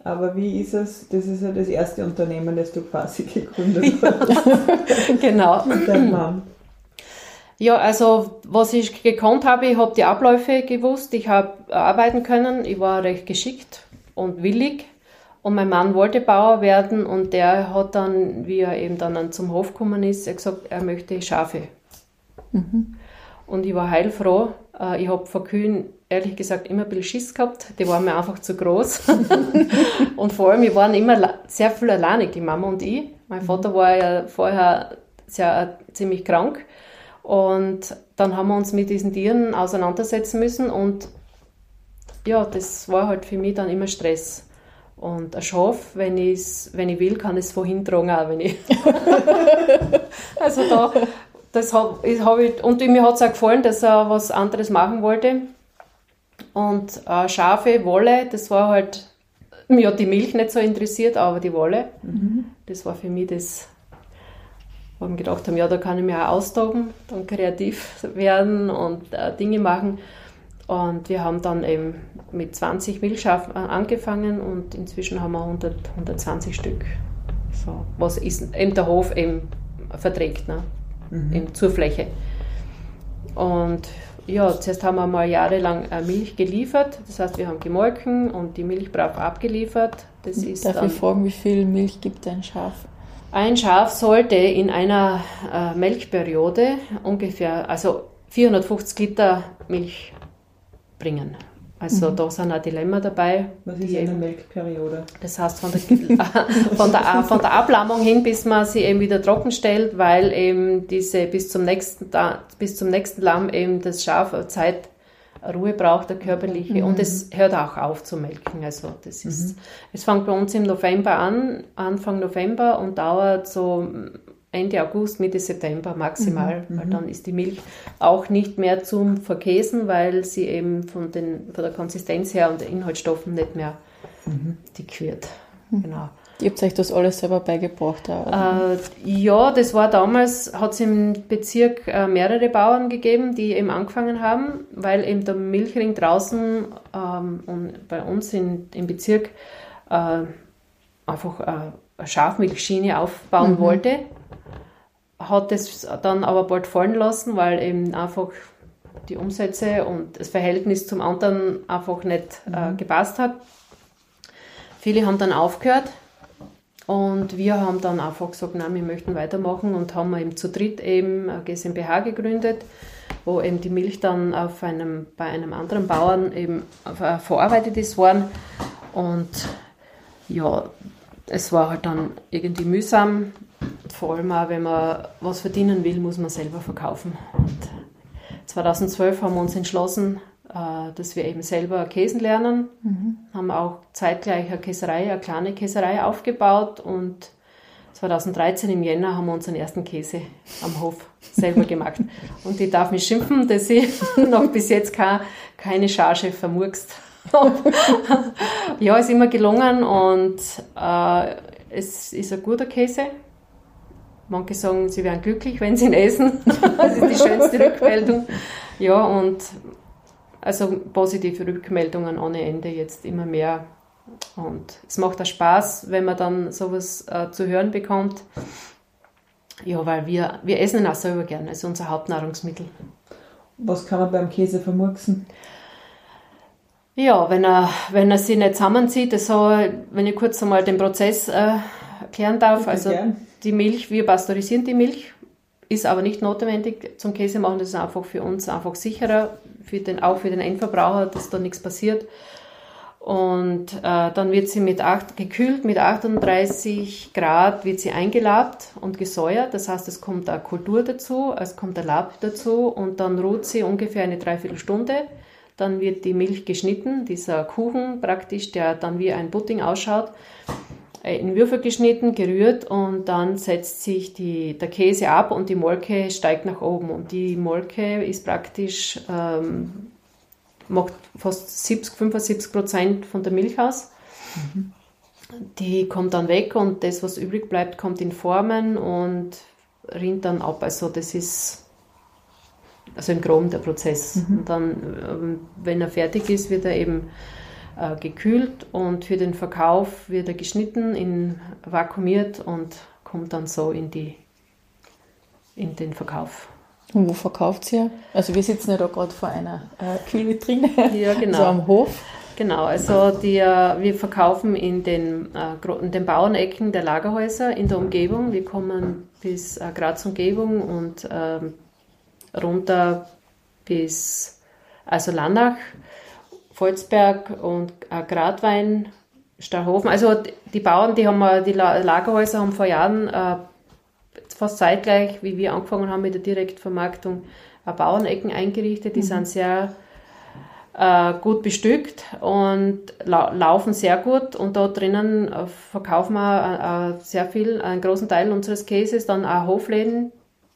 Aber 0.03 0.35
wie 0.35 0.61
ist 0.61 0.73
es, 0.73 1.09
das 1.11 1.27
ist 1.27 1.43
ja 1.43 1.51
das 1.53 1.69
erste 1.69 2.05
Unternehmen, 2.05 2.57
das 2.57 2.73
du 2.73 2.81
quasi 2.83 3.23
gegründet 3.35 3.95
hast 4.01 5.21
genau. 5.21 5.65
mit 5.67 5.87
deinem 5.87 6.11
Mann. 6.11 6.43
Ja, 7.59 7.77
also 7.77 8.41
was 8.49 8.73
ich 8.73 9.03
gekonnt 9.03 9.45
habe, 9.45 9.67
ich 9.67 9.77
habe 9.77 9.93
die 9.95 10.05
Abläufe 10.05 10.63
gewusst, 10.63 11.13
ich 11.13 11.29
habe 11.29 11.53
arbeiten 11.75 12.23
können, 12.23 12.65
ich 12.65 12.81
war 12.81 13.03
recht 13.03 13.27
geschickt 13.27 13.83
und 14.15 14.43
willig. 14.43 14.87
Und 15.43 15.55
mein 15.55 15.69
Mann 15.69 15.95
wollte 15.95 16.21
Bauer 16.21 16.61
werden 16.63 17.05
und 17.05 17.33
der 17.33 17.73
hat 17.75 17.95
dann, 17.95 18.47
wie 18.47 18.61
er 18.61 18.77
eben 18.79 18.97
dann 18.99 19.33
zum 19.33 19.53
Hof 19.53 19.69
gekommen 19.69 20.03
ist, 20.03 20.27
er 20.27 20.35
gesagt, 20.35 20.67
er 20.71 20.83
möchte 20.83 21.21
Schafe. 21.23 21.63
Und 23.47 23.67
ich 23.67 23.75
war 23.75 23.91
heilfroh. 23.91 24.51
Äh, 24.79 25.03
Ich 25.03 25.09
habe 25.09 25.27
vor 25.27 25.45
Kühen 25.45 25.87
ehrlich 26.09 26.37
gesagt 26.37 26.69
immer 26.69 26.83
ein 26.83 26.89
bisschen 26.89 27.05
Schiss 27.05 27.35
gehabt. 27.35 27.73
Die 27.79 27.87
waren 27.87 28.05
mir 28.05 28.17
einfach 28.17 28.39
zu 28.39 28.57
groß. 28.57 29.03
und 30.17 30.33
vor 30.33 30.51
allem, 30.51 30.63
wir 30.63 30.75
waren 30.75 30.95
immer 30.95 31.35
sehr 31.47 31.71
viel 31.71 31.91
alleinig, 31.91 32.33
die 32.33 32.41
Mama 32.41 32.69
und 32.69 32.83
ich. 32.83 33.11
Mein 33.29 33.43
Vater 33.43 33.75
war 33.75 33.97
ja 33.97 34.27
vorher 34.27 34.99
sehr 35.27 35.79
ziemlich 35.93 36.25
krank. 36.25 36.65
Und 37.23 37.97
dann 38.17 38.37
haben 38.37 38.49
wir 38.49 38.57
uns 38.57 38.73
mit 38.73 38.91
diesen 38.91 39.13
Tieren 39.13 39.55
auseinandersetzen 39.55 40.41
müssen 40.41 40.71
und 40.71 41.09
ja, 42.27 42.45
das 42.45 42.89
war 42.89 43.07
halt 43.07 43.25
für 43.25 43.39
mich 43.39 43.55
dann 43.55 43.71
immer 43.71 43.87
Stress. 43.87 44.45
Und 44.97 45.35
ein 45.35 45.41
Schaf, 45.43 45.93
wenn, 45.95 46.19
ich's, 46.19 46.71
wenn 46.75 46.91
ich 46.91 47.01
will, 47.01 47.17
kann 47.17 47.39
ich 47.39 47.47
es 47.47 47.53
vorhin 47.53 47.85
tragen, 47.85 48.11
auch 48.11 48.29
wenn 48.29 48.41
ich. 48.41 48.57
also 50.41 50.69
da, 50.69 50.93
das 51.53 51.73
hab, 51.73 52.05
ich, 52.05 52.21
hab 52.21 52.39
ich, 52.39 52.63
und 52.63 52.81
mir 52.81 53.03
hat 53.03 53.15
es 53.15 53.23
auch 53.23 53.29
gefallen, 53.29 53.63
dass 53.63 53.83
er 53.83 54.09
was 54.09 54.31
anderes 54.31 54.71
machen 54.71 55.03
wollte. 55.03 55.43
Und 56.53 57.03
äh, 57.07 57.29
Schafe, 57.29 57.85
Wolle, 57.85 58.27
das 58.31 58.51
war 58.51 58.69
halt, 58.69 59.07
mir 59.69 59.89
hat 59.89 59.99
die 59.99 60.07
Milch 60.07 60.35
nicht 60.35 60.51
so 60.51 60.61
interessiert, 60.61 61.17
aber 61.17 61.41
die 61.41 61.53
Wolle, 61.53 61.87
das 62.67 62.87
war 62.87 62.95
für 62.95 63.09
mich 63.09 63.29
das, 63.29 63.69
wo 64.99 65.07
ich 65.07 65.11
mir 65.11 65.17
gedacht 65.17 65.47
habe, 65.47 65.59
ja, 65.59 65.69
da 65.69 65.77
kann 65.77 65.99
ich 65.99 66.05
mich 66.05 66.15
auch 66.15 66.29
austoben, 66.29 66.91
dann 67.09 67.27
kreativ 67.27 68.05
werden 68.15 68.71
und 68.71 69.13
äh, 69.13 69.37
Dinge 69.37 69.59
machen. 69.59 69.99
Und 70.67 71.09
wir 71.09 71.25
haben 71.25 71.43
dann 71.43 71.65
eben 71.65 71.97
mit 72.31 72.55
20 72.55 73.03
Milchschafen 73.03 73.55
äh, 73.57 73.59
angefangen 73.59 74.41
und 74.41 74.75
inzwischen 74.77 75.21
haben 75.21 75.33
wir 75.33 75.43
100, 75.43 75.75
120 75.97 76.55
Stück. 76.55 76.85
So, 77.65 77.85
was 77.99 78.19
ist, 78.19 78.55
eben 78.55 78.75
der 78.75 78.87
Hof 78.87 79.15
eben 79.17 79.49
verträgt, 79.99 80.47
ne? 80.47 80.63
Eben 81.11 81.55
zur 81.55 81.71
Fläche. 81.71 82.07
Und 83.35 83.89
ja, 84.27 84.61
zuerst 84.61 84.85
haben 84.85 84.97
wir 84.97 85.07
mal 85.07 85.29
jahrelang 85.29 85.85
äh, 85.91 86.03
Milch 86.03 86.37
geliefert. 86.37 87.01
Das 87.07 87.19
heißt, 87.19 87.39
wir 87.39 87.49
haben 87.49 87.61
gemolken 87.61 88.31
und 88.31 88.57
die 88.57 88.65
Milch 88.65 88.93
brav 88.93 89.19
abgeliefert. 89.19 90.05
Das 90.23 90.37
ist 90.39 90.65
Darf 90.65 90.83
ich 90.83 90.93
fragen, 90.93 91.25
wie 91.25 91.31
viel 91.31 91.65
Milch 91.65 92.01
gibt 92.01 92.27
ein 92.27 92.43
Schaf? 92.43 92.73
ein 93.33 93.57
Schaf 93.57 93.91
sollte 93.91 94.35
in 94.35 94.71
einer 94.71 95.23
äh, 95.53 95.75
Melkperiode 95.79 96.79
ungefähr, 97.03 97.69
also 97.71 98.11
450 98.31 98.99
Liter 98.99 99.45
Milch 99.69 100.13
bringen. 100.99 101.37
Also 101.81 102.11
da 102.11 102.31
sind 102.31 102.53
ein 102.53 102.61
Dilemma 102.61 103.01
dabei. 103.01 103.47
Was 103.65 103.79
ist 103.79 103.89
eine 103.97 104.01
eben- 104.01 104.21
Melkperiode? 104.21 105.05
das 105.23 105.39
heißt, 105.39 105.61
von 105.61 105.73
der, 105.73 105.81
von, 106.77 106.93
der, 106.93 107.25
von 107.27 107.39
der 107.39 107.53
Ablammung 107.55 108.03
hin, 108.03 108.23
bis 108.23 108.45
man 108.45 108.67
sie 108.67 108.81
eben 108.81 109.01
wieder 109.01 109.23
trocken 109.23 109.51
stellt, 109.51 109.97
weil 109.97 110.31
eben 110.33 110.87
diese 110.87 111.25
bis 111.27 111.49
zum 111.49 111.65
nächsten, 111.65 112.11
bis 112.59 112.77
zum 112.77 112.89
nächsten 112.91 113.23
Lamm 113.23 113.49
eben 113.49 113.81
das 113.81 114.05
Schaf 114.05 114.35
Zeit 114.49 114.91
Ruhe 115.55 115.73
braucht, 115.73 116.11
der 116.11 116.19
körperliche. 116.19 116.85
Und 116.85 116.99
es 116.99 117.31
hört 117.33 117.55
auch 117.55 117.79
auf 117.79 118.05
zu 118.05 118.19
melken. 118.19 118.63
Also 118.63 118.93
das 119.03 119.25
ist, 119.25 119.57
es 119.91 120.05
fängt 120.05 120.27
bei 120.27 120.33
uns 120.33 120.55
im 120.55 120.65
November 120.65 121.19
an, 121.19 121.65
Anfang 121.77 122.19
November 122.19 122.79
und 122.79 122.99
dauert 122.99 123.49
so 123.49 123.89
Ende 124.53 124.83
August, 124.83 125.21
Mitte 125.21 125.39
September 125.39 125.95
maximal, 125.97 126.65
weil 126.69 126.87
dann 126.87 127.09
ist 127.09 127.27
die 127.27 127.33
Milch 127.33 127.61
auch 128.01 128.29
nicht 128.31 128.59
mehr 128.59 128.83
zum 128.83 129.19
Verkäsen, 129.19 129.87
weil 129.87 130.25
sie 130.25 130.47
eben 130.49 130.83
von, 130.89 131.13
den, 131.13 131.53
von 131.55 131.63
der 131.63 131.73
Konsistenz 131.73 132.35
her 132.35 132.51
und 132.51 132.61
den 132.61 132.73
Inhaltsstoffen 132.73 133.35
nicht 133.35 133.55
mehr 133.55 133.77
dick 134.77 135.01
wird. 135.01 135.29
Genau. 135.71 136.09
Ihr 136.41 136.51
habt 136.51 136.63
euch 136.63 136.75
das 136.75 136.91
alles 136.91 137.19
selber 137.19 137.41
beigebracht. 137.41 138.09
Äh, 138.09 138.77
ja, 139.05 139.53
das 139.53 139.75
war 139.75 139.91
damals, 139.91 140.53
hat 140.59 140.73
es 140.73 140.81
im 140.81 141.13
Bezirk 141.29 141.87
äh, 141.87 142.07
mehrere 142.07 142.49
Bauern 142.49 142.89
gegeben, 142.89 143.35
die 143.35 143.53
eben 143.53 143.71
angefangen 143.71 144.21
haben, 144.21 144.67
weil 144.73 145.07
eben 145.07 145.25
der 145.25 145.35
Milchring 145.35 145.95
draußen 145.95 146.65
ähm, 146.95 147.41
und 147.47 147.89
bei 147.89 148.03
uns 148.03 148.33
in, 148.33 148.69
im 148.75 148.87
Bezirk 148.87 149.31
äh, 149.91 150.21
einfach 151.07 151.41
äh, 151.41 151.45
eine 151.99 152.07
Schafmilchschiene 152.07 152.99
aufbauen 152.99 153.59
wollte. 153.59 154.01
Hat 155.21 155.53
das 155.53 155.87
dann 156.03 156.25
aber 156.25 156.45
bald 156.45 156.67
fallen 156.67 156.95
lassen, 156.95 157.37
weil 157.37 157.63
eben 157.63 157.95
einfach 157.95 158.31
die 159.09 159.17
Umsätze 159.17 159.85
und 159.85 160.19
das 160.19 160.29
Verhältnis 160.29 160.87
zum 160.87 161.01
anderen 161.01 161.69
einfach 161.69 162.03
nicht 162.05 162.41
äh, 162.51 162.75
gepasst 162.75 163.19
hat. 163.19 163.35
Viele 164.81 165.05
haben 165.05 165.19
dann 165.19 165.33
aufgehört 165.33 165.85
und 166.87 167.37
wir 167.37 167.61
haben 167.61 167.81
dann 167.81 168.01
einfach 168.01 168.31
gesagt, 168.31 168.55
nein, 168.55 168.75
wir 168.75 168.83
möchten 168.83 169.15
weitermachen 169.15 169.75
und 169.75 169.95
haben 169.95 170.17
eben 170.17 170.37
zu 170.37 170.49
dritt 170.49 170.81
eben 170.81 171.29
eine 171.29 171.43
GmbH 171.43 172.01
gegründet, 172.01 172.65
wo 173.25 173.41
eben 173.41 173.61
die 173.61 173.71
Milch 173.71 174.01
dann 174.01 174.35
auf 174.35 174.63
einem, 174.63 175.07
bei 175.17 175.27
einem 175.27 175.53
anderen 175.53 175.87
Bauern 175.87 176.33
eben 176.33 176.63
äh, 176.85 177.19
verarbeitet 177.19 177.77
ist 177.77 177.97
worden. 177.99 178.25
Und 178.93 179.29
ja, 180.29 180.65
es 181.27 181.53
war 181.53 181.71
halt 181.71 181.87
dann 181.87 182.13
irgendwie 182.31 182.65
mühsam. 182.65 183.33
Vor 183.93 184.17
allem 184.17 184.33
auch, 184.33 184.49
wenn 184.49 184.63
man 184.63 185.07
was 185.21 185.41
verdienen 185.41 185.85
will, 185.85 186.01
muss 186.01 186.19
man 186.19 186.31
selber 186.31 186.61
verkaufen. 186.61 187.17
Und 187.33 187.59
2012 188.47 189.23
haben 189.23 189.35
wir 189.35 189.41
uns 189.41 189.57
entschlossen, 189.57 190.21
äh, 190.49 190.93
dass 190.95 191.17
wir 191.17 191.25
eben 191.25 191.43
selber 191.43 191.85
Käsen 191.87 192.21
lernen. 192.21 192.69
Haben 193.35 193.51
auch 193.51 193.79
zeitgleich 193.93 194.49
eine 194.49 194.59
Käserei, 194.59 195.11
eine 195.11 195.21
kleine 195.21 195.53
Käserei 195.53 196.03
aufgebaut 196.03 196.81
und 196.81 197.31
2013 198.01 198.71
im 198.71 198.83
Jänner 198.83 199.15
haben 199.15 199.27
wir 199.27 199.35
unseren 199.35 199.57
ersten 199.57 199.85
Käse 199.85 200.23
am 200.63 200.81
Hof 200.81 201.07
selber 201.33 201.65
gemacht. 201.65 202.01
Und 202.45 202.59
ich 202.59 202.71
darf 202.71 202.91
mich 202.93 203.07
schimpfen, 203.07 203.47
dass 203.47 203.69
ich 203.69 203.91
noch 204.17 204.47
bis 204.47 204.71
jetzt 204.71 204.95
keine, 204.95 205.21
keine 205.59 205.87
Charge 205.87 206.33
vermurkst 206.33 206.95
habe. 207.31 207.73
ja, 208.81 208.97
ist 208.97 209.11
immer 209.11 209.27
gelungen 209.27 209.83
und 209.83 210.41
äh, 210.81 211.35
es 211.69 212.15
ist 212.15 212.33
ein 212.33 212.43
guter 212.43 212.65
Käse. 212.65 213.03
Manche 214.31 214.55
sagen, 214.55 214.89
sie 214.89 215.03
wären 215.03 215.21
glücklich, 215.23 215.61
wenn 215.61 215.77
sie 215.77 215.87
ihn 215.87 215.93
essen. 215.93 216.41
Das 216.79 216.97
ist 216.97 217.03
die 217.03 217.29
schönste 217.29 217.59
Rückmeldung. 217.59 218.27
Ja, 218.79 219.05
und 219.05 219.43
also 220.41 220.81
positive 220.93 221.47
Rückmeldungen 221.47 222.17
ohne 222.17 222.43
Ende 222.43 222.69
jetzt 222.69 223.05
immer 223.05 223.27
mehr. 223.27 223.65
Und 224.37 224.79
es 224.89 224.99
macht 224.99 225.21
auch 225.21 225.27
Spaß, 225.27 225.91
wenn 225.91 226.05
man 226.05 226.17
dann 226.17 226.53
sowas 226.53 227.05
äh, 227.09 227.31
zu 227.33 227.49
hören 227.49 227.73
bekommt. 227.73 228.23
Ja, 229.65 229.85
weil 229.85 230.07
wir, 230.07 230.39
wir 230.45 230.61
essen 230.61 230.81
ihn 230.81 230.87
auch 230.87 230.95
selber 230.95 231.25
gerne. 231.25 231.49
Das 231.49 231.59
ist 231.59 231.65
unser 231.65 231.91
Hauptnahrungsmittel. 231.91 232.67
Was 233.59 233.87
kann 233.87 233.99
man 233.99 234.13
beim 234.13 234.31
Käse 234.31 234.61
vermurksen? 234.61 235.27
Ja, 236.95 237.29
wenn 237.29 237.45
er, 237.45 237.69
wenn 237.91 238.11
er 238.13 238.19
sich 238.19 238.39
nicht 238.39 238.55
zusammenzieht, 238.55 239.19
so, 239.21 239.51
wenn 239.91 240.07
ich 240.07 240.15
kurz 240.15 240.41
einmal 240.41 240.63
den 240.63 240.79
Prozess 240.79 241.29
äh, 241.29 241.55
erklären 242.01 242.39
darf. 242.39 242.69
Also 242.69 242.91
gern. 242.91 243.27
Die 243.43 243.53
Milch, 243.53 243.91
wir 243.91 244.07
pasteurisieren 244.07 244.65
die 244.65 244.75
Milch, 244.75 245.13
ist 245.69 245.87
aber 245.87 246.03
nicht 246.03 246.21
notwendig 246.21 246.99
zum 246.99 247.15
Käse 247.15 247.39
machen. 247.39 247.59
Das 247.59 247.69
ist 247.69 247.75
einfach 247.75 248.05
für 248.05 248.23
uns 248.23 248.49
einfach 248.49 248.75
sicherer, 248.75 249.39
für 249.65 249.79
den, 249.79 250.03
auch 250.03 250.19
für 250.19 250.31
den 250.31 250.41
Endverbraucher, 250.41 251.07
dass 251.07 251.31
da 251.31 251.39
nichts 251.39 251.61
passiert. 251.61 252.07
Und 252.99 253.73
äh, 253.79 254.11
dann 254.13 254.31
wird 254.31 254.49
sie 254.49 254.61
mit 254.61 254.83
8, 254.83 255.17
gekühlt 255.17 255.65
mit 255.65 255.79
38 255.79 257.15
Grad 257.15 257.65
wird 257.65 257.81
sie 257.81 257.93
eingelabt 257.93 258.73
und 258.79 258.99
gesäuert. 258.99 259.55
Das 259.55 259.71
heißt, 259.71 259.89
es 259.89 260.03
kommt 260.03 260.29
eine 260.29 260.41
Kultur 260.41 260.83
dazu, 260.83 261.35
es 261.39 261.57
kommt 261.57 261.79
ein 261.79 261.87
Lab 261.87 262.21
dazu 262.21 262.69
und 262.69 263.01
dann 263.01 263.19
ruht 263.19 263.47
sie 263.47 263.63
ungefähr 263.63 264.03
eine 264.03 264.19
Dreiviertelstunde. 264.19 265.05
Dann 265.57 265.81
wird 265.81 266.05
die 266.05 266.13
Milch 266.13 266.45
geschnitten, 266.45 267.07
dieser 267.07 267.45
Kuchen 267.45 268.03
praktisch, 268.03 268.53
der 268.53 268.75
dann 268.75 268.99
wie 268.99 269.13
ein 269.13 269.31
Pudding 269.31 269.63
ausschaut, 269.63 270.13
in 271.03 271.35
Würfel 271.35 271.61
geschnitten, 271.61 272.15
gerührt 272.15 272.65
und 272.65 273.07
dann 273.07 273.39
setzt 273.39 273.83
sich 273.83 274.13
die, 274.13 274.59
der 274.59 274.69
Käse 274.69 275.09
ab 275.09 275.31
und 275.31 275.49
die 275.49 275.55
Molke 275.55 276.11
steigt 276.11 276.45
nach 276.45 276.61
oben. 276.61 276.91
Und 276.91 277.13
die 277.13 277.37
Molke 277.37 278.05
ist 278.05 278.25
praktisch 278.25 279.01
ähm, 279.09 279.91
macht 280.69 280.93
fast 281.17 281.67
70, 281.67 281.95
75 281.95 282.53
Prozent 282.53 283.07
von 283.07 283.23
der 283.23 283.33
Milch 283.33 283.59
aus. 283.59 283.91
Die 285.59 285.89
kommt 285.89 286.15
dann 286.15 286.29
weg 286.29 286.55
und 286.55 286.83
das, 286.85 287.03
was 287.03 287.19
übrig 287.19 287.49
bleibt, 287.49 287.79
kommt 287.79 288.01
in 288.01 288.13
Formen 288.13 288.77
und 288.77 289.37
rinnt 289.89 290.25
dann 290.25 290.43
ab. 290.43 290.63
Also 290.63 290.89
das 290.89 291.15
ist 291.15 291.65
also 292.95 293.13
im 293.13 293.21
Groben 293.21 293.51
der 293.51 293.59
Prozess. 293.59 294.17
Und 294.29 294.49
dann, 294.49 294.71
ähm, 295.09 295.41
wenn 295.63 295.81
er 295.81 295.89
fertig 295.89 296.29
ist, 296.31 296.51
wird 296.51 296.65
er 296.65 296.77
eben 296.77 297.11
äh, 297.81 297.97
gekühlt 297.99 298.67
und 298.73 299.07
für 299.07 299.17
den 299.17 299.35
Verkauf 299.35 300.09
wird 300.09 300.29
er 300.29 300.35
geschnitten, 300.35 300.95
in, 300.95 301.41
vakuumiert 301.65 302.41
und 302.41 302.77
kommt 303.05 303.33
dann 303.33 303.47
so 303.47 303.71
in, 303.71 303.91
die, 303.91 304.17
in 305.57 305.77
den 305.77 305.95
Verkauf. 305.95 306.49
Und 306.93 307.09
wo 307.09 307.13
verkauft 307.13 307.73
ihr? 307.73 307.91
Also 308.13 308.35
wir 308.35 308.43
sitzen 308.43 308.73
ja 308.73 308.77
da 308.77 308.87
gerade 308.87 309.13
vor 309.13 309.29
einer 309.29 309.63
äh, 309.79 309.97
Kühlvitrine, 310.11 310.71
Ja, 310.95 311.15
genau. 311.15 311.39
so 311.39 311.45
am 311.45 311.67
Hof. 311.67 312.03
Genau, 312.37 312.65
also 312.65 313.11
die, 313.11 313.39
äh, 313.39 313.81
wir 313.81 313.95
verkaufen 313.95 314.57
in 314.57 314.83
den, 314.83 315.35
äh, 315.35 315.83
in 315.83 315.91
den 315.91 316.07
Bauernecken 316.07 316.73
der 316.73 316.83
Lagerhäuser 316.83 317.57
in 317.57 317.69
der 317.69 317.79
Umgebung. 317.79 318.33
Wir 318.33 318.45
kommen 318.45 319.09
bis 319.21 319.59
äh, 319.59 319.71
Graz 319.75 320.05
Umgebung 320.07 320.63
und 320.63 321.09
ähm, 321.11 321.55
runter 322.35 323.09
bis 323.65 324.41
also 324.87 325.13
Lannach, 325.13 325.57
Volzberg 326.61 327.43
und 327.43 327.73
äh, 327.89 328.03
Gradwein, 328.07 328.91
Starhofen. 329.39 329.89
Also 329.89 330.15
die 330.53 330.61
Bauern, 330.61 330.95
die 330.95 331.09
haben 331.09 331.45
die 331.47 331.55
La 331.55 331.79
Lagerhäuser 331.79 332.41
haben 332.41 332.53
vor 332.53 332.67
Jahren 332.67 333.09
äh, 333.09 333.37
fast 334.29 334.59
zeitgleich, 334.59 335.23
wie 335.23 335.39
wir 335.39 335.55
angefangen 335.55 335.89
haben 335.89 336.03
mit 336.03 336.13
der 336.13 336.21
Direktvermarktung, 336.21 337.23
äh, 337.65 337.73
Bauernecken 337.73 338.31
eingerichtet. 338.31 338.95
Die 338.95 339.03
sind 339.03 339.27
sehr 339.27 339.75
äh, 340.75 341.15
gut 341.23 341.43
bestückt 341.43 342.05
und 342.21 342.81
lau 343.07 343.33
laufen 343.33 343.73
sehr 343.73 343.97
gut 343.97 344.37
und 344.37 344.55
da 344.55 344.69
drinnen 344.69 345.35
verkaufen 345.73 346.13
wir 346.13 346.99
sehr 347.01 347.25
viel, 347.25 347.63
einen 347.63 347.81
großen 347.81 348.07
Teil 348.07 348.31
unseres 348.33 348.67
Käses, 348.67 349.07
dann 349.07 349.25
auch 349.25 349.47
Hofläden, 349.47 350.13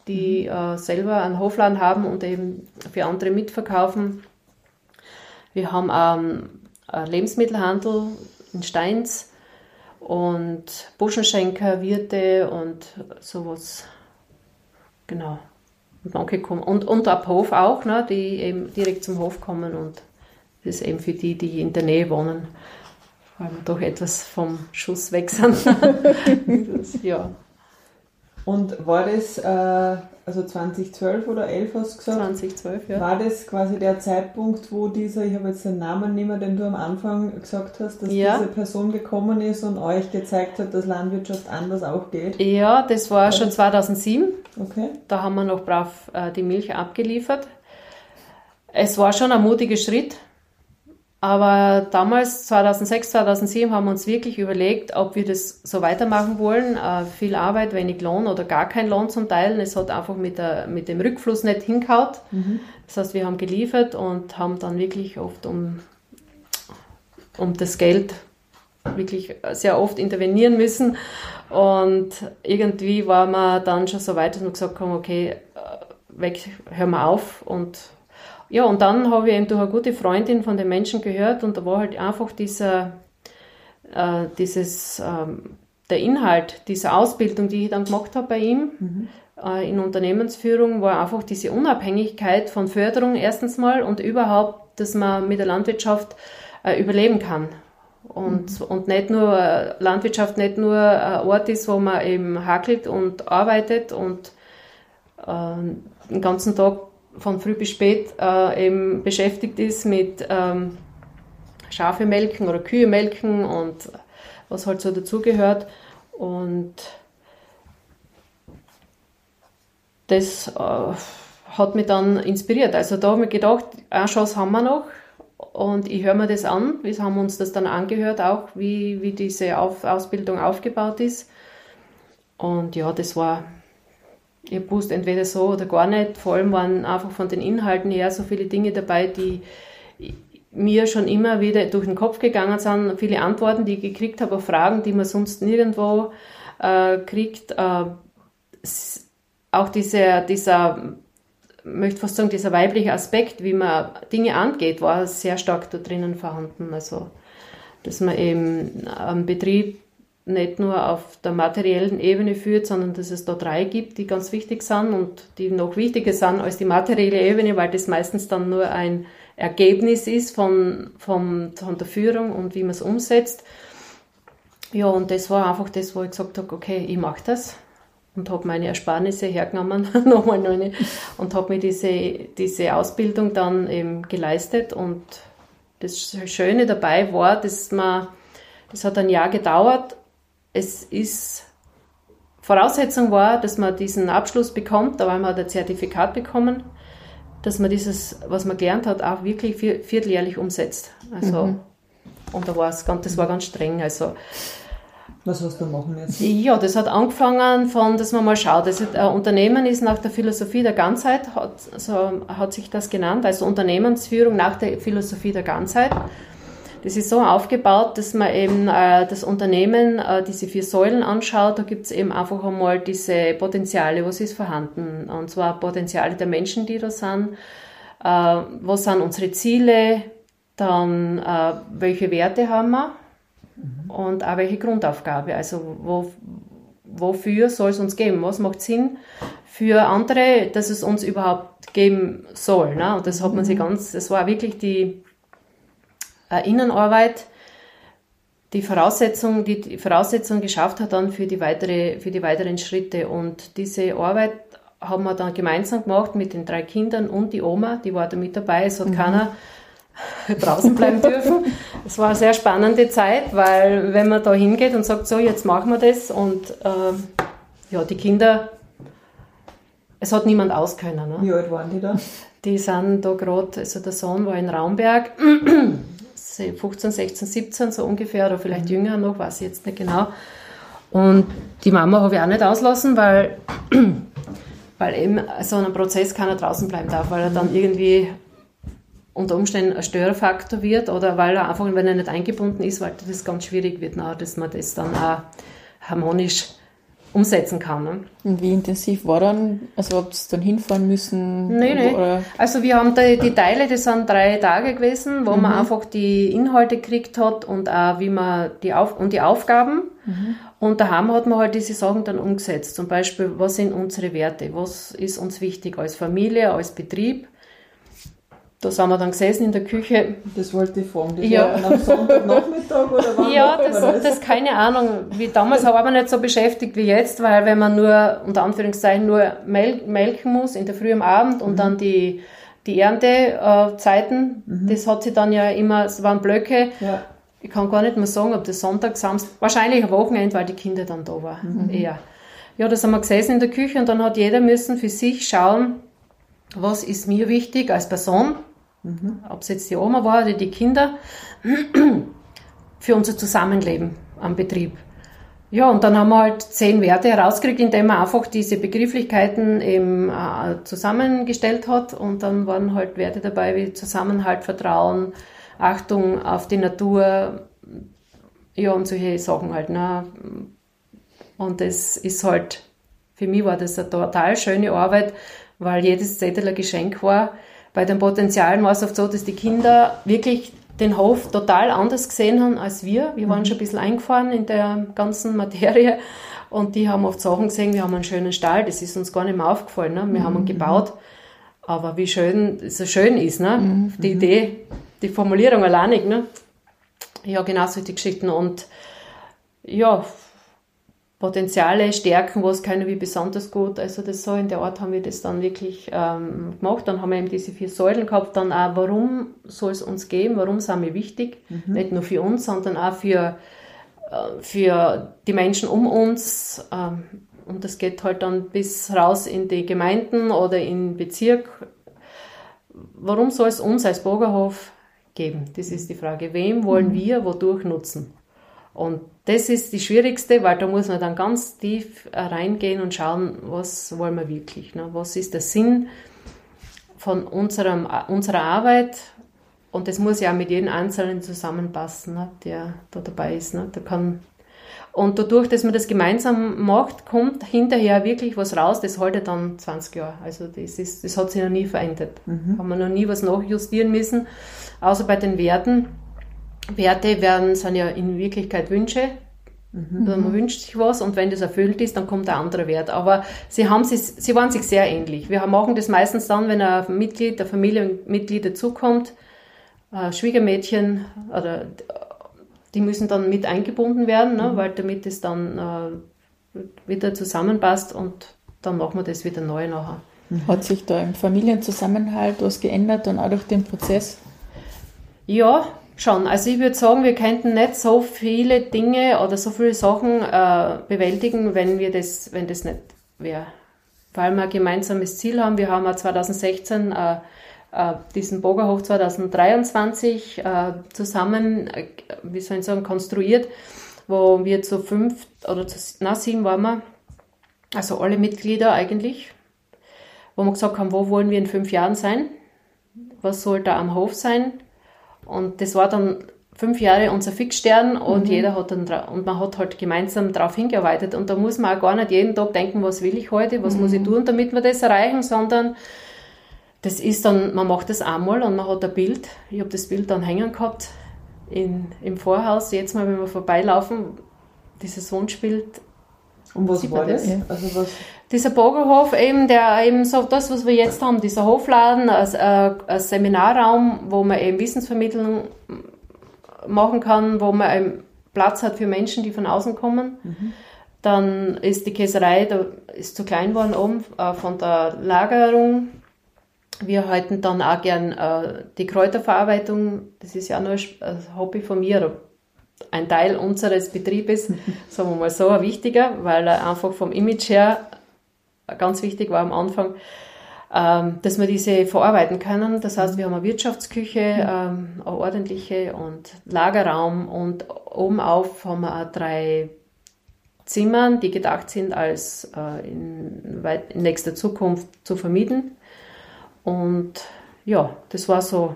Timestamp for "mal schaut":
208.24-208.66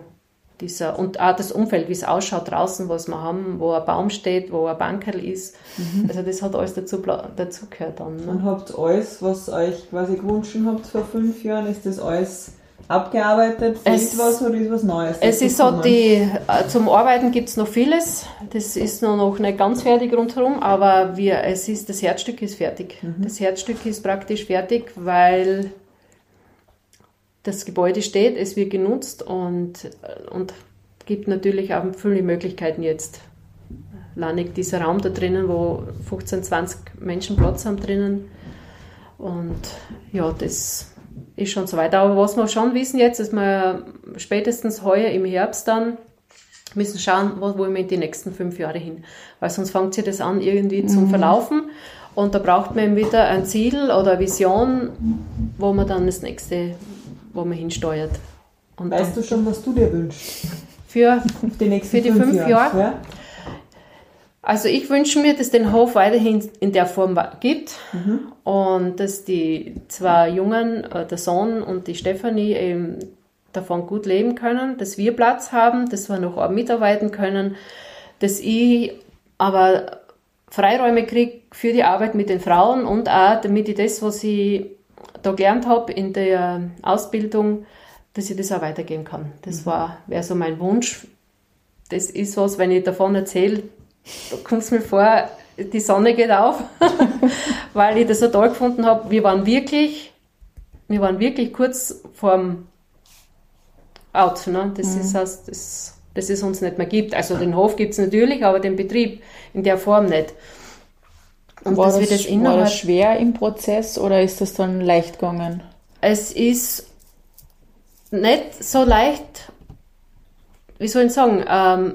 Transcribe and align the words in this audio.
dieser, 0.61 0.99
und 0.99 1.21
auch 1.21 1.37
das 1.37 1.53
Umfeld, 1.53 1.88
wie 1.88 1.92
es 1.92 2.05
ausschaut 2.05 2.51
draußen, 2.51 2.88
was 2.88 3.09
wir 3.09 3.21
haben, 3.21 3.57
wo 3.59 3.73
ein 3.73 3.85
Baum 3.85 4.11
steht, 4.11 4.53
wo 4.53 4.66
ein 4.66 4.79
Bankerl 4.79 5.25
ist. 5.25 5.57
Mhm. 5.77 6.07
Also 6.09 6.23
das 6.23 6.42
hat 6.42 6.55
alles 6.55 6.75
dazu, 6.75 6.99
dazu 7.37 7.66
gehört 7.71 8.01
dann. 8.01 8.16
Ne? 8.16 8.27
Und 8.27 8.44
habt 8.44 8.77
alles, 8.77 9.23
was 9.23 9.49
euch 9.49 9.88
quasi 9.90 10.16
gewünscht 10.16 10.57
habt 10.64 10.87
vor 10.87 11.05
fünf 11.05 11.44
Jahren, 11.44 11.66
ist 11.66 11.87
das 11.87 11.99
alles 11.99 12.53
abgearbeitet? 12.88 13.79
Fehlt 13.79 13.97
es, 13.97 14.18
was 14.18 14.42
oder 14.42 14.55
ist 14.55 14.71
was 14.71 14.83
Neues? 14.83 15.16
Es 15.21 15.42
ist 15.42 15.57
so, 15.57 15.71
die, 15.83 16.14
äh, 16.16 16.66
zum 16.68 16.88
Arbeiten 16.88 17.31
gibt 17.31 17.49
es 17.49 17.57
noch 17.57 17.68
vieles. 17.68 18.27
Das 18.51 18.77
ist 18.77 19.03
noch, 19.03 19.16
noch 19.16 19.38
nicht 19.38 19.59
ganz 19.59 19.83
fertig 19.83 20.14
rundherum, 20.14 20.62
aber 20.62 21.16
wir, 21.16 21.42
es 21.44 21.68
ist, 21.68 21.88
das 21.88 22.03
Herzstück 22.03 22.42
ist 22.42 22.57
fertig. 22.57 22.99
Mhm. 23.03 23.23
Das 23.23 23.38
Herzstück 23.38 23.85
ist 23.87 24.03
praktisch 24.03 24.47
fertig, 24.47 24.92
weil 24.97 25.71
das 27.48 27.64
Gebäude 27.64 28.02
steht, 28.02 28.37
es 28.37 28.56
wird 28.56 28.70
genutzt 28.70 29.22
und, 29.22 29.90
und 30.30 30.52
gibt 31.06 31.26
natürlich 31.26 31.74
auch 31.74 31.84
viele 31.96 32.22
Möglichkeiten 32.22 32.82
jetzt. 32.82 33.20
Lannig 34.14 34.54
dieser 34.54 34.82
Raum 34.82 35.00
da 35.00 35.08
drinnen, 35.08 35.48
wo 35.48 35.84
15, 36.08 36.42
20 36.42 36.80
Menschen 37.00 37.37
Platz 37.37 37.64
haben 37.64 37.78
drinnen. 37.78 38.28
Und 39.16 39.61
ja, 40.12 40.34
das 40.37 40.90
ist 41.37 41.52
schon 41.52 41.66
so 41.66 41.76
weit. 41.76 41.94
Aber 41.94 42.16
was 42.16 42.37
wir 42.37 42.48
schon 42.48 42.74
wissen 42.74 42.98
jetzt, 42.98 43.20
dass 43.20 43.32
wir 43.32 43.87
spätestens 44.16 44.82
heuer 44.82 45.11
im 45.11 45.24
Herbst 45.24 45.68
dann 45.68 45.98
müssen 46.74 46.98
schauen, 46.98 47.32
wo 47.38 47.56
wollen 47.56 47.72
wir 47.72 47.80
in 47.80 47.88
die 47.88 47.96
nächsten 47.96 48.32
fünf 48.32 48.58
Jahre 48.58 48.78
hin. 48.78 49.04
Weil 49.40 49.50
sonst 49.50 49.70
fängt 49.70 49.94
sich 49.94 50.04
das 50.04 50.20
an 50.20 50.40
irgendwie 50.40 50.82
mhm. 50.82 50.88
zum 50.88 51.08
Verlaufen. 51.08 51.70
Und 52.14 52.34
da 52.34 52.40
braucht 52.40 52.74
man 52.74 52.96
wieder 52.96 53.28
ein 53.28 53.46
Ziel 53.46 53.84
oder 53.84 54.12
eine 54.12 54.20
Vision, 54.20 54.90
wo 55.56 55.72
man 55.72 55.87
dann 55.87 56.06
das 56.06 56.20
nächste 56.22 56.74
wo 57.38 57.44
man 57.44 57.57
hinsteuert. 57.57 58.11
Und 58.77 58.90
weißt 58.90 59.16
du 59.16 59.22
schon, 59.22 59.46
was 59.46 59.62
du 59.62 59.72
dir 59.72 59.92
wünschst? 59.92 60.46
Für 60.88 61.22
die, 61.61 61.66
nächsten 61.66 61.96
für 61.96 62.03
die 62.03 62.11
fünf, 62.11 62.24
fünf 62.24 62.48
Jahre? 62.48 62.79
Ja? 62.79 62.94
Also 64.42 64.68
ich 64.68 64.88
wünsche 64.88 65.20
mir, 65.20 65.37
dass 65.37 65.51
den 65.51 65.72
Hof 65.72 65.94
weiterhin 65.94 66.48
in 66.61 66.72
der 66.72 66.87
Form 66.87 67.18
gibt 67.40 67.77
mhm. 67.92 68.33
und 68.44 68.98
dass 68.98 69.24
die 69.24 69.74
zwei 69.88 70.31
Jungen, 70.31 70.85
äh, 70.85 71.07
der 71.07 71.18
Sohn 71.18 71.62
und 71.62 71.87
die 71.87 71.94
Stefanie, 71.94 72.55
eben 72.55 72.98
davon 73.53 73.87
gut 73.87 74.07
leben 74.07 74.35
können, 74.35 74.79
dass 74.79 74.98
wir 74.98 75.14
Platz 75.14 75.53
haben, 75.53 75.88
dass 75.88 76.09
wir 76.09 76.18
noch 76.18 76.48
mitarbeiten 76.51 77.11
können, 77.11 77.57
dass 78.20 78.40
ich 78.40 78.92
aber 79.37 80.01
Freiräume 80.51 81.05
kriege 81.05 81.40
für 81.53 81.72
die 81.72 81.85
Arbeit 81.85 82.14
mit 82.14 82.29
den 82.29 82.40
Frauen 82.40 82.87
und 82.87 83.09
auch, 83.09 83.40
damit 83.40 83.68
ich 83.68 83.77
das, 83.77 84.03
was 84.03 84.24
ich 84.24 84.77
da 85.28 85.36
gelernt 85.36 85.66
habe 85.66 85.92
in 85.92 86.12
der 86.12 86.70
Ausbildung, 86.82 87.66
dass 88.14 88.30
ich 88.30 88.36
das 88.36 88.52
auch 88.52 88.62
weitergeben 88.62 89.04
kann. 89.04 89.32
Das 89.42 89.60
mhm. 89.60 89.66
war, 89.66 89.98
wäre 90.06 90.22
so 90.22 90.34
mein 90.34 90.58
Wunsch. 90.58 91.06
Das 91.90 92.10
ist 92.10 92.36
was, 92.36 92.58
wenn 92.58 92.70
ich 92.70 92.84
davon 92.84 93.14
erzähle, 93.14 93.62
da 94.30 94.36
kommt 94.42 94.62
es 94.62 94.70
mir 94.70 94.80
vor, 94.80 95.28
die 95.56 95.80
Sonne 95.80 96.14
geht 96.14 96.30
auf, 96.30 96.62
weil 97.72 97.98
ich 97.98 98.06
das 98.06 98.20
so 98.20 98.28
toll 98.28 98.50
gefunden 98.50 98.86
habe. 98.86 99.10
Wir 99.10 99.22
waren 99.24 99.44
wirklich, 99.44 100.12
wir 100.88 101.00
waren 101.00 101.18
wirklich 101.18 101.52
kurz 101.52 102.02
vorm 102.14 102.68
Out. 104.12 104.46
Ne? 104.46 104.72
Das 104.76 104.94
mhm. 104.94 105.00
ist 105.00 105.14
heißt, 105.14 105.48
das, 105.48 105.98
dass 106.14 106.30
es 106.30 106.42
uns 106.42 106.60
nicht 106.60 106.78
mehr 106.78 106.86
gibt. 106.86 107.14
Also 107.14 107.36
den 107.36 107.54
Hof 107.56 107.76
gibt 107.76 107.92
es 107.92 107.98
natürlich, 107.98 108.44
aber 108.44 108.60
den 108.60 108.76
Betrieb 108.76 109.22
in 109.54 109.62
der 109.62 109.78
Form 109.78 110.06
nicht. 110.06 110.34
Und 111.68 111.76
war, 111.76 111.87
das, 111.87 112.09
das 112.09 112.28
war 112.28 112.57
das 112.57 112.74
schwer 112.74 113.18
im 113.18 113.35
Prozess 113.35 113.98
oder 113.98 114.22
ist 114.22 114.40
das 114.40 114.54
dann 114.54 114.81
leicht 114.81 115.14
gegangen? 115.14 115.62
Es 116.00 116.33
ist 116.33 116.87
nicht 118.11 118.62
so 118.62 118.85
leicht, 118.85 119.52
wie 120.78 120.88
soll 120.88 121.04
ich 121.04 121.12
sagen, 121.12 121.44
ähm, 121.48 121.94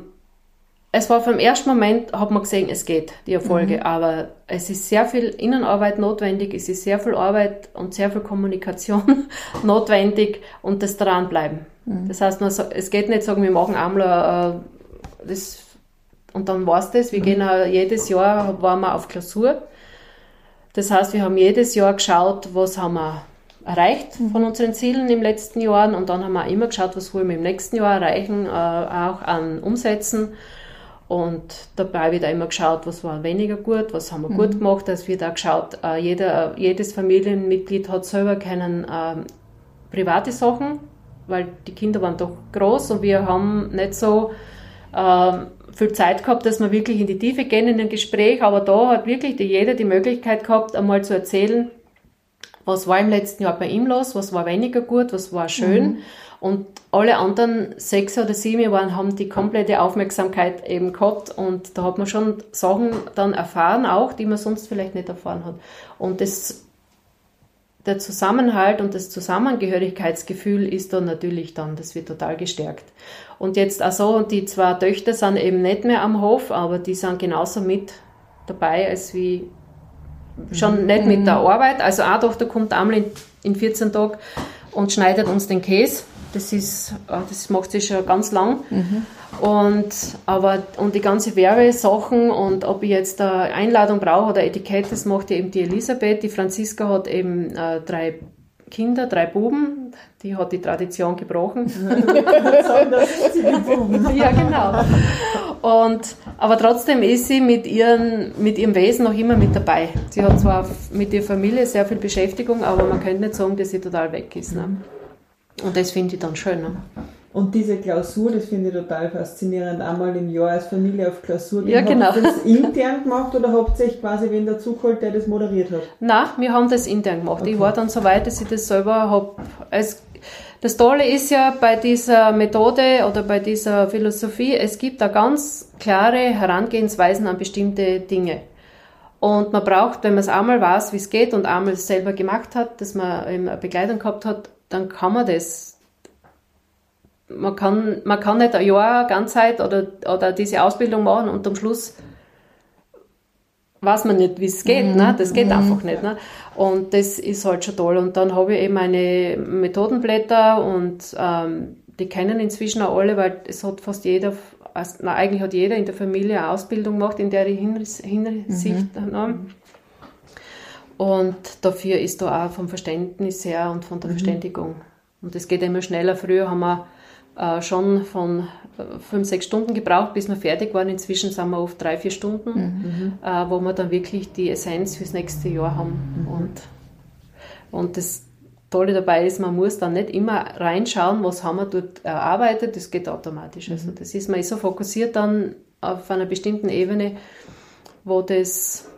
es 0.95 1.09
war 1.09 1.21
vom 1.21 1.39
ersten 1.39 1.69
Moment, 1.69 2.13
hat 2.13 2.29
man 2.29 2.43
gesehen, 2.43 2.69
es 2.69 2.85
geht, 2.85 3.13
die 3.25 3.33
Erfolge, 3.33 3.77
mhm. 3.77 3.81
aber 3.81 4.27
es 4.45 4.69
ist 4.69 4.89
sehr 4.89 5.07
viel 5.07 5.23
Innenarbeit 5.23 5.97
notwendig, 5.97 6.53
es 6.53 6.69
ist 6.69 6.83
sehr 6.83 6.99
viel 6.99 7.15
Arbeit 7.15 7.69
und 7.73 7.95
sehr 7.95 8.11
viel 8.11 8.21
Kommunikation 8.21 9.27
notwendig 9.63 10.41
und 10.61 10.83
das 10.83 10.97
dranbleiben. 10.97 11.65
Mhm. 11.85 12.07
Das 12.07 12.21
heißt, 12.21 12.41
man, 12.41 12.49
es 12.49 12.91
geht 12.91 13.09
nicht 13.09 13.23
sagen, 13.23 13.41
wir 13.41 13.49
machen 13.49 13.73
einmal 13.73 14.61
äh, 15.23 15.27
das 15.27 15.62
und 16.33 16.49
dann 16.49 16.65
war 16.65 16.79
es 16.79 16.91
das. 16.91 17.11
Wir 17.11 17.21
gehen 17.21 17.41
auch 17.41 17.65
jedes 17.65 18.09
Jahr, 18.09 18.61
waren 18.61 18.81
wir 18.81 18.95
auf 18.95 19.07
Klausur. 19.07 19.61
Das 20.73 20.89
heißt, 20.89 21.13
wir 21.13 21.21
haben 21.21 21.37
jedes 21.37 21.75
Jahr 21.75 21.93
geschaut, 21.93 22.49
was 22.53 22.77
haben 22.77 22.95
wir 22.95 23.21
erreicht 23.65 24.19
mhm. 24.19 24.31
von 24.31 24.43
unseren 24.43 24.73
Zielen 24.73 25.09
im 25.09 25.21
letzten 25.21 25.61
Jahr 25.61 25.95
und 25.95 26.09
dann 26.09 26.23
haben 26.23 26.33
wir 26.33 26.47
immer 26.47 26.67
geschaut, 26.67 26.95
was 26.95 27.13
wollen 27.13 27.29
wir 27.29 27.35
im 27.35 27.43
nächsten 27.43 27.77
Jahr 27.77 28.01
erreichen, 28.01 28.45
äh, 28.45 28.49
auch 28.49 29.21
an 29.21 29.59
Umsätzen. 29.59 30.33
Und 31.07 31.67
dabei 31.75 32.11
wird 32.11 32.25
auch 32.25 32.31
immer 32.31 32.47
geschaut, 32.47 32.87
was 32.87 33.03
war 33.03 33.21
weniger 33.23 33.55
gut, 33.55 33.93
was 33.93 34.11
haben 34.11 34.23
wir 34.23 34.29
mhm. 34.29 34.37
gut 34.37 34.51
gemacht. 34.51 34.89
Es 34.89 35.07
wird 35.07 35.23
auch 35.23 35.33
geschaut, 35.33 35.77
äh, 35.83 35.97
jeder, 35.97 36.57
jedes 36.57 36.93
Familienmitglied 36.93 37.87
hat 37.89 38.05
selber 38.05 38.35
keinen 38.35 38.83
äh, 38.85 39.15
private 39.91 40.31
Sachen, 40.31 40.79
weil 41.27 41.49
die 41.67 41.75
Kinder 41.75 42.01
waren 42.01 42.17
doch 42.17 42.31
groß 42.51 42.91
und 42.91 43.01
wir 43.03 43.27
haben 43.27 43.69
nicht 43.69 43.93
so 43.93 44.31
äh, 44.93 45.33
viel 45.75 45.93
Zeit 45.93 46.23
gehabt, 46.23 46.45
dass 46.45 46.59
wir 46.59 46.71
wirklich 46.71 46.99
in 46.99 47.07
die 47.07 47.19
Tiefe 47.19 47.45
gehen 47.45 47.67
in 47.67 47.77
dem 47.77 47.89
Gespräch, 47.89 48.43
aber 48.43 48.61
da 48.61 48.89
hat 48.89 49.05
wirklich 49.05 49.39
jeder 49.39 49.73
die 49.73 49.85
Möglichkeit 49.85 50.43
gehabt, 50.43 50.75
einmal 50.75 51.03
zu 51.03 51.13
erzählen, 51.13 51.71
was 52.65 52.87
war 52.87 52.99
im 52.99 53.09
letzten 53.09 53.43
Jahr 53.43 53.57
bei 53.57 53.67
ihm 53.67 53.87
los, 53.87 54.15
was 54.15 54.31
war 54.33 54.45
weniger 54.45 54.81
gut, 54.81 55.13
was 55.13 55.33
war 55.33 55.49
schön. 55.49 55.83
Mhm. 55.83 55.97
Und 56.39 56.65
alle 56.91 57.17
anderen 57.17 57.73
sechs 57.77 58.17
oder 58.17 58.33
sieben 58.33 58.69
waren, 58.71 58.97
haben 58.97 59.15
die 59.15 59.29
komplette 59.29 59.81
Aufmerksamkeit 59.81 60.67
eben 60.67 60.91
gehabt 60.91 61.29
und 61.37 61.77
da 61.77 61.83
hat 61.83 61.97
man 61.97 62.05
schon 62.05 62.43
Sachen 62.51 62.91
dann 63.15 63.33
erfahren, 63.33 63.85
auch 63.85 64.11
die 64.11 64.25
man 64.25 64.37
sonst 64.37 64.67
vielleicht 64.67 64.93
nicht 64.93 65.07
erfahren 65.07 65.45
hat. 65.45 65.55
Und 65.99 66.19
das, 66.19 66.65
der 67.85 67.99
Zusammenhalt 67.99 68.79
und 68.79 68.93
das 68.93 69.09
Zusammengehörigkeitsgefühl 69.09 70.71
ist 70.71 70.93
dann 70.93 71.05
natürlich 71.05 71.53
dann, 71.53 71.75
das 71.75 71.95
wird 71.95 72.07
total 72.07 72.37
gestärkt. 72.37 72.85
Und 73.39 73.57
jetzt 73.57 73.81
also 73.81 74.21
die 74.21 74.45
zwei 74.45 74.73
Töchter 74.75 75.13
sind 75.13 75.35
eben 75.37 75.61
nicht 75.61 75.83
mehr 75.83 76.01
am 76.01 76.21
Hof, 76.21 76.51
aber 76.51 76.79
die 76.79 76.95
sind 76.95 77.19
genauso 77.19 77.59
mit 77.59 77.93
dabei, 78.47 78.87
als 78.87 79.13
wie 79.13 79.49
schon 80.53 80.81
mhm. 80.81 80.85
nicht 80.85 81.05
mit 81.05 81.27
der 81.27 81.37
Arbeit. 81.37 81.81
Also 81.81 82.03
eine 82.03 82.19
Tochter 82.19 82.45
kommt 82.45 82.71
einmal 82.73 82.97
in, 82.97 83.05
in 83.43 83.55
14 83.55 83.91
Tagen 83.91 84.17
und 84.71 84.91
schneidet 84.91 85.27
uns 85.27 85.47
den 85.47 85.61
Käse. 85.61 86.03
Das 86.33 86.51
ist, 86.51 86.91
äh, 87.07 87.17
das 87.29 87.49
macht 87.49 87.71
sie 87.71 87.81
schon 87.81 88.05
ganz 88.05 88.31
lang. 88.31 88.59
Mhm. 88.69 89.05
Und, 89.41 89.93
aber, 90.25 90.63
und 90.77 90.95
die 90.95 91.01
ganze 91.01 91.35
Werbesachen 91.35 92.29
und 92.29 92.65
ob 92.65 92.83
ich 92.83 92.89
jetzt 92.89 93.19
eine 93.21 93.53
Einladung 93.53 93.99
brauche 93.99 94.31
oder 94.31 94.43
Etikett, 94.43 94.91
das 94.91 95.05
macht 95.05 95.31
eben 95.31 95.51
die 95.51 95.61
Elisabeth. 95.61 96.23
Die 96.23 96.29
Franziska 96.29 96.87
hat 96.89 97.07
eben 97.07 97.55
äh, 97.55 97.81
drei 97.81 98.19
Kinder, 98.69 99.07
drei 99.07 99.27
Buben. 99.27 99.91
Die 100.23 100.35
hat 100.35 100.51
die 100.51 100.61
Tradition 100.61 101.15
gebrochen. 101.15 101.71
ja, 104.15 104.31
genau. 104.31 104.83
Und, 105.61 106.15
aber 106.37 106.57
trotzdem 106.57 107.03
ist 107.03 107.27
sie 107.27 107.39
mit, 107.39 107.67
ihren, 107.67 108.31
mit 108.41 108.57
ihrem 108.57 108.73
Wesen 108.75 109.05
noch 109.05 109.17
immer 109.17 109.37
mit 109.37 109.55
dabei. 109.55 109.89
Sie 110.09 110.23
hat 110.23 110.39
zwar 110.39 110.67
mit 110.91 111.13
ihrer 111.13 111.23
Familie 111.23 111.65
sehr 111.65 111.85
viel 111.85 111.97
Beschäftigung, 111.97 112.63
aber 112.63 112.83
man 112.85 112.99
könnte 113.01 113.21
nicht 113.21 113.35
sagen, 113.35 113.55
dass 113.55 113.69
sie 113.69 113.79
total 113.79 114.11
weg 114.11 114.35
ist. 114.35 114.55
Ne? 114.55 114.77
Und 115.61 115.77
das 115.77 115.91
finde 115.91 116.15
ich 116.15 116.19
dann 116.19 116.35
schön. 116.35 116.65
Und 117.33 117.55
diese 117.55 117.77
Klausur, 117.77 118.31
das 118.31 118.45
finde 118.45 118.69
ich 118.69 118.75
total 118.75 119.09
faszinierend, 119.09 119.81
einmal 119.81 120.15
im 120.15 120.29
Jahr 120.29 120.51
als 120.51 120.67
Familie 120.67 121.07
auf 121.09 121.23
Klausur. 121.23 121.67
Ja, 121.67 121.81
genau. 121.81 122.07
Habt 122.07 122.17
ihr 122.17 122.23
das 122.23 122.43
intern 122.43 123.03
gemacht 123.03 123.33
oder 123.33 123.51
habt 123.51 123.79
ihr 123.79 123.87
quasi 123.99 124.29
wen 124.29 124.45
dazugeholt, 124.45 125.01
der 125.01 125.11
das 125.11 125.25
moderiert 125.25 125.71
hat? 125.71 125.81
Nein, 125.99 126.27
wir 126.37 126.53
haben 126.53 126.69
das 126.69 126.85
intern 126.85 127.21
gemacht. 127.21 127.41
Okay. 127.41 127.53
Ich 127.53 127.59
war 127.59 127.73
dann 127.73 127.89
so 127.89 128.03
weit, 128.03 128.27
dass 128.27 128.39
ich 128.39 128.47
das 128.47 128.67
selber 128.67 129.09
habe. 129.09 129.35
Das 130.61 130.77
Tolle 130.77 131.07
ist 131.07 131.31
ja 131.31 131.55
bei 131.59 131.75
dieser 131.75 132.31
Methode 132.31 133.05
oder 133.09 133.23
bei 133.23 133.39
dieser 133.39 133.89
Philosophie, 133.89 134.55
es 134.55 134.77
gibt 134.77 135.01
da 135.01 135.07
ganz 135.07 135.71
klare 135.79 136.17
Herangehensweisen 136.17 137.27
an 137.27 137.37
bestimmte 137.37 137.99
Dinge. 137.99 138.41
Und 139.19 139.51
man 139.51 139.63
braucht, 139.63 140.03
wenn 140.03 140.13
man 140.13 140.19
es 140.19 140.29
einmal 140.29 140.61
weiß, 140.61 140.93
wie 140.93 140.97
es 140.97 141.09
geht 141.09 141.33
und 141.33 141.45
einmal 141.45 141.75
selber 141.77 142.13
gemacht 142.13 142.55
hat, 142.55 142.79
dass 142.79 142.93
man 142.93 143.25
eine 143.25 143.57
Begleitung 143.57 143.99
gehabt 143.99 144.23
hat, 144.25 144.49
dann 144.73 144.89
kann 144.89 145.13
man 145.13 145.25
das. 145.25 145.79
Man 147.29 147.55
kann, 147.55 148.01
man 148.03 148.19
kann 148.19 148.37
nicht 148.37 148.53
ein 148.53 148.65
Jahr 148.65 149.07
Ganzzeit 149.07 149.61
oder, 149.61 149.87
oder 150.05 150.31
diese 150.33 150.61
Ausbildung 150.61 151.03
machen 151.03 151.29
und 151.29 151.47
am 151.47 151.55
Schluss 151.55 151.95
weiß 153.81 154.05
man 154.05 154.17
nicht, 154.17 154.39
wie 154.39 154.45
es 154.45 154.63
geht. 154.63 154.85
Mhm. 154.85 154.95
Ne? 154.95 155.15
Das 155.17 155.33
geht 155.33 155.47
mhm. 155.47 155.53
einfach 155.53 155.83
nicht. 155.83 156.03
Ne? 156.03 156.17
Und 156.55 156.93
das 156.93 157.19
ist 157.19 157.45
halt 157.45 157.65
schon 157.65 157.75
toll. 157.75 157.97
Und 157.97 158.17
dann 158.17 158.35
habe 158.35 158.55
ich 158.55 158.61
eben 158.61 158.73
meine 158.73 159.37
Methodenblätter 159.37 160.63
und 160.63 161.15
ähm, 161.17 161.77
die 161.99 162.07
kennen 162.07 162.39
inzwischen 162.39 162.81
auch 162.81 162.97
alle, 162.97 163.17
weil 163.17 163.41
es 163.47 163.63
hat 163.63 163.81
fast 163.81 164.05
jeder, 164.05 164.33
also, 164.73 164.97
na, 165.01 165.15
eigentlich 165.15 165.41
hat 165.41 165.53
jeder 165.53 165.75
in 165.75 165.85
der 165.85 165.93
Familie 165.93 166.39
eine 166.39 166.49
Ausbildung 166.49 166.99
gemacht, 166.99 167.19
in 167.19 167.29
der 167.29 167.45
Hinsicht. 167.45 168.95
Mhm. 168.95 169.11
Ne? 169.11 169.39
Und 170.97 171.35
dafür 171.61 171.99
ist 171.99 172.21
da 172.21 172.45
auch 172.45 172.51
vom 172.51 172.69
Verständnis 172.69 173.43
her 173.45 173.71
und 173.71 173.85
von 173.85 173.99
der 173.99 174.09
mhm. 174.09 174.13
Verständigung. 174.13 174.75
Und 175.21 175.35
es 175.35 175.47
geht 175.47 175.63
immer 175.63 175.81
schneller. 175.81 176.15
Früher 176.15 176.49
haben 176.49 176.59
wir 176.59 176.85
äh, 177.35 177.61
schon 177.61 178.03
von 178.05 178.47
äh, 178.77 178.99
fünf, 178.99 179.27
sechs 179.27 179.45
Stunden 179.45 179.73
gebraucht, 179.73 180.13
bis 180.13 180.27
wir 180.27 180.35
fertig 180.35 180.73
waren. 180.73 180.89
Inzwischen 180.89 181.31
sind 181.31 181.49
wir 181.49 181.59
oft 181.59 181.81
drei, 181.81 181.97
vier 181.97 182.11
Stunden, 182.11 182.51
mhm. 182.51 183.13
äh, 183.23 183.49
wo 183.49 183.59
wir 183.59 183.73
dann 183.73 183.89
wirklich 183.89 184.31
die 184.33 184.49
Essenz 184.49 184.97
fürs 184.97 185.13
nächste 185.13 185.49
Jahr 185.49 185.75
haben. 185.75 186.15
Mhm. 186.15 186.27
Und, 186.27 186.61
und 187.71 187.97
das 187.97 188.23
Tolle 188.69 188.93
dabei 188.93 189.25
ist, 189.25 189.39
man 189.39 189.55
muss 189.55 189.77
dann 189.77 189.93
nicht 189.93 190.09
immer 190.09 190.59
reinschauen, 190.59 191.23
was 191.23 191.43
haben 191.43 191.57
wir 191.57 191.65
dort 191.65 192.03
erarbeitet, 192.03 192.75
das 192.75 192.91
geht 192.91 193.07
automatisch. 193.07 193.71
Also 193.71 193.91
mhm. 193.91 193.95
das 193.95 194.13
ist, 194.13 194.29
man 194.29 194.39
ist 194.39 194.49
so 194.49 194.57
fokussiert 194.57 195.15
dann 195.15 195.55
auf 195.79 196.09
einer 196.09 196.25
bestimmten 196.25 196.69
Ebene, 196.69 197.17
wo 198.03 198.21
das 198.21 198.89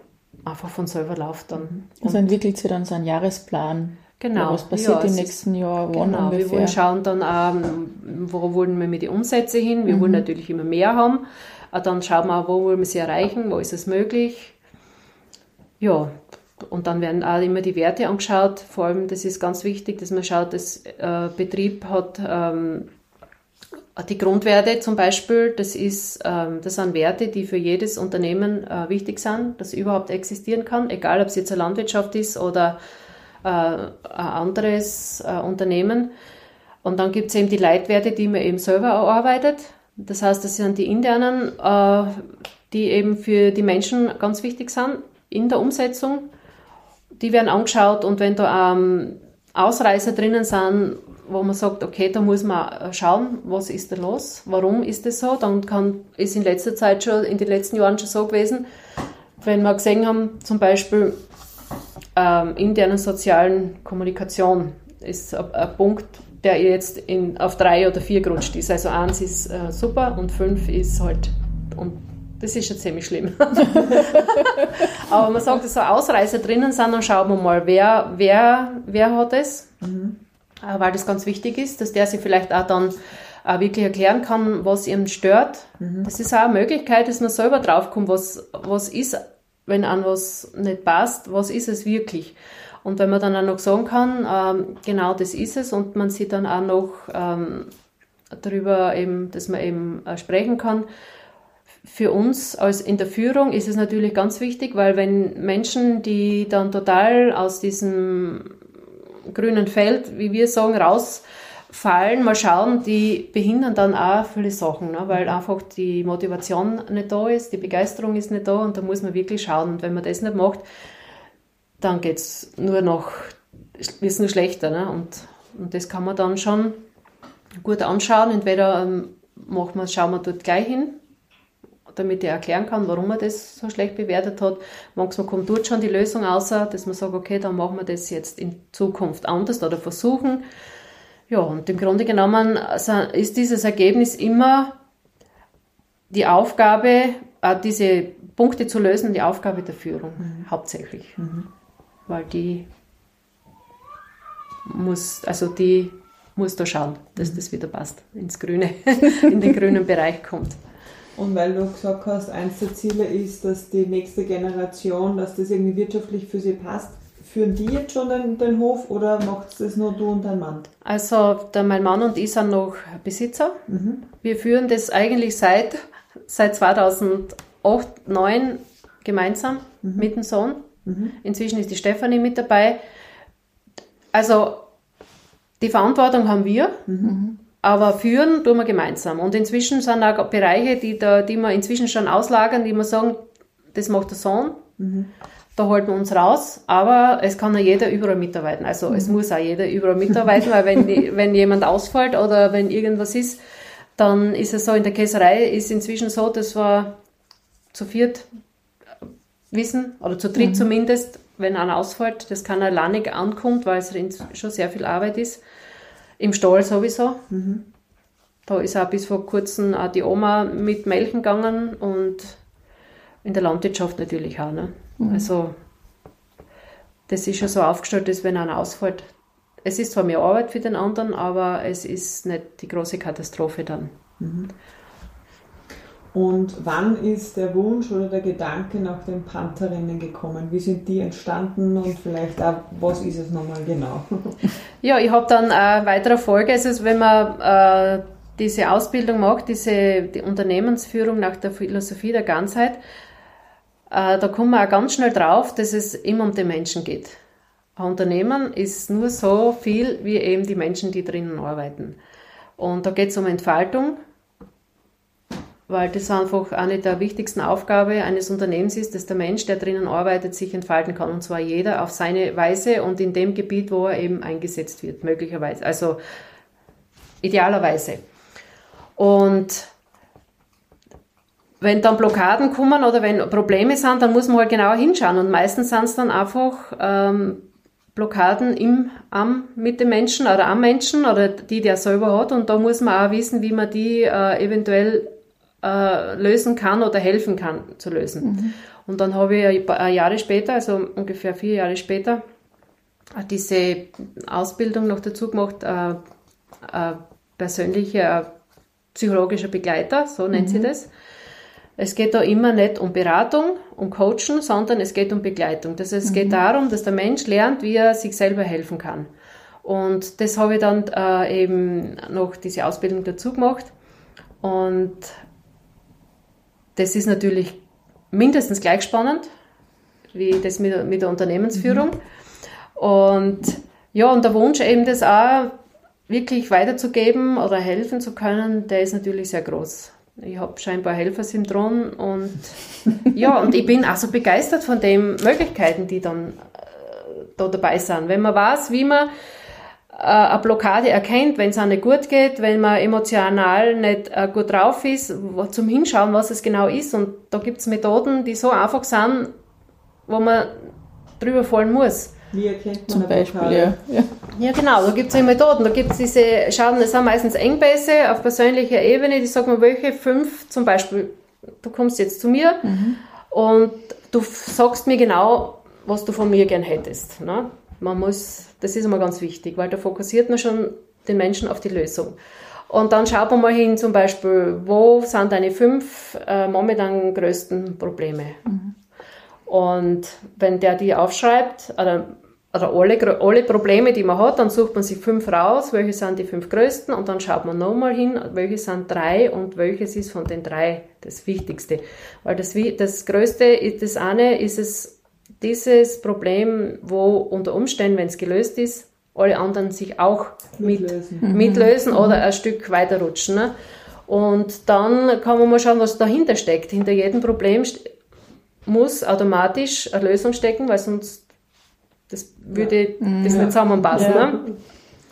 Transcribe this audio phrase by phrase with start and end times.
[0.45, 1.89] einfach von selber läuft dann.
[2.03, 3.97] Also entwickelt sich dann so ein Jahresplan.
[4.19, 4.53] Genau.
[4.53, 5.93] was passiert ja, im nächsten ist, Jahr?
[5.93, 6.39] Wann genau, ungefähr?
[6.39, 9.85] wir wollen schauen dann, ähm, wo wollen wir mit den Umsätzen hin?
[9.85, 10.01] Wir mhm.
[10.01, 11.27] wollen natürlich immer mehr haben.
[11.71, 13.51] Äh, dann schauen wir, wo wollen wir sie erreichen?
[13.51, 14.53] Wo ist es möglich?
[15.79, 16.09] Ja,
[16.69, 18.61] und dann werden auch immer die Werte angeschaut.
[18.61, 22.87] Vor allem, das ist ganz wichtig, dass man schaut, dass äh, Betrieb hat ähm,
[24.09, 28.89] die Grundwerte zum Beispiel, das, ist, ähm, das sind Werte, die für jedes Unternehmen äh,
[28.89, 32.79] wichtig sind, das überhaupt existieren kann, egal ob es jetzt eine Landwirtschaft ist oder
[33.43, 36.11] äh, ein anderes äh, Unternehmen.
[36.83, 39.57] Und dann gibt es eben die Leitwerte, die man eben selber erarbeitet.
[39.95, 41.53] Das heißt, das sind die internen,
[42.73, 44.97] die eben für die Menschen ganz wichtig sind
[45.29, 46.29] in der Umsetzung.
[47.09, 49.15] Die werden angeschaut und wenn da ähm,
[49.53, 50.97] Ausreißer drinnen sind,
[51.27, 55.19] wo man sagt, okay, da muss man schauen, was ist da los, warum ist das
[55.19, 55.35] so.
[55.35, 58.65] Dann kann, ist in letzter Zeit schon, in den letzten Jahren schon so gewesen,
[59.43, 61.13] wenn wir gesehen haben, zum Beispiel
[62.15, 66.05] ähm, internen sozialen Kommunikation ist ein, ein Punkt,
[66.43, 68.71] der jetzt in, auf drei oder vier gerutscht ist.
[68.71, 71.29] Also eins ist äh, super und fünf ist halt,
[71.75, 71.93] und
[72.39, 73.33] das ist schon ziemlich schlimm.
[75.09, 79.15] Aber man sagt, dass so Ausreißer drinnen sind, dann schauen wir mal, wer, wer, wer
[79.15, 79.69] hat es.
[79.81, 80.17] Mhm.
[80.61, 82.93] Äh, weil das ganz wichtig ist, dass der sich vielleicht auch dann
[83.43, 85.59] auch wirklich erklären kann, was ihm stört.
[85.79, 86.03] Mhm.
[86.03, 89.17] Das ist auch eine Möglichkeit, dass man selber draufkommt, was, was ist,
[89.65, 92.35] wenn an was nicht passt, was ist es wirklich.
[92.83, 96.09] Und wenn man dann auch noch sagen kann, ähm, genau das ist es und man
[96.09, 97.65] sieht dann auch noch ähm,
[98.41, 100.85] darüber eben, dass man eben äh, sprechen kann.
[101.83, 106.47] Für uns als in der Führung ist es natürlich ganz wichtig, weil wenn Menschen, die
[106.49, 108.54] dann total aus diesem
[109.33, 115.03] grünen Feld, wie wir sagen, rausfallen, mal schauen, die behindern dann auch viele Sachen, ne?
[115.07, 119.01] weil einfach die Motivation nicht da ist, die Begeisterung ist nicht da und da muss
[119.01, 119.69] man wirklich schauen.
[119.69, 120.59] Und wenn man das nicht macht,
[121.79, 123.11] dann geht es nur noch,
[123.77, 124.69] ist nur schlechter.
[124.69, 124.89] Ne?
[124.89, 125.07] Und,
[125.57, 126.73] und das kann man dann schon
[127.63, 128.31] gut anschauen.
[128.31, 130.93] Entweder ähm, macht man, schauen wir dort gleich hin
[131.95, 134.57] damit er erklären kann, warum er das so schlecht bewertet hat.
[134.95, 138.09] Manchmal kommt dort schon die Lösung außer, dass man sagt, okay, dann machen wir das
[138.09, 140.43] jetzt in Zukunft anders oder versuchen.
[141.29, 142.57] Ja, und im Grunde genommen
[143.13, 144.73] ist dieses Ergebnis immer
[146.09, 148.03] die Aufgabe, äh, diese
[148.35, 150.51] Punkte zu lösen, die Aufgabe der Führung mhm.
[150.51, 151.17] hauptsächlich.
[151.17, 151.47] Mhm.
[152.07, 152.67] Weil die
[154.65, 155.91] muss, also die
[156.35, 157.35] muss da schauen, dass mhm.
[157.35, 158.71] das wieder passt, ins Grüne,
[159.23, 160.55] in den grünen Bereich kommt.
[161.17, 165.49] Und weil du gesagt hast, eins der Ziele ist, dass die nächste Generation, dass das
[165.49, 166.89] irgendwie wirtschaftlich für sie passt,
[167.23, 170.63] führen die jetzt schon den, den Hof oder macht das nur du und dein Mann?
[170.83, 173.51] Also der, mein Mann und ich sind noch Besitzer.
[173.67, 174.03] Mhm.
[174.21, 175.75] Wir führen das eigentlich seit,
[176.27, 177.35] seit 2008,
[177.65, 178.59] 2009
[179.03, 179.95] gemeinsam mhm.
[179.95, 180.55] mit dem Sohn.
[180.85, 181.11] Mhm.
[181.23, 182.79] Inzwischen ist die Stefanie mit dabei.
[184.11, 184.57] Also
[185.61, 187.39] die Verantwortung haben wir, mhm.
[187.65, 189.19] Aber führen tun wir gemeinsam.
[189.19, 193.15] Und inzwischen sind auch Bereiche, die, da, die wir inzwischen schon auslagern, die wir sagen,
[193.73, 194.51] das macht der Sohn.
[194.77, 195.07] Mhm.
[195.55, 198.67] Da halten wir uns raus, aber es kann ja jeder überall mitarbeiten.
[198.67, 199.15] Also es mhm.
[199.15, 203.41] muss auch jeder überall mitarbeiten, weil wenn, die, wenn jemand ausfällt oder wenn irgendwas ist,
[203.97, 206.97] dann ist es so, in der Käserei ist inzwischen so, dass wir
[207.73, 208.25] zu viert
[209.49, 210.53] wissen, oder zu dritt mhm.
[210.53, 213.91] zumindest, wenn einer ausfällt, das kann alleinig ankommt, weil es
[214.33, 215.41] schon sehr viel Arbeit ist.
[216.17, 217.15] Im Stall sowieso.
[217.29, 217.65] Mhm.
[218.45, 222.17] Da ist auch bis vor kurzem auch die Oma mit Melken gegangen und
[223.23, 224.51] in der Landwirtschaft natürlich auch.
[224.51, 224.73] Ne?
[224.97, 225.13] Mhm.
[225.13, 225.55] Also
[227.07, 229.03] das ist schon so aufgestellt, dass wenn einer ausfällt,
[229.63, 233.63] es ist zwar mehr Arbeit für den anderen, aber es ist nicht die große Katastrophe
[233.63, 233.89] dann.
[234.19, 234.47] Mhm.
[236.15, 240.47] Und wann ist der Wunsch oder der Gedanke nach den Pantherinnen gekommen?
[240.49, 244.01] Wie sind die entstanden und vielleicht auch, was ist es nochmal genau?
[244.81, 246.53] Ja, ich habe dann eine weitere Folge.
[246.53, 248.03] Also wenn man äh,
[248.39, 252.75] diese Ausbildung macht, diese die Unternehmensführung nach der Philosophie der Ganzheit,
[253.91, 257.09] äh, da kommt man auch ganz schnell drauf, dass es immer um den Menschen geht.
[257.75, 261.95] Ein Unternehmen ist nur so viel wie eben die Menschen, die drinnen arbeiten.
[262.55, 263.97] Und da geht es um Entfaltung,
[265.67, 269.87] weil das einfach eine der wichtigsten Aufgaben eines Unternehmens ist, dass der Mensch, der drinnen
[269.87, 271.09] arbeitet, sich entfalten kann.
[271.09, 275.03] Und zwar jeder auf seine Weise und in dem Gebiet, wo er eben eingesetzt wird,
[275.03, 275.65] möglicherweise.
[275.65, 275.97] Also
[277.21, 277.99] idealerweise.
[278.95, 279.67] Und
[281.59, 285.17] wenn dann Blockaden kommen oder wenn Probleme sind, dann muss man halt genauer hinschauen.
[285.17, 287.41] Und meistens sind es dann einfach ähm,
[287.95, 292.31] Blockaden im, am, mit dem Menschen oder am Menschen oder die, die er selber hat.
[292.31, 295.07] Und da muss man auch wissen, wie man die äh, eventuell
[295.63, 298.23] äh, lösen kann oder helfen kann zu lösen.
[298.23, 298.53] Mhm.
[298.87, 302.21] Und dann habe ich ein paar Jahre später, also ungefähr vier Jahre später,
[303.29, 303.87] diese
[304.27, 306.93] Ausbildung noch dazu gemacht, äh, äh,
[307.37, 308.33] persönlicher
[308.93, 310.51] psychologischer Begleiter, so nennt mhm.
[310.51, 310.89] sie das.
[311.77, 315.75] Es geht da immer nicht um Beratung, um Coachen, sondern es geht um Begleitung.
[315.75, 316.15] Das heißt, es mhm.
[316.15, 319.07] geht darum, dass der Mensch lernt, wie er sich selber helfen kann.
[319.61, 323.65] Und das habe ich dann äh, eben noch diese Ausbildung dazu gemacht.
[324.41, 324.95] Und
[326.75, 327.53] das ist natürlich
[328.11, 329.29] mindestens gleich spannend
[330.15, 331.91] wie das mit, mit der Unternehmensführung.
[331.91, 332.79] Mhm.
[332.79, 333.41] Und
[333.93, 335.51] ja, und der Wunsch eben das auch
[336.07, 339.91] wirklich weiterzugeben oder helfen zu können, der ist natürlich sehr groß.
[340.21, 342.31] Ich habe scheinbar Helfersyndrom und
[343.15, 346.31] ja, und ich bin also begeistert von den Möglichkeiten, die dann äh,
[347.35, 348.07] da dabei sind.
[348.07, 349.09] Wenn man weiß, wie man
[349.97, 354.51] eine Blockade erkennt, wenn es auch nicht gut geht, wenn man emotional nicht äh, gut
[354.51, 355.13] drauf ist,
[355.51, 356.93] zum Hinschauen, was es genau ist.
[356.93, 359.29] Und da gibt es Methoden, die so einfach sind,
[360.07, 360.47] wo man
[361.19, 362.13] drüber fallen muss.
[362.33, 363.73] Wie erkennt man Zum Beispiel, ja.
[363.87, 364.03] ja.
[364.37, 365.63] Ja, genau, da gibt es Methoden.
[365.63, 369.61] Da gibt es diese, schauen, das sind meistens Engpässe auf persönlicher Ebene, die sagen mir,
[369.61, 371.11] welche fünf, zum Beispiel,
[371.61, 372.97] du kommst jetzt zu mir mhm.
[373.29, 373.71] und
[374.11, 377.21] du sagst mir genau, was du von mir gern hättest.
[377.21, 377.49] Ne?
[377.85, 380.71] Man muss, das ist immer ganz wichtig, weil da fokussiert man schon
[381.07, 382.13] den Menschen auf die Lösung.
[382.67, 387.77] Und dann schaut man mal hin, zum Beispiel, wo sind deine fünf äh, momentan größten
[387.77, 388.25] Probleme?
[388.43, 388.73] Mhm.
[389.45, 392.17] Und wenn der die aufschreibt, oder,
[392.55, 396.17] oder alle, alle Probleme, die man hat, dann sucht man sich fünf raus, welche sind
[396.17, 400.11] die fünf größten, und dann schaut man nochmal hin, welche sind drei und welches ist
[400.11, 401.81] von den drei das Wichtigste.
[402.23, 404.94] Weil das, das Größte ist das eine, ist es
[405.41, 410.27] dieses Problem, wo unter Umständen, wenn es gelöst ist, alle anderen sich auch
[410.59, 411.99] mitlösen, mit, mitlösen mhm.
[411.99, 413.35] oder ein Stück weiterrutschen.
[413.35, 413.55] Ne?
[414.07, 416.71] Und dann kann man mal schauen, was dahinter steckt.
[416.71, 417.63] Hinter jedem Problem
[418.65, 421.25] muss automatisch eine Lösung stecken, weil sonst
[422.09, 423.23] das würde ja.
[423.23, 424.13] das nicht zusammenpassen.
[424.13, 424.31] Ja.
[424.31, 424.39] Ne?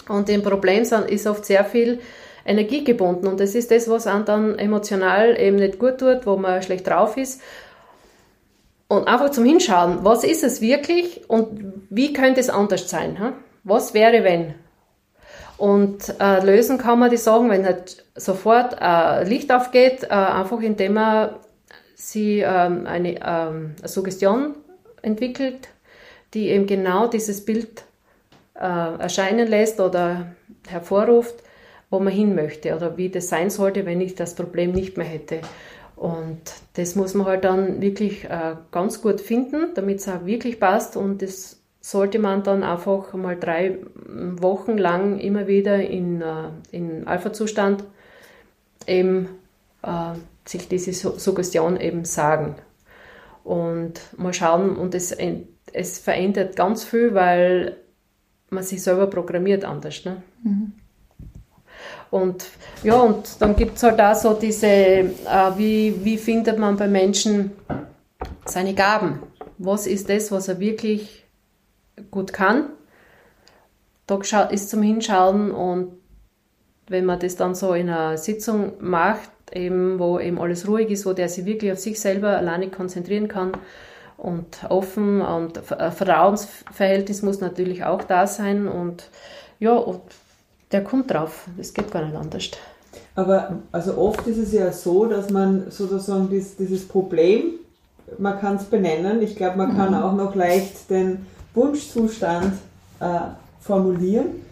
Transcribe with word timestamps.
Und 0.09 0.29
im 0.29 0.43
Problem 0.43 0.83
ist 0.83 1.27
oft 1.27 1.45
sehr 1.45 1.63
viel 1.63 1.99
Energie 2.45 2.83
gebunden 2.83 3.27
und 3.27 3.39
das 3.39 3.55
ist 3.55 3.71
das, 3.71 3.89
was 3.89 4.05
einem 4.05 4.25
dann 4.25 4.59
emotional 4.59 5.39
eben 5.39 5.55
nicht 5.55 5.79
gut 5.79 5.99
tut, 5.99 6.25
wo 6.25 6.35
man 6.35 6.61
schlecht 6.61 6.85
drauf 6.85 7.15
ist 7.15 7.41
und 8.87 9.07
einfach 9.07 9.31
zum 9.31 9.45
Hinschauen, 9.45 9.99
was 10.03 10.23
ist 10.23 10.43
es 10.43 10.61
wirklich 10.61 11.29
und 11.29 11.73
wie 11.89 12.13
könnte 12.13 12.39
es 12.39 12.49
anders 12.49 12.89
sein? 12.89 13.19
Hm? 13.19 13.33
Was 13.63 13.93
wäre, 13.93 14.23
wenn? 14.23 14.55
Und 15.57 16.15
äh, 16.19 16.43
lösen 16.43 16.77
kann 16.77 16.99
man 16.99 17.09
die 17.09 17.17
Sachen, 17.17 17.49
wenn 17.49 17.65
halt 17.65 18.03
sofort 18.15 18.75
äh, 18.81 19.23
Licht 19.23 19.51
aufgeht, 19.51 20.03
äh, 20.03 20.07
einfach 20.09 20.59
indem 20.59 20.93
man 20.93 21.29
sie 21.95 22.41
ähm, 22.41 22.85
eine, 22.85 23.15
ähm, 23.15 23.75
eine, 23.79 23.87
Suggestion 23.87 24.55
entwickelt, 25.01 25.69
die 26.33 26.49
eben 26.49 26.67
genau 26.67 27.07
dieses 27.07 27.45
Bild 27.45 27.83
äh, 28.55 28.59
erscheinen 28.59 29.47
lässt 29.47 29.79
oder 29.79 30.33
hervorruft, 30.67 31.35
wo 31.89 31.99
man 31.99 32.11
hin 32.11 32.35
möchte 32.35 32.75
oder 32.75 32.97
wie 32.97 33.09
das 33.09 33.29
sein 33.29 33.49
sollte, 33.49 33.85
wenn 33.85 34.01
ich 34.01 34.15
das 34.15 34.35
Problem 34.35 34.71
nicht 34.71 34.97
mehr 34.97 35.07
hätte. 35.07 35.41
Und 36.03 36.41
das 36.73 36.97
muss 36.97 37.13
man 37.13 37.27
halt 37.27 37.45
dann 37.45 37.81
wirklich 37.81 38.25
äh, 38.25 38.57
ganz 38.71 39.01
gut 39.01 39.21
finden, 39.21 39.73
damit 39.73 39.99
es 39.99 40.09
auch 40.09 40.25
wirklich 40.25 40.59
passt 40.59 40.97
und 40.97 41.21
das 41.21 41.61
sollte 41.79 42.19
man 42.19 42.43
dann 42.43 42.61
einfach 42.61 43.13
mal 43.13 43.39
drei 43.39 43.77
Wochen 43.95 44.77
lang 44.77 45.17
immer 45.19 45.47
wieder 45.47 45.77
in, 45.77 46.21
äh, 46.21 46.49
in 46.71 47.07
Alpha-Zustand 47.07 47.85
eben 48.85 49.29
äh, 49.81 50.15
sich 50.43 50.67
diese 50.67 50.91
Suggestion 50.91 51.79
eben 51.79 52.03
sagen. 52.03 52.55
Und 53.45 54.01
mal 54.17 54.33
schauen, 54.33 54.75
und 54.75 54.93
es, 54.95 55.15
es 55.71 55.99
verändert 55.99 56.57
ganz 56.57 56.83
viel, 56.83 57.13
weil 57.13 57.77
man 58.49 58.63
sich 58.63 58.83
selber 58.83 59.07
programmiert 59.07 59.63
anders. 59.63 60.03
Ne? 60.03 60.21
Mhm. 60.43 60.73
Und 62.13 62.45
ja, 62.83 62.93
und 62.93 63.41
dann 63.41 63.55
gibt 63.55 63.77
es 63.77 63.81
halt 63.81 63.99
auch 63.99 64.13
so 64.13 64.35
diese, 64.35 64.67
äh, 64.67 65.07
wie, 65.57 66.05
wie 66.05 66.19
findet 66.19 66.59
man 66.59 66.77
bei 66.77 66.87
Menschen 66.87 67.53
seine 68.45 68.75
Gaben? 68.75 69.23
Was 69.57 69.87
ist 69.87 70.09
das, 70.09 70.31
was 70.31 70.47
er 70.47 70.59
wirklich 70.59 71.25
gut 72.11 72.31
kann? 72.31 72.65
Da 74.05 74.43
ist 74.43 74.69
zum 74.69 74.83
Hinschauen 74.83 75.49
und 75.49 75.93
wenn 76.87 77.05
man 77.05 77.17
das 77.17 77.35
dann 77.35 77.55
so 77.55 77.73
in 77.73 77.89
einer 77.89 78.19
Sitzung 78.19 78.73
macht, 78.79 79.31
eben, 79.51 79.97
wo 79.97 80.19
eben 80.19 80.37
alles 80.39 80.67
ruhig 80.67 80.91
ist, 80.91 81.07
wo 81.07 81.13
der 81.13 81.29
sich 81.29 81.45
wirklich 81.45 81.71
auf 81.71 81.79
sich 81.79 81.99
selber 81.99 82.37
alleine 82.37 82.69
konzentrieren 82.69 83.27
kann 83.27 83.53
und 84.17 84.65
offen 84.69 85.21
und 85.21 85.57
Vertrauensverhältnis 85.57 87.23
muss 87.23 87.41
natürlich 87.41 87.85
auch 87.85 88.03
da 88.03 88.27
sein 88.27 88.67
und 88.67 89.09
ja, 89.59 89.73
und 89.73 90.01
der 90.73 90.83
kommt 90.83 91.11
drauf. 91.11 91.47
Das 91.57 91.73
geht 91.73 91.91
gar 91.91 92.05
nicht 92.05 92.15
anders. 92.15 92.49
Aber 93.15 93.59
also 93.71 93.97
oft 93.97 94.27
ist 94.27 94.37
es 94.37 94.51
ja 94.51 94.71
so, 94.71 95.05
dass 95.05 95.29
man 95.29 95.69
sozusagen 95.69 96.29
dieses, 96.29 96.57
dieses 96.57 96.87
Problem, 96.87 97.43
man 98.17 98.39
kann 98.39 98.57
es 98.57 98.63
benennen, 98.65 99.21
ich 99.21 99.35
glaube, 99.35 99.57
man 99.57 99.77
kann 99.77 99.91
mhm. 99.91 100.03
auch 100.03 100.13
noch 100.13 100.35
leicht 100.35 100.89
den 100.89 101.25
Wunschzustand 101.53 102.53
äh, 102.99 103.05
formulieren 103.61 104.43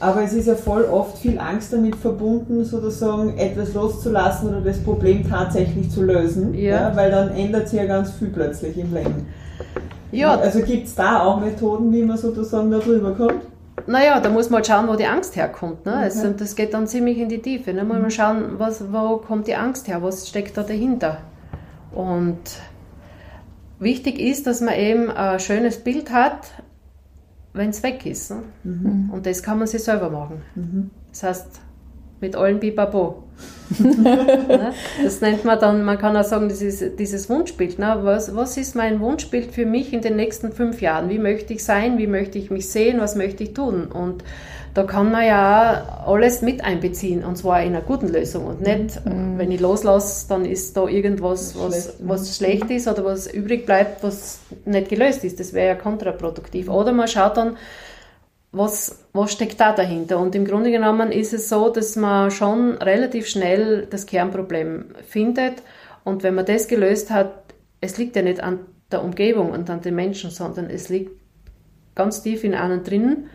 aber 0.00 0.22
es 0.22 0.32
ist 0.32 0.46
ja 0.46 0.54
voll 0.54 0.84
oft 0.84 1.18
viel 1.18 1.38
Angst 1.38 1.72
damit 1.72 1.96
verbunden, 1.96 2.64
sozusagen 2.64 3.38
etwas 3.38 3.74
loszulassen 3.74 4.48
oder 4.48 4.60
das 4.60 4.78
Problem 4.78 5.28
tatsächlich 5.28 5.90
zu 5.90 6.02
lösen, 6.02 6.54
ja. 6.54 6.90
ja 6.90 6.96
weil 6.96 7.10
dann 7.10 7.30
ändert 7.30 7.68
sich 7.68 7.78
ja 7.78 7.86
ganz 7.86 8.10
viel 8.12 8.28
plötzlich 8.28 8.76
im 8.76 8.92
Leben. 8.92 9.26
Ja. 10.12 10.36
Also 10.36 10.60
gibt 10.60 10.88
es 10.88 10.94
da 10.94 11.22
auch 11.22 11.40
Methoden, 11.40 11.92
wie 11.92 12.02
man 12.02 12.18
sozusagen 12.18 12.70
da 12.70 12.78
drüber 12.78 13.12
kommt? 13.12 13.42
Naja, 13.86 14.20
da 14.20 14.30
muss 14.30 14.50
man 14.50 14.58
halt 14.58 14.66
schauen, 14.66 14.88
wo 14.88 14.94
die 14.94 15.06
Angst 15.06 15.36
herkommt. 15.36 15.84
Ne? 15.84 15.94
Also, 15.94 16.30
das 16.30 16.54
geht 16.56 16.74
dann 16.74 16.86
ziemlich 16.86 17.18
in 17.18 17.28
die 17.28 17.42
Tiefe. 17.42 17.74
Da 17.74 17.82
ne? 17.82 17.84
muss 17.84 18.00
man 18.00 18.10
schauen, 18.10 18.58
was, 18.58 18.92
wo 18.92 19.18
kommt 19.18 19.46
die 19.46 19.56
Angst 19.56 19.88
her, 19.88 20.02
was 20.02 20.28
steckt 20.28 20.56
da 20.56 20.62
dahinter. 20.62 21.18
Und 21.92 22.38
wichtig 23.78 24.18
ist, 24.18 24.46
dass 24.46 24.60
man 24.60 24.74
eben 24.74 25.10
ein 25.10 25.40
schönes 25.40 25.78
Bild 25.78 26.12
hat, 26.12 26.52
wenn 27.52 27.70
es 27.70 27.82
weg 27.82 28.06
ist. 28.06 28.30
Ne? 28.30 28.42
Mhm. 28.62 29.10
Und 29.12 29.26
das 29.26 29.42
kann 29.42 29.58
man 29.58 29.66
sich 29.66 29.82
selber 29.82 30.10
machen. 30.10 30.42
Mhm. 30.54 30.90
Das 31.10 31.22
heißt, 31.22 31.60
mit 32.24 32.36
allen 32.36 32.58
Bibabo. 32.58 33.22
Ne? 33.78 34.72
das 35.02 35.20
nennt 35.20 35.44
man 35.44 35.58
dann, 35.58 35.84
man 35.84 35.98
kann 35.98 36.16
auch 36.16 36.24
sagen, 36.24 36.48
ist 36.48 36.98
dieses 36.98 37.28
Wunschbild. 37.28 37.78
Ne? 37.78 37.98
Was, 38.00 38.34
was 38.34 38.56
ist 38.56 38.74
mein 38.74 39.00
Wunschbild 39.00 39.52
für 39.52 39.66
mich 39.66 39.92
in 39.92 40.00
den 40.00 40.16
nächsten 40.16 40.52
fünf 40.52 40.80
Jahren? 40.80 41.10
Wie 41.10 41.18
möchte 41.18 41.52
ich 41.52 41.62
sein? 41.64 41.98
Wie 41.98 42.06
möchte 42.06 42.38
ich 42.38 42.50
mich 42.50 42.70
sehen? 42.70 42.98
Was 42.98 43.14
möchte 43.14 43.42
ich 43.42 43.52
tun? 43.52 43.86
Und 43.86 44.24
da 44.72 44.84
kann 44.84 45.12
man 45.12 45.26
ja 45.26 46.04
alles 46.06 46.40
mit 46.40 46.64
einbeziehen 46.64 47.24
und 47.24 47.36
zwar 47.36 47.62
in 47.62 47.68
einer 47.68 47.80
guten 47.80 48.08
Lösung 48.08 48.46
und 48.46 48.60
nicht, 48.60 49.04
mhm. 49.06 49.38
wenn 49.38 49.52
ich 49.52 49.60
loslasse, 49.60 50.26
dann 50.28 50.44
ist 50.44 50.76
da 50.76 50.88
irgendwas, 50.88 51.54
was, 51.56 51.94
was 52.00 52.36
schlecht 52.36 52.70
ist 52.70 52.88
oder 52.88 53.04
was 53.04 53.32
übrig 53.32 53.66
bleibt, 53.66 54.02
was 54.02 54.40
nicht 54.64 54.88
gelöst 54.88 55.22
ist. 55.24 55.38
Das 55.38 55.52
wäre 55.52 55.68
ja 55.68 55.74
kontraproduktiv. 55.76 56.68
Oder 56.68 56.92
man 56.92 57.06
schaut 57.06 57.36
dann, 57.36 57.56
was, 58.56 59.04
was 59.12 59.32
steckt 59.32 59.60
da 59.60 59.72
dahinter? 59.72 60.18
Und 60.18 60.34
im 60.34 60.44
Grunde 60.44 60.70
genommen 60.70 61.12
ist 61.12 61.32
es 61.32 61.48
so, 61.48 61.68
dass 61.68 61.96
man 61.96 62.30
schon 62.30 62.78
relativ 62.78 63.26
schnell 63.26 63.86
das 63.90 64.06
Kernproblem 64.06 64.86
findet 65.06 65.62
und 66.04 66.22
wenn 66.22 66.34
man 66.34 66.46
das 66.46 66.68
gelöst 66.68 67.10
hat, 67.10 67.32
es 67.80 67.98
liegt 67.98 68.16
ja 68.16 68.22
nicht 68.22 68.40
an 68.40 68.60
der 68.90 69.02
Umgebung 69.02 69.50
und 69.50 69.68
an 69.70 69.80
den 69.80 69.94
Menschen, 69.94 70.30
sondern 70.30 70.70
es 70.70 70.88
liegt 70.88 71.10
ganz 71.94 72.22
tief 72.22 72.44
in 72.44 72.54
einem 72.54 72.84
drin 72.84 73.28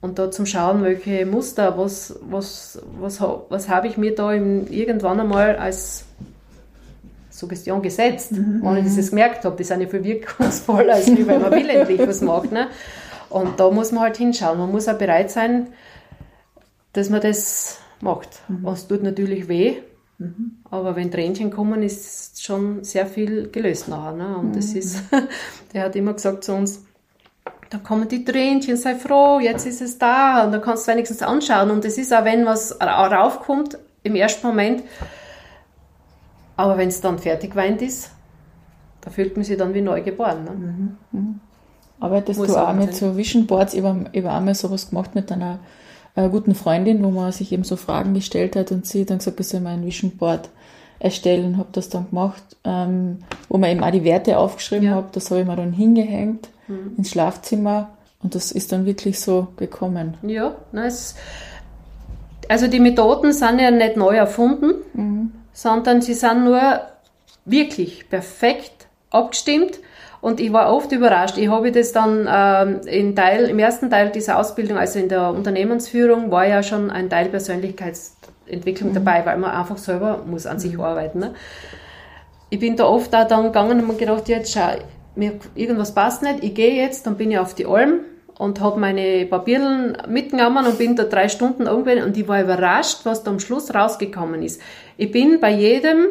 und 0.00 0.18
da 0.18 0.30
zum 0.30 0.46
Schauen, 0.46 0.82
welche 0.82 1.26
Muster, 1.26 1.76
was, 1.76 2.18
was, 2.22 2.80
was, 2.98 3.20
was 3.20 3.68
habe 3.68 3.88
ich 3.88 3.96
mir 3.96 4.14
da 4.14 4.32
irgendwann 4.32 5.20
einmal 5.20 5.56
als 5.56 6.04
Suggestion 7.30 7.82
gesetzt, 7.82 8.32
mhm. 8.32 8.62
ohne 8.64 8.82
dass 8.82 8.92
ich 8.92 8.98
es 8.98 9.10
gemerkt 9.10 9.44
habe. 9.44 9.56
Die 9.56 9.64
sind 9.64 9.80
ja 9.80 9.88
viel 9.88 10.04
wirkungsvoller, 10.04 10.94
als 10.94 11.06
wenn 11.08 11.40
man 11.40 11.50
willentlich 11.50 12.00
was 12.00 12.20
macht. 12.20 12.52
Ne? 12.52 12.68
Und 13.30 13.60
da 13.60 13.70
muss 13.70 13.92
man 13.92 14.02
halt 14.02 14.16
hinschauen. 14.16 14.58
Man 14.58 14.70
muss 14.70 14.88
auch 14.88 14.98
bereit 14.98 15.30
sein, 15.30 15.68
dass 16.92 17.08
man 17.08 17.20
das 17.20 17.78
macht. 18.00 18.42
Mhm. 18.48 18.64
Und 18.64 18.72
es 18.72 18.88
tut 18.88 19.02
natürlich 19.02 19.48
weh, 19.48 19.76
mhm. 20.18 20.58
aber 20.70 20.96
wenn 20.96 21.10
Tränchen 21.10 21.50
kommen, 21.50 21.82
ist 21.82 22.42
schon 22.42 22.84
sehr 22.84 23.06
viel 23.06 23.48
gelöst 23.50 23.88
nachher. 23.88 24.12
Ne? 24.12 24.36
Und 24.36 24.56
das 24.56 24.72
mhm. 24.72 24.78
ist, 24.78 25.02
der 25.72 25.84
hat 25.84 25.96
immer 25.96 26.14
gesagt 26.14 26.44
zu 26.44 26.54
uns, 26.54 26.84
da 27.70 27.78
kommen 27.78 28.08
die 28.08 28.24
Tränchen, 28.24 28.76
sei 28.76 28.96
froh, 28.96 29.38
jetzt 29.38 29.64
ist 29.64 29.80
es 29.80 29.96
da 29.96 30.44
und 30.44 30.50
da 30.50 30.58
kannst 30.58 30.88
du 30.88 30.92
wenigstens 30.92 31.22
anschauen. 31.22 31.70
Und 31.70 31.84
es 31.84 31.98
ist 31.98 32.12
auch, 32.12 32.24
wenn 32.24 32.44
was 32.44 32.80
raufkommt, 32.80 33.78
im 34.02 34.16
ersten 34.16 34.46
Moment, 34.46 34.82
aber 36.56 36.78
wenn 36.78 36.88
es 36.88 37.00
dann 37.00 37.18
fertig 37.18 37.54
weint 37.54 37.80
ist, 37.80 38.10
da 39.02 39.10
fühlt 39.10 39.36
man 39.36 39.44
sich 39.44 39.56
dann 39.56 39.72
wie 39.72 39.82
neu 39.82 40.02
geboren. 40.02 40.44
Ne? 40.44 40.96
Mhm. 41.12 41.40
Arbeitest 42.00 42.40
du 42.40 42.56
auch 42.56 42.72
mit 42.72 42.94
so 42.94 43.16
Vision 43.16 43.46
Boards? 43.46 43.74
Ich 43.74 43.82
habe 43.84 44.08
einmal 44.12 44.54
sowas 44.54 44.88
gemacht 44.88 45.14
mit 45.14 45.30
einer 45.30 45.58
äh, 46.16 46.28
guten 46.28 46.54
Freundin, 46.54 47.04
wo 47.04 47.10
man 47.10 47.30
sich 47.30 47.52
eben 47.52 47.64
so 47.64 47.76
Fragen 47.76 48.14
gestellt 48.14 48.56
hat 48.56 48.72
und 48.72 48.86
sie 48.86 49.04
dann 49.04 49.18
gesagt, 49.18 49.38
ich 49.38 49.48
soll 49.48 49.60
mal 49.60 49.74
ein 49.74 49.84
Vision 49.84 50.16
Board 50.16 50.48
erstellen, 50.98 51.56
habe 51.56 51.68
das 51.72 51.88
dann 51.88 52.08
gemacht, 52.10 52.42
ähm, 52.64 53.18
wo 53.48 53.58
man 53.58 53.70
eben 53.70 53.82
auch 53.82 53.90
die 53.90 54.04
Werte 54.04 54.38
aufgeschrieben 54.38 54.86
ja. 54.86 54.94
habe, 54.94 55.08
das 55.12 55.30
habe 55.30 55.40
ich 55.40 55.46
mir 55.46 55.56
dann 55.56 55.72
hingehängt 55.72 56.48
mhm. 56.68 56.94
ins 56.96 57.10
Schlafzimmer 57.10 57.90
und 58.22 58.34
das 58.34 58.52
ist 58.52 58.72
dann 58.72 58.84
wirklich 58.84 59.18
so 59.18 59.48
gekommen. 59.56 60.16
Ja, 60.22 60.54
nice. 60.72 61.16
also 62.48 62.66
die 62.66 62.80
Methoden 62.80 63.32
sind 63.32 63.60
ja 63.60 63.70
nicht 63.70 63.96
neu 63.96 64.16
erfunden, 64.16 64.74
mhm. 64.92 65.32
sondern 65.52 66.02
sie 66.02 66.14
sind 66.14 66.44
nur 66.44 66.80
wirklich 67.46 68.08
perfekt 68.10 68.86
abgestimmt. 69.10 69.78
Und 70.20 70.38
ich 70.38 70.52
war 70.52 70.74
oft 70.74 70.92
überrascht. 70.92 71.38
Ich 71.38 71.48
habe 71.48 71.72
das 71.72 71.92
dann 71.92 72.28
ähm, 72.30 72.80
in 72.86 73.16
Teil, 73.16 73.46
im 73.48 73.58
ersten 73.58 73.88
Teil 73.88 74.10
dieser 74.10 74.38
Ausbildung, 74.38 74.76
also 74.76 74.98
in 74.98 75.08
der 75.08 75.30
Unternehmensführung, 75.30 76.30
war 76.30 76.46
ja 76.46 76.62
schon 76.62 76.90
ein 76.90 77.08
Teil 77.08 77.28
Persönlichkeitsentwicklung 77.30 78.90
mhm. 78.90 78.94
dabei, 78.94 79.24
weil 79.24 79.38
man 79.38 79.50
einfach 79.50 79.78
selber 79.78 80.22
muss 80.26 80.46
an 80.46 80.58
sich 80.58 80.74
mhm. 80.74 80.82
arbeiten. 80.82 81.18
Ne? 81.20 81.34
Ich 82.50 82.58
bin 82.58 82.76
da 82.76 82.84
oft 82.84 83.14
auch 83.14 83.26
dann 83.26 83.44
gegangen 83.44 83.80
und 83.80 83.88
mir 83.88 83.94
gedacht, 83.94 84.28
jetzt 84.28 84.52
schau, 84.52 84.72
mir 85.14 85.32
irgendwas 85.54 85.94
passt 85.94 86.22
nicht, 86.22 86.44
ich 86.44 86.54
gehe 86.54 86.74
jetzt, 86.74 87.06
dann 87.06 87.16
bin 87.16 87.30
ich 87.30 87.38
auf 87.38 87.54
die 87.54 87.66
Alm 87.66 88.00
und 88.38 88.60
habe 88.60 88.80
meine 88.80 89.26
Papierlen 89.26 89.98
mitgenommen 90.08 90.66
und 90.66 90.78
bin 90.78 90.96
da 90.96 91.04
drei 91.04 91.28
Stunden 91.28 91.66
irgendwann 91.66 92.02
und 92.02 92.16
ich 92.16 92.26
war 92.26 92.42
überrascht, 92.42 93.00
was 93.04 93.22
da 93.22 93.30
am 93.30 93.38
Schluss 93.38 93.74
rausgekommen 93.74 94.42
ist. 94.42 94.60
Ich 94.96 95.12
bin 95.12 95.40
bei 95.40 95.50
jedem, 95.50 96.06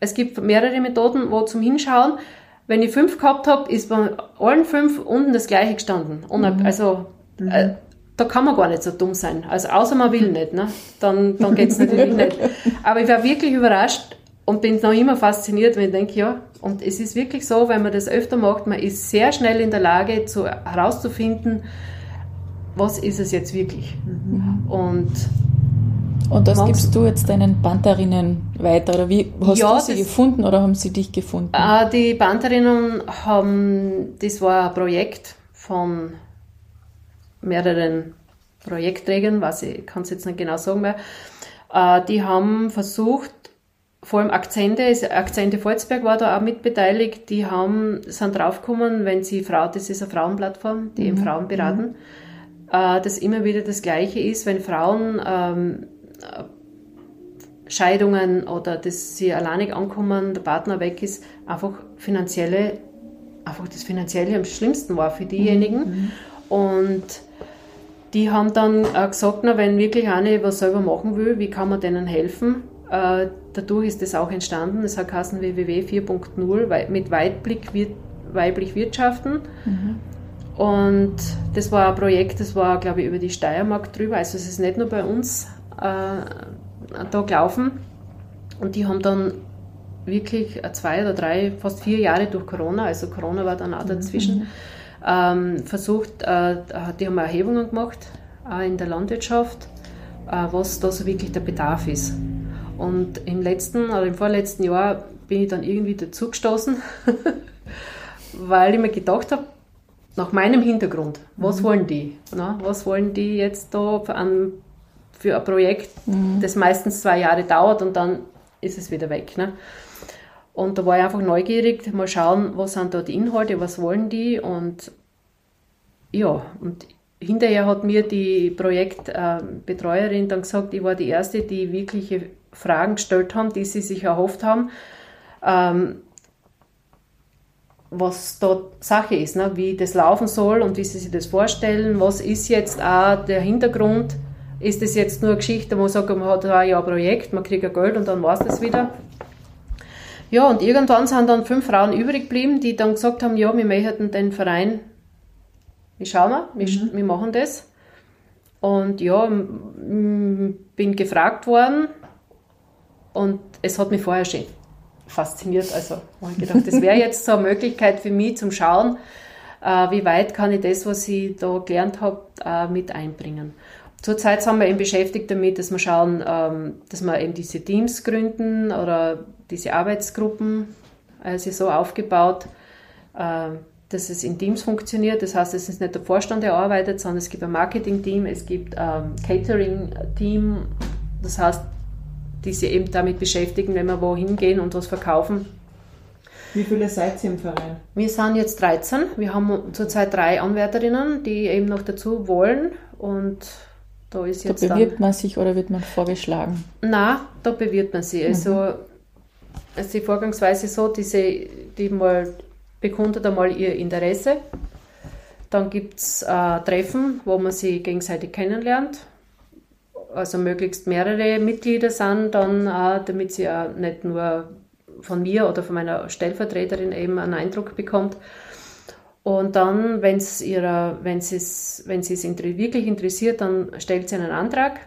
es 0.00 0.14
gibt 0.14 0.40
mehrere 0.40 0.80
Methoden, 0.80 1.30
wo 1.30 1.42
zum 1.42 1.62
Hinschauen, 1.62 2.14
wenn 2.66 2.82
ich 2.82 2.92
fünf 2.92 3.18
gehabt 3.18 3.46
habe, 3.46 3.70
ist 3.70 3.88
bei 3.88 4.10
allen 4.38 4.64
fünf 4.64 4.98
unten 4.98 5.32
das 5.32 5.46
gleiche 5.46 5.74
gestanden. 5.74 6.24
Mhm. 6.30 6.64
Also 6.64 7.06
mhm. 7.38 7.48
Äh, 7.48 7.74
da 8.16 8.24
kann 8.24 8.44
man 8.44 8.54
gar 8.54 8.68
nicht 8.68 8.82
so 8.82 8.92
dumm 8.92 9.14
sein. 9.14 9.44
Also 9.48 9.68
außer 9.68 9.96
man 9.96 10.12
will 10.12 10.30
nicht, 10.30 10.52
ne? 10.52 10.68
dann, 11.00 11.36
dann 11.38 11.54
geht 11.56 11.70
es 11.70 11.78
natürlich 11.78 12.14
nicht. 12.16 12.38
Aber 12.84 13.00
ich 13.00 13.08
war 13.08 13.24
wirklich 13.24 13.52
überrascht, 13.52 14.16
und 14.44 14.60
bin 14.60 14.80
noch 14.80 14.92
immer 14.92 15.16
fasziniert, 15.16 15.76
wenn 15.76 15.86
ich 15.86 15.92
denke, 15.92 16.14
ja, 16.14 16.40
und 16.60 16.82
es 16.82 17.00
ist 17.00 17.14
wirklich 17.14 17.46
so, 17.46 17.68
wenn 17.68 17.82
man 17.82 17.92
das 17.92 18.08
öfter 18.08 18.36
macht, 18.36 18.66
man 18.66 18.78
ist 18.78 19.10
sehr 19.10 19.32
schnell 19.32 19.60
in 19.60 19.70
der 19.70 19.80
Lage, 19.80 20.24
zu, 20.26 20.46
herauszufinden, 20.46 21.62
was 22.76 22.98
ist 22.98 23.20
es 23.20 23.32
jetzt 23.32 23.54
wirklich. 23.54 23.96
Mhm. 24.04 24.70
Und 24.70 25.12
und 26.34 26.48
das 26.48 26.64
gibst 26.64 26.92
du 26.94 27.04
jetzt 27.04 27.28
deinen 27.28 27.62
Pantherinnen 27.62 28.42
weiter? 28.58 28.94
Oder 28.94 29.08
wie 29.08 29.32
hast 29.40 29.58
ja, 29.58 29.72
du 29.74 29.80
sie 29.80 29.96
gefunden 29.96 30.44
oder 30.44 30.60
haben 30.60 30.74
sie 30.74 30.92
dich 30.92 31.12
gefunden? 31.12 31.52
Äh, 31.52 31.88
die 31.90 32.14
Pantherinnen 32.14 33.02
haben, 33.06 34.18
das 34.18 34.40
war 34.40 34.70
ein 34.70 34.74
Projekt 34.74 35.36
von 35.52 36.14
mehreren 37.40 38.14
Projektträgern, 38.64 39.40
was 39.40 39.62
ich 39.62 39.86
kann 39.86 40.02
es 40.02 40.10
jetzt 40.10 40.26
nicht 40.26 40.36
genau 40.36 40.56
sagen 40.56 40.80
mehr. 40.80 40.96
Äh, 41.72 42.04
die 42.06 42.24
haben 42.24 42.70
versucht, 42.70 43.30
vor 44.02 44.18
allem 44.18 44.30
Akzente, 44.30 44.82
Akzente 45.12 45.58
Volzberg 45.58 46.02
war 46.02 46.16
da 46.16 46.36
auch 46.36 46.40
mit 46.40 46.62
beteiligt, 46.62 47.30
die 47.30 47.46
haben, 47.46 48.00
sind 48.06 48.36
draufgekommen, 48.36 49.04
wenn 49.04 49.22
sie 49.22 49.44
Frau, 49.44 49.68
das 49.68 49.88
ist 49.88 50.02
eine 50.02 50.10
Frauenplattform, 50.10 50.96
die 50.96 51.02
mhm. 51.02 51.08
eben 51.08 51.18
Frauen 51.18 51.46
beraten, 51.46 51.82
mhm. 51.82 51.94
äh, 52.72 53.00
dass 53.00 53.18
immer 53.18 53.44
wieder 53.44 53.60
das 53.60 53.82
Gleiche 53.82 54.18
ist, 54.18 54.46
wenn 54.46 54.60
Frauen 54.60 55.22
ähm, 55.24 55.86
Scheidungen 57.66 58.46
oder 58.46 58.76
dass 58.76 59.16
sie 59.16 59.32
alleinig 59.32 59.74
ankommen, 59.74 60.34
der 60.34 60.42
Partner 60.42 60.80
weg 60.80 61.02
ist, 61.02 61.24
einfach 61.46 61.72
finanzielle, 61.96 62.78
einfach 63.44 63.68
das 63.68 63.82
Finanzielle 63.82 64.36
am 64.36 64.44
schlimmsten 64.44 64.96
war 64.96 65.10
für 65.10 65.24
diejenigen. 65.24 65.78
Mhm. 65.78 66.10
Und 66.48 67.04
die 68.12 68.30
haben 68.30 68.52
dann 68.52 68.86
gesagt, 69.10 69.40
na, 69.42 69.56
wenn 69.56 69.76
wirklich 69.78 70.08
eine 70.08 70.42
was 70.42 70.60
selber 70.60 70.80
machen 70.80 71.16
will, 71.16 71.38
wie 71.38 71.50
kann 71.50 71.68
man 71.68 71.80
denen 71.80 72.06
helfen? 72.06 72.62
Äh, 72.90 73.28
dadurch 73.54 73.88
ist 73.88 74.02
das 74.02 74.14
auch 74.14 74.30
entstanden. 74.30 74.84
Es 74.84 74.96
hat 74.96 75.12
heißen 75.12 75.40
www 75.40 75.80
4.0 75.80 76.88
mit 76.90 77.10
Weitblick 77.10 77.70
weiblich 78.32 78.74
wirtschaften. 78.74 79.40
Mhm. 79.64 79.96
Und 80.56 81.16
das 81.54 81.72
war 81.72 81.88
ein 81.88 81.94
Projekt, 81.96 82.38
das 82.38 82.54
war, 82.54 82.78
glaube 82.78 83.02
ich, 83.02 83.08
über 83.08 83.18
die 83.18 83.30
Steiermark 83.30 83.92
drüber. 83.92 84.16
Also 84.16 84.36
es 84.36 84.48
ist 84.48 84.60
nicht 84.60 84.76
nur 84.76 84.88
bei 84.88 85.02
uns 85.02 85.48
äh, 85.80 87.04
da 87.10 87.20
gelaufen. 87.22 87.72
Und 88.60 88.76
die 88.76 88.86
haben 88.86 89.02
dann 89.02 89.32
wirklich 90.06 90.60
zwei 90.72 91.02
oder 91.02 91.14
drei, 91.14 91.52
fast 91.58 91.82
vier 91.82 91.98
Jahre 91.98 92.26
durch 92.26 92.46
Corona, 92.46 92.84
also 92.84 93.08
Corona 93.08 93.44
war 93.44 93.56
dann 93.56 93.74
auch 93.74 93.84
dazwischen, 93.84 94.40
mhm. 94.40 94.46
ähm, 95.06 95.58
versucht, 95.64 96.22
äh, 96.22 96.56
die 96.98 97.06
haben 97.06 97.18
Erhebungen 97.18 97.70
gemacht, 97.70 97.98
auch 98.48 98.60
in 98.60 98.76
der 98.76 98.86
Landwirtschaft, 98.86 99.68
äh, 100.30 100.46
was 100.50 100.80
da 100.80 100.92
so 100.92 101.06
wirklich 101.06 101.32
der 101.32 101.40
Bedarf 101.40 101.88
ist. 101.88 102.14
Und 102.76 103.22
im 103.26 103.40
letzten 103.40 103.86
oder 103.86 104.04
im 104.04 104.14
vorletzten 104.14 104.64
Jahr 104.64 105.04
bin 105.28 105.42
ich 105.42 105.48
dann 105.48 105.62
irgendwie 105.62 105.94
dazu 105.94 106.30
gestoßen, 106.30 106.76
weil 108.34 108.74
ich 108.74 108.80
mir 108.80 108.90
gedacht 108.90 109.32
habe, 109.32 109.44
nach 110.16 110.32
meinem 110.32 110.62
Hintergrund, 110.62 111.20
was 111.36 111.60
mhm. 111.60 111.64
wollen 111.64 111.86
die? 111.86 112.16
Na, 112.34 112.58
was 112.62 112.86
wollen 112.86 113.14
die 113.14 113.36
jetzt 113.36 113.74
da 113.74 114.02
ein, 114.08 114.52
für 115.24 115.34
ein 115.34 115.44
Projekt, 115.44 116.06
mhm. 116.06 116.38
das 116.42 116.54
meistens 116.54 117.00
zwei 117.00 117.20
Jahre 117.20 117.44
dauert 117.44 117.80
und 117.80 117.96
dann 117.96 118.18
ist 118.60 118.76
es 118.76 118.90
wieder 118.90 119.08
weg. 119.08 119.38
Ne? 119.38 119.54
Und 120.52 120.76
da 120.76 120.84
war 120.84 120.98
ich 120.98 121.04
einfach 121.04 121.22
neugierig, 121.22 121.90
mal 121.94 122.06
schauen, 122.06 122.52
was 122.58 122.74
sind 122.74 122.92
da 122.92 123.00
die 123.00 123.14
Inhalte, 123.14 123.58
was 123.58 123.80
wollen 123.80 124.10
die 124.10 124.38
und 124.38 124.92
ja, 126.12 126.42
und 126.60 126.86
hinterher 127.22 127.64
hat 127.64 127.84
mir 127.84 128.06
die 128.06 128.50
Projektbetreuerin 128.50 130.28
dann 130.28 130.42
gesagt, 130.42 130.74
ich 130.74 130.84
war 130.84 130.94
die 130.94 131.08
Erste, 131.08 131.40
die 131.40 131.72
wirkliche 131.72 132.26
Fragen 132.52 132.96
gestellt 132.96 133.34
haben, 133.34 133.50
die 133.50 133.64
sie 133.64 133.80
sich 133.80 134.04
erhofft 134.04 134.44
haben, 134.44 134.70
ähm, 135.42 136.02
was 137.88 138.38
dort 138.40 138.84
Sache 138.84 139.14
ist, 139.14 139.36
ne? 139.36 139.52
wie 139.54 139.74
das 139.74 139.94
laufen 139.94 140.26
soll 140.26 140.60
und 140.60 140.76
wie 140.76 140.84
sie 140.84 140.98
sich 140.98 141.10
das 141.10 141.26
vorstellen, 141.26 141.98
was 141.98 142.20
ist 142.20 142.48
jetzt 142.48 142.78
auch 142.82 143.24
der 143.24 143.40
Hintergrund, 143.40 144.16
ist 144.64 144.82
das 144.82 144.94
jetzt 144.94 145.22
nur 145.22 145.32
eine 145.32 145.36
Geschichte, 145.38 145.76
wo 145.76 145.82
man 145.82 145.90
sagt, 145.90 146.08
man 146.08 146.24
hat 146.24 146.44
ein 146.44 146.68
Jahr 146.68 146.82
Projekt, 146.82 147.32
man 147.32 147.42
kriegt 147.42 147.74
Geld 147.74 147.96
und 147.96 148.08
dann 148.08 148.22
war 148.22 148.34
es 148.34 148.40
das 148.40 148.60
wieder. 148.60 148.90
Ja, 150.30 150.48
und 150.48 150.62
irgendwann 150.62 151.06
sind 151.06 151.28
dann 151.28 151.44
fünf 151.44 151.66
Frauen 151.66 151.92
übrig 151.92 152.24
geblieben, 152.24 152.60
die 152.60 152.74
dann 152.74 152.94
gesagt 152.94 153.22
haben, 153.22 153.36
ja, 153.36 153.56
wir 153.56 153.64
möchten 153.64 154.10
den 154.10 154.32
Verein, 154.32 154.80
wir 155.98 156.06
schauen 156.06 156.30
mal, 156.30 156.48
wir, 156.54 156.66
mhm. 156.68 156.90
wir 156.92 157.04
machen 157.04 157.32
das. 157.32 157.68
Und 158.60 159.00
ja, 159.00 159.26
bin 159.26 160.96
gefragt 160.96 161.46
worden 161.46 161.88
und 163.12 163.40
es 163.62 163.78
hat 163.78 163.90
mich 163.90 164.00
vorher 164.00 164.24
schon 164.24 164.44
fasziniert. 165.06 165.72
Also 165.74 165.96
habe 166.20 166.32
ich 166.32 166.38
gedacht, 166.38 166.66
das 166.66 166.80
wäre 166.80 166.96
jetzt 166.96 167.24
so 167.26 167.32
eine 167.32 167.42
Möglichkeit 167.42 168.00
für 168.00 168.10
mich 168.10 168.38
zum 168.38 168.50
Schauen, 168.50 168.96
äh, 169.62 169.90
wie 169.90 170.04
weit 170.04 170.34
kann 170.34 170.50
ich 170.50 170.60
das, 170.60 170.86
was 170.86 171.06
ich 171.08 171.36
da 171.36 171.58
gelernt 171.58 172.00
habe, 172.00 172.22
äh, 172.44 172.66
mit 172.68 172.94
einbringen. 172.94 173.54
Zurzeit 174.04 174.42
sind 174.42 174.58
wir 174.58 174.66
eben 174.66 174.76
beschäftigt 174.76 175.30
damit, 175.30 175.58
dass 175.58 175.70
wir 175.70 175.78
schauen, 175.78 176.22
ähm, 176.26 176.74
dass 176.90 177.00
wir 177.00 177.18
eben 177.18 177.32
diese 177.32 177.64
Teams 177.64 178.04
gründen 178.04 178.70
oder 178.70 179.24
diese 179.50 179.72
Arbeitsgruppen, 179.72 180.68
also 181.22 181.50
so 181.50 181.70
aufgebaut, 181.70 182.44
äh, 183.14 183.48
dass 183.88 184.10
es 184.10 184.22
in 184.22 184.38
Teams 184.38 184.62
funktioniert. 184.62 185.22
Das 185.22 185.34
heißt, 185.34 185.54
es 185.54 185.70
ist 185.70 185.80
nicht 185.80 185.94
der 185.94 186.02
Vorstand, 186.02 186.42
der 186.42 186.52
arbeitet, 186.52 187.00
sondern 187.00 187.16
es 187.16 187.30
gibt 187.30 187.42
ein 187.44 187.52
Marketing-Team, 187.52 188.26
es 188.26 188.44
gibt 188.44 188.76
ein 188.76 189.16
Catering-Team. 189.26 190.66
Das 191.22 191.38
heißt, 191.38 191.62
die 192.44 192.52
sich 192.52 192.72
eben 192.72 192.90
damit 192.90 193.18
beschäftigen, 193.18 193.74
wenn 193.74 193.86
wir 193.86 194.02
wohin 194.02 194.36
gehen 194.36 194.60
und 194.60 194.74
was 194.74 194.86
verkaufen. 194.86 195.46
Wie 196.52 196.64
viele 196.64 196.90
seid 196.90 197.24
ihr 197.24 197.30
im 197.30 197.38
Verein? 197.38 197.76
Wir 197.94 198.10
sind 198.10 198.36
jetzt 198.36 198.60
13. 198.60 199.06
Wir 199.16 199.32
haben 199.32 199.72
zurzeit 199.72 200.12
drei 200.12 200.42
Anwärterinnen, 200.42 201.22
die 201.22 201.46
eben 201.46 201.64
noch 201.64 201.80
dazu 201.80 202.28
wollen 202.28 202.72
und 202.98 203.38
da 204.14 204.24
ist 204.24 204.44
jetzt. 204.44 204.62
Da 204.62 204.74
bewirbt 204.74 205.00
man 205.00 205.12
sich 205.12 205.36
oder 205.36 205.54
wird 205.54 205.70
man 205.70 205.80
vorgeschlagen? 205.80 206.64
Na, 206.80 207.26
da 207.42 207.50
bewirbt 207.50 207.92
man 207.92 208.02
sich. 208.02 208.24
Also, 208.24 208.54
mhm. 208.54 208.74
also 209.76 209.90
die 209.92 210.00
Vorgangsweise 210.00 210.68
so, 210.68 210.88
diese, 210.88 211.20
die 211.76 211.88
mal 211.88 212.32
bekundet 212.80 213.26
einmal 213.26 213.50
ihr 213.56 213.74
Interesse. 213.74 214.36
Dann 215.50 215.70
gibt 215.70 215.98
es 215.98 216.22
äh, 216.22 216.26
Treffen, 216.60 217.20
wo 217.24 217.38
man 217.38 217.52
sie 217.52 217.82
gegenseitig 217.82 218.32
kennenlernt. 218.32 218.98
Also 220.14 220.38
möglichst 220.38 220.86
mehrere 220.86 221.38
Mitglieder 221.38 221.90
sind 221.90 222.32
dann, 222.32 222.68
auch, 222.68 223.04
damit 223.04 223.32
sie 223.32 223.48
auch 223.48 223.74
nicht 223.76 224.04
nur 224.04 224.48
von 225.00 225.22
mir 225.22 225.48
oder 225.48 225.62
von 225.62 225.74
meiner 225.74 226.08
Stellvertreterin 226.08 226.92
eben 226.92 227.18
einen 227.18 227.34
Eindruck 227.34 227.74
bekommt. 227.74 228.16
Und 229.24 229.56
dann, 229.56 230.02
wenn 230.02 230.18
es 230.18 230.42
ihrer, 230.42 230.98
wenn 231.02 231.18
es, 231.18 231.82
wenn 231.86 232.02
sie 232.02 232.12
es 232.12 232.24
wirklich 232.24 232.86
interessiert, 232.86 233.40
dann 233.40 233.70
stellt 233.78 234.08
sie 234.10 234.16
einen 234.16 234.30
Antrag 234.30 234.80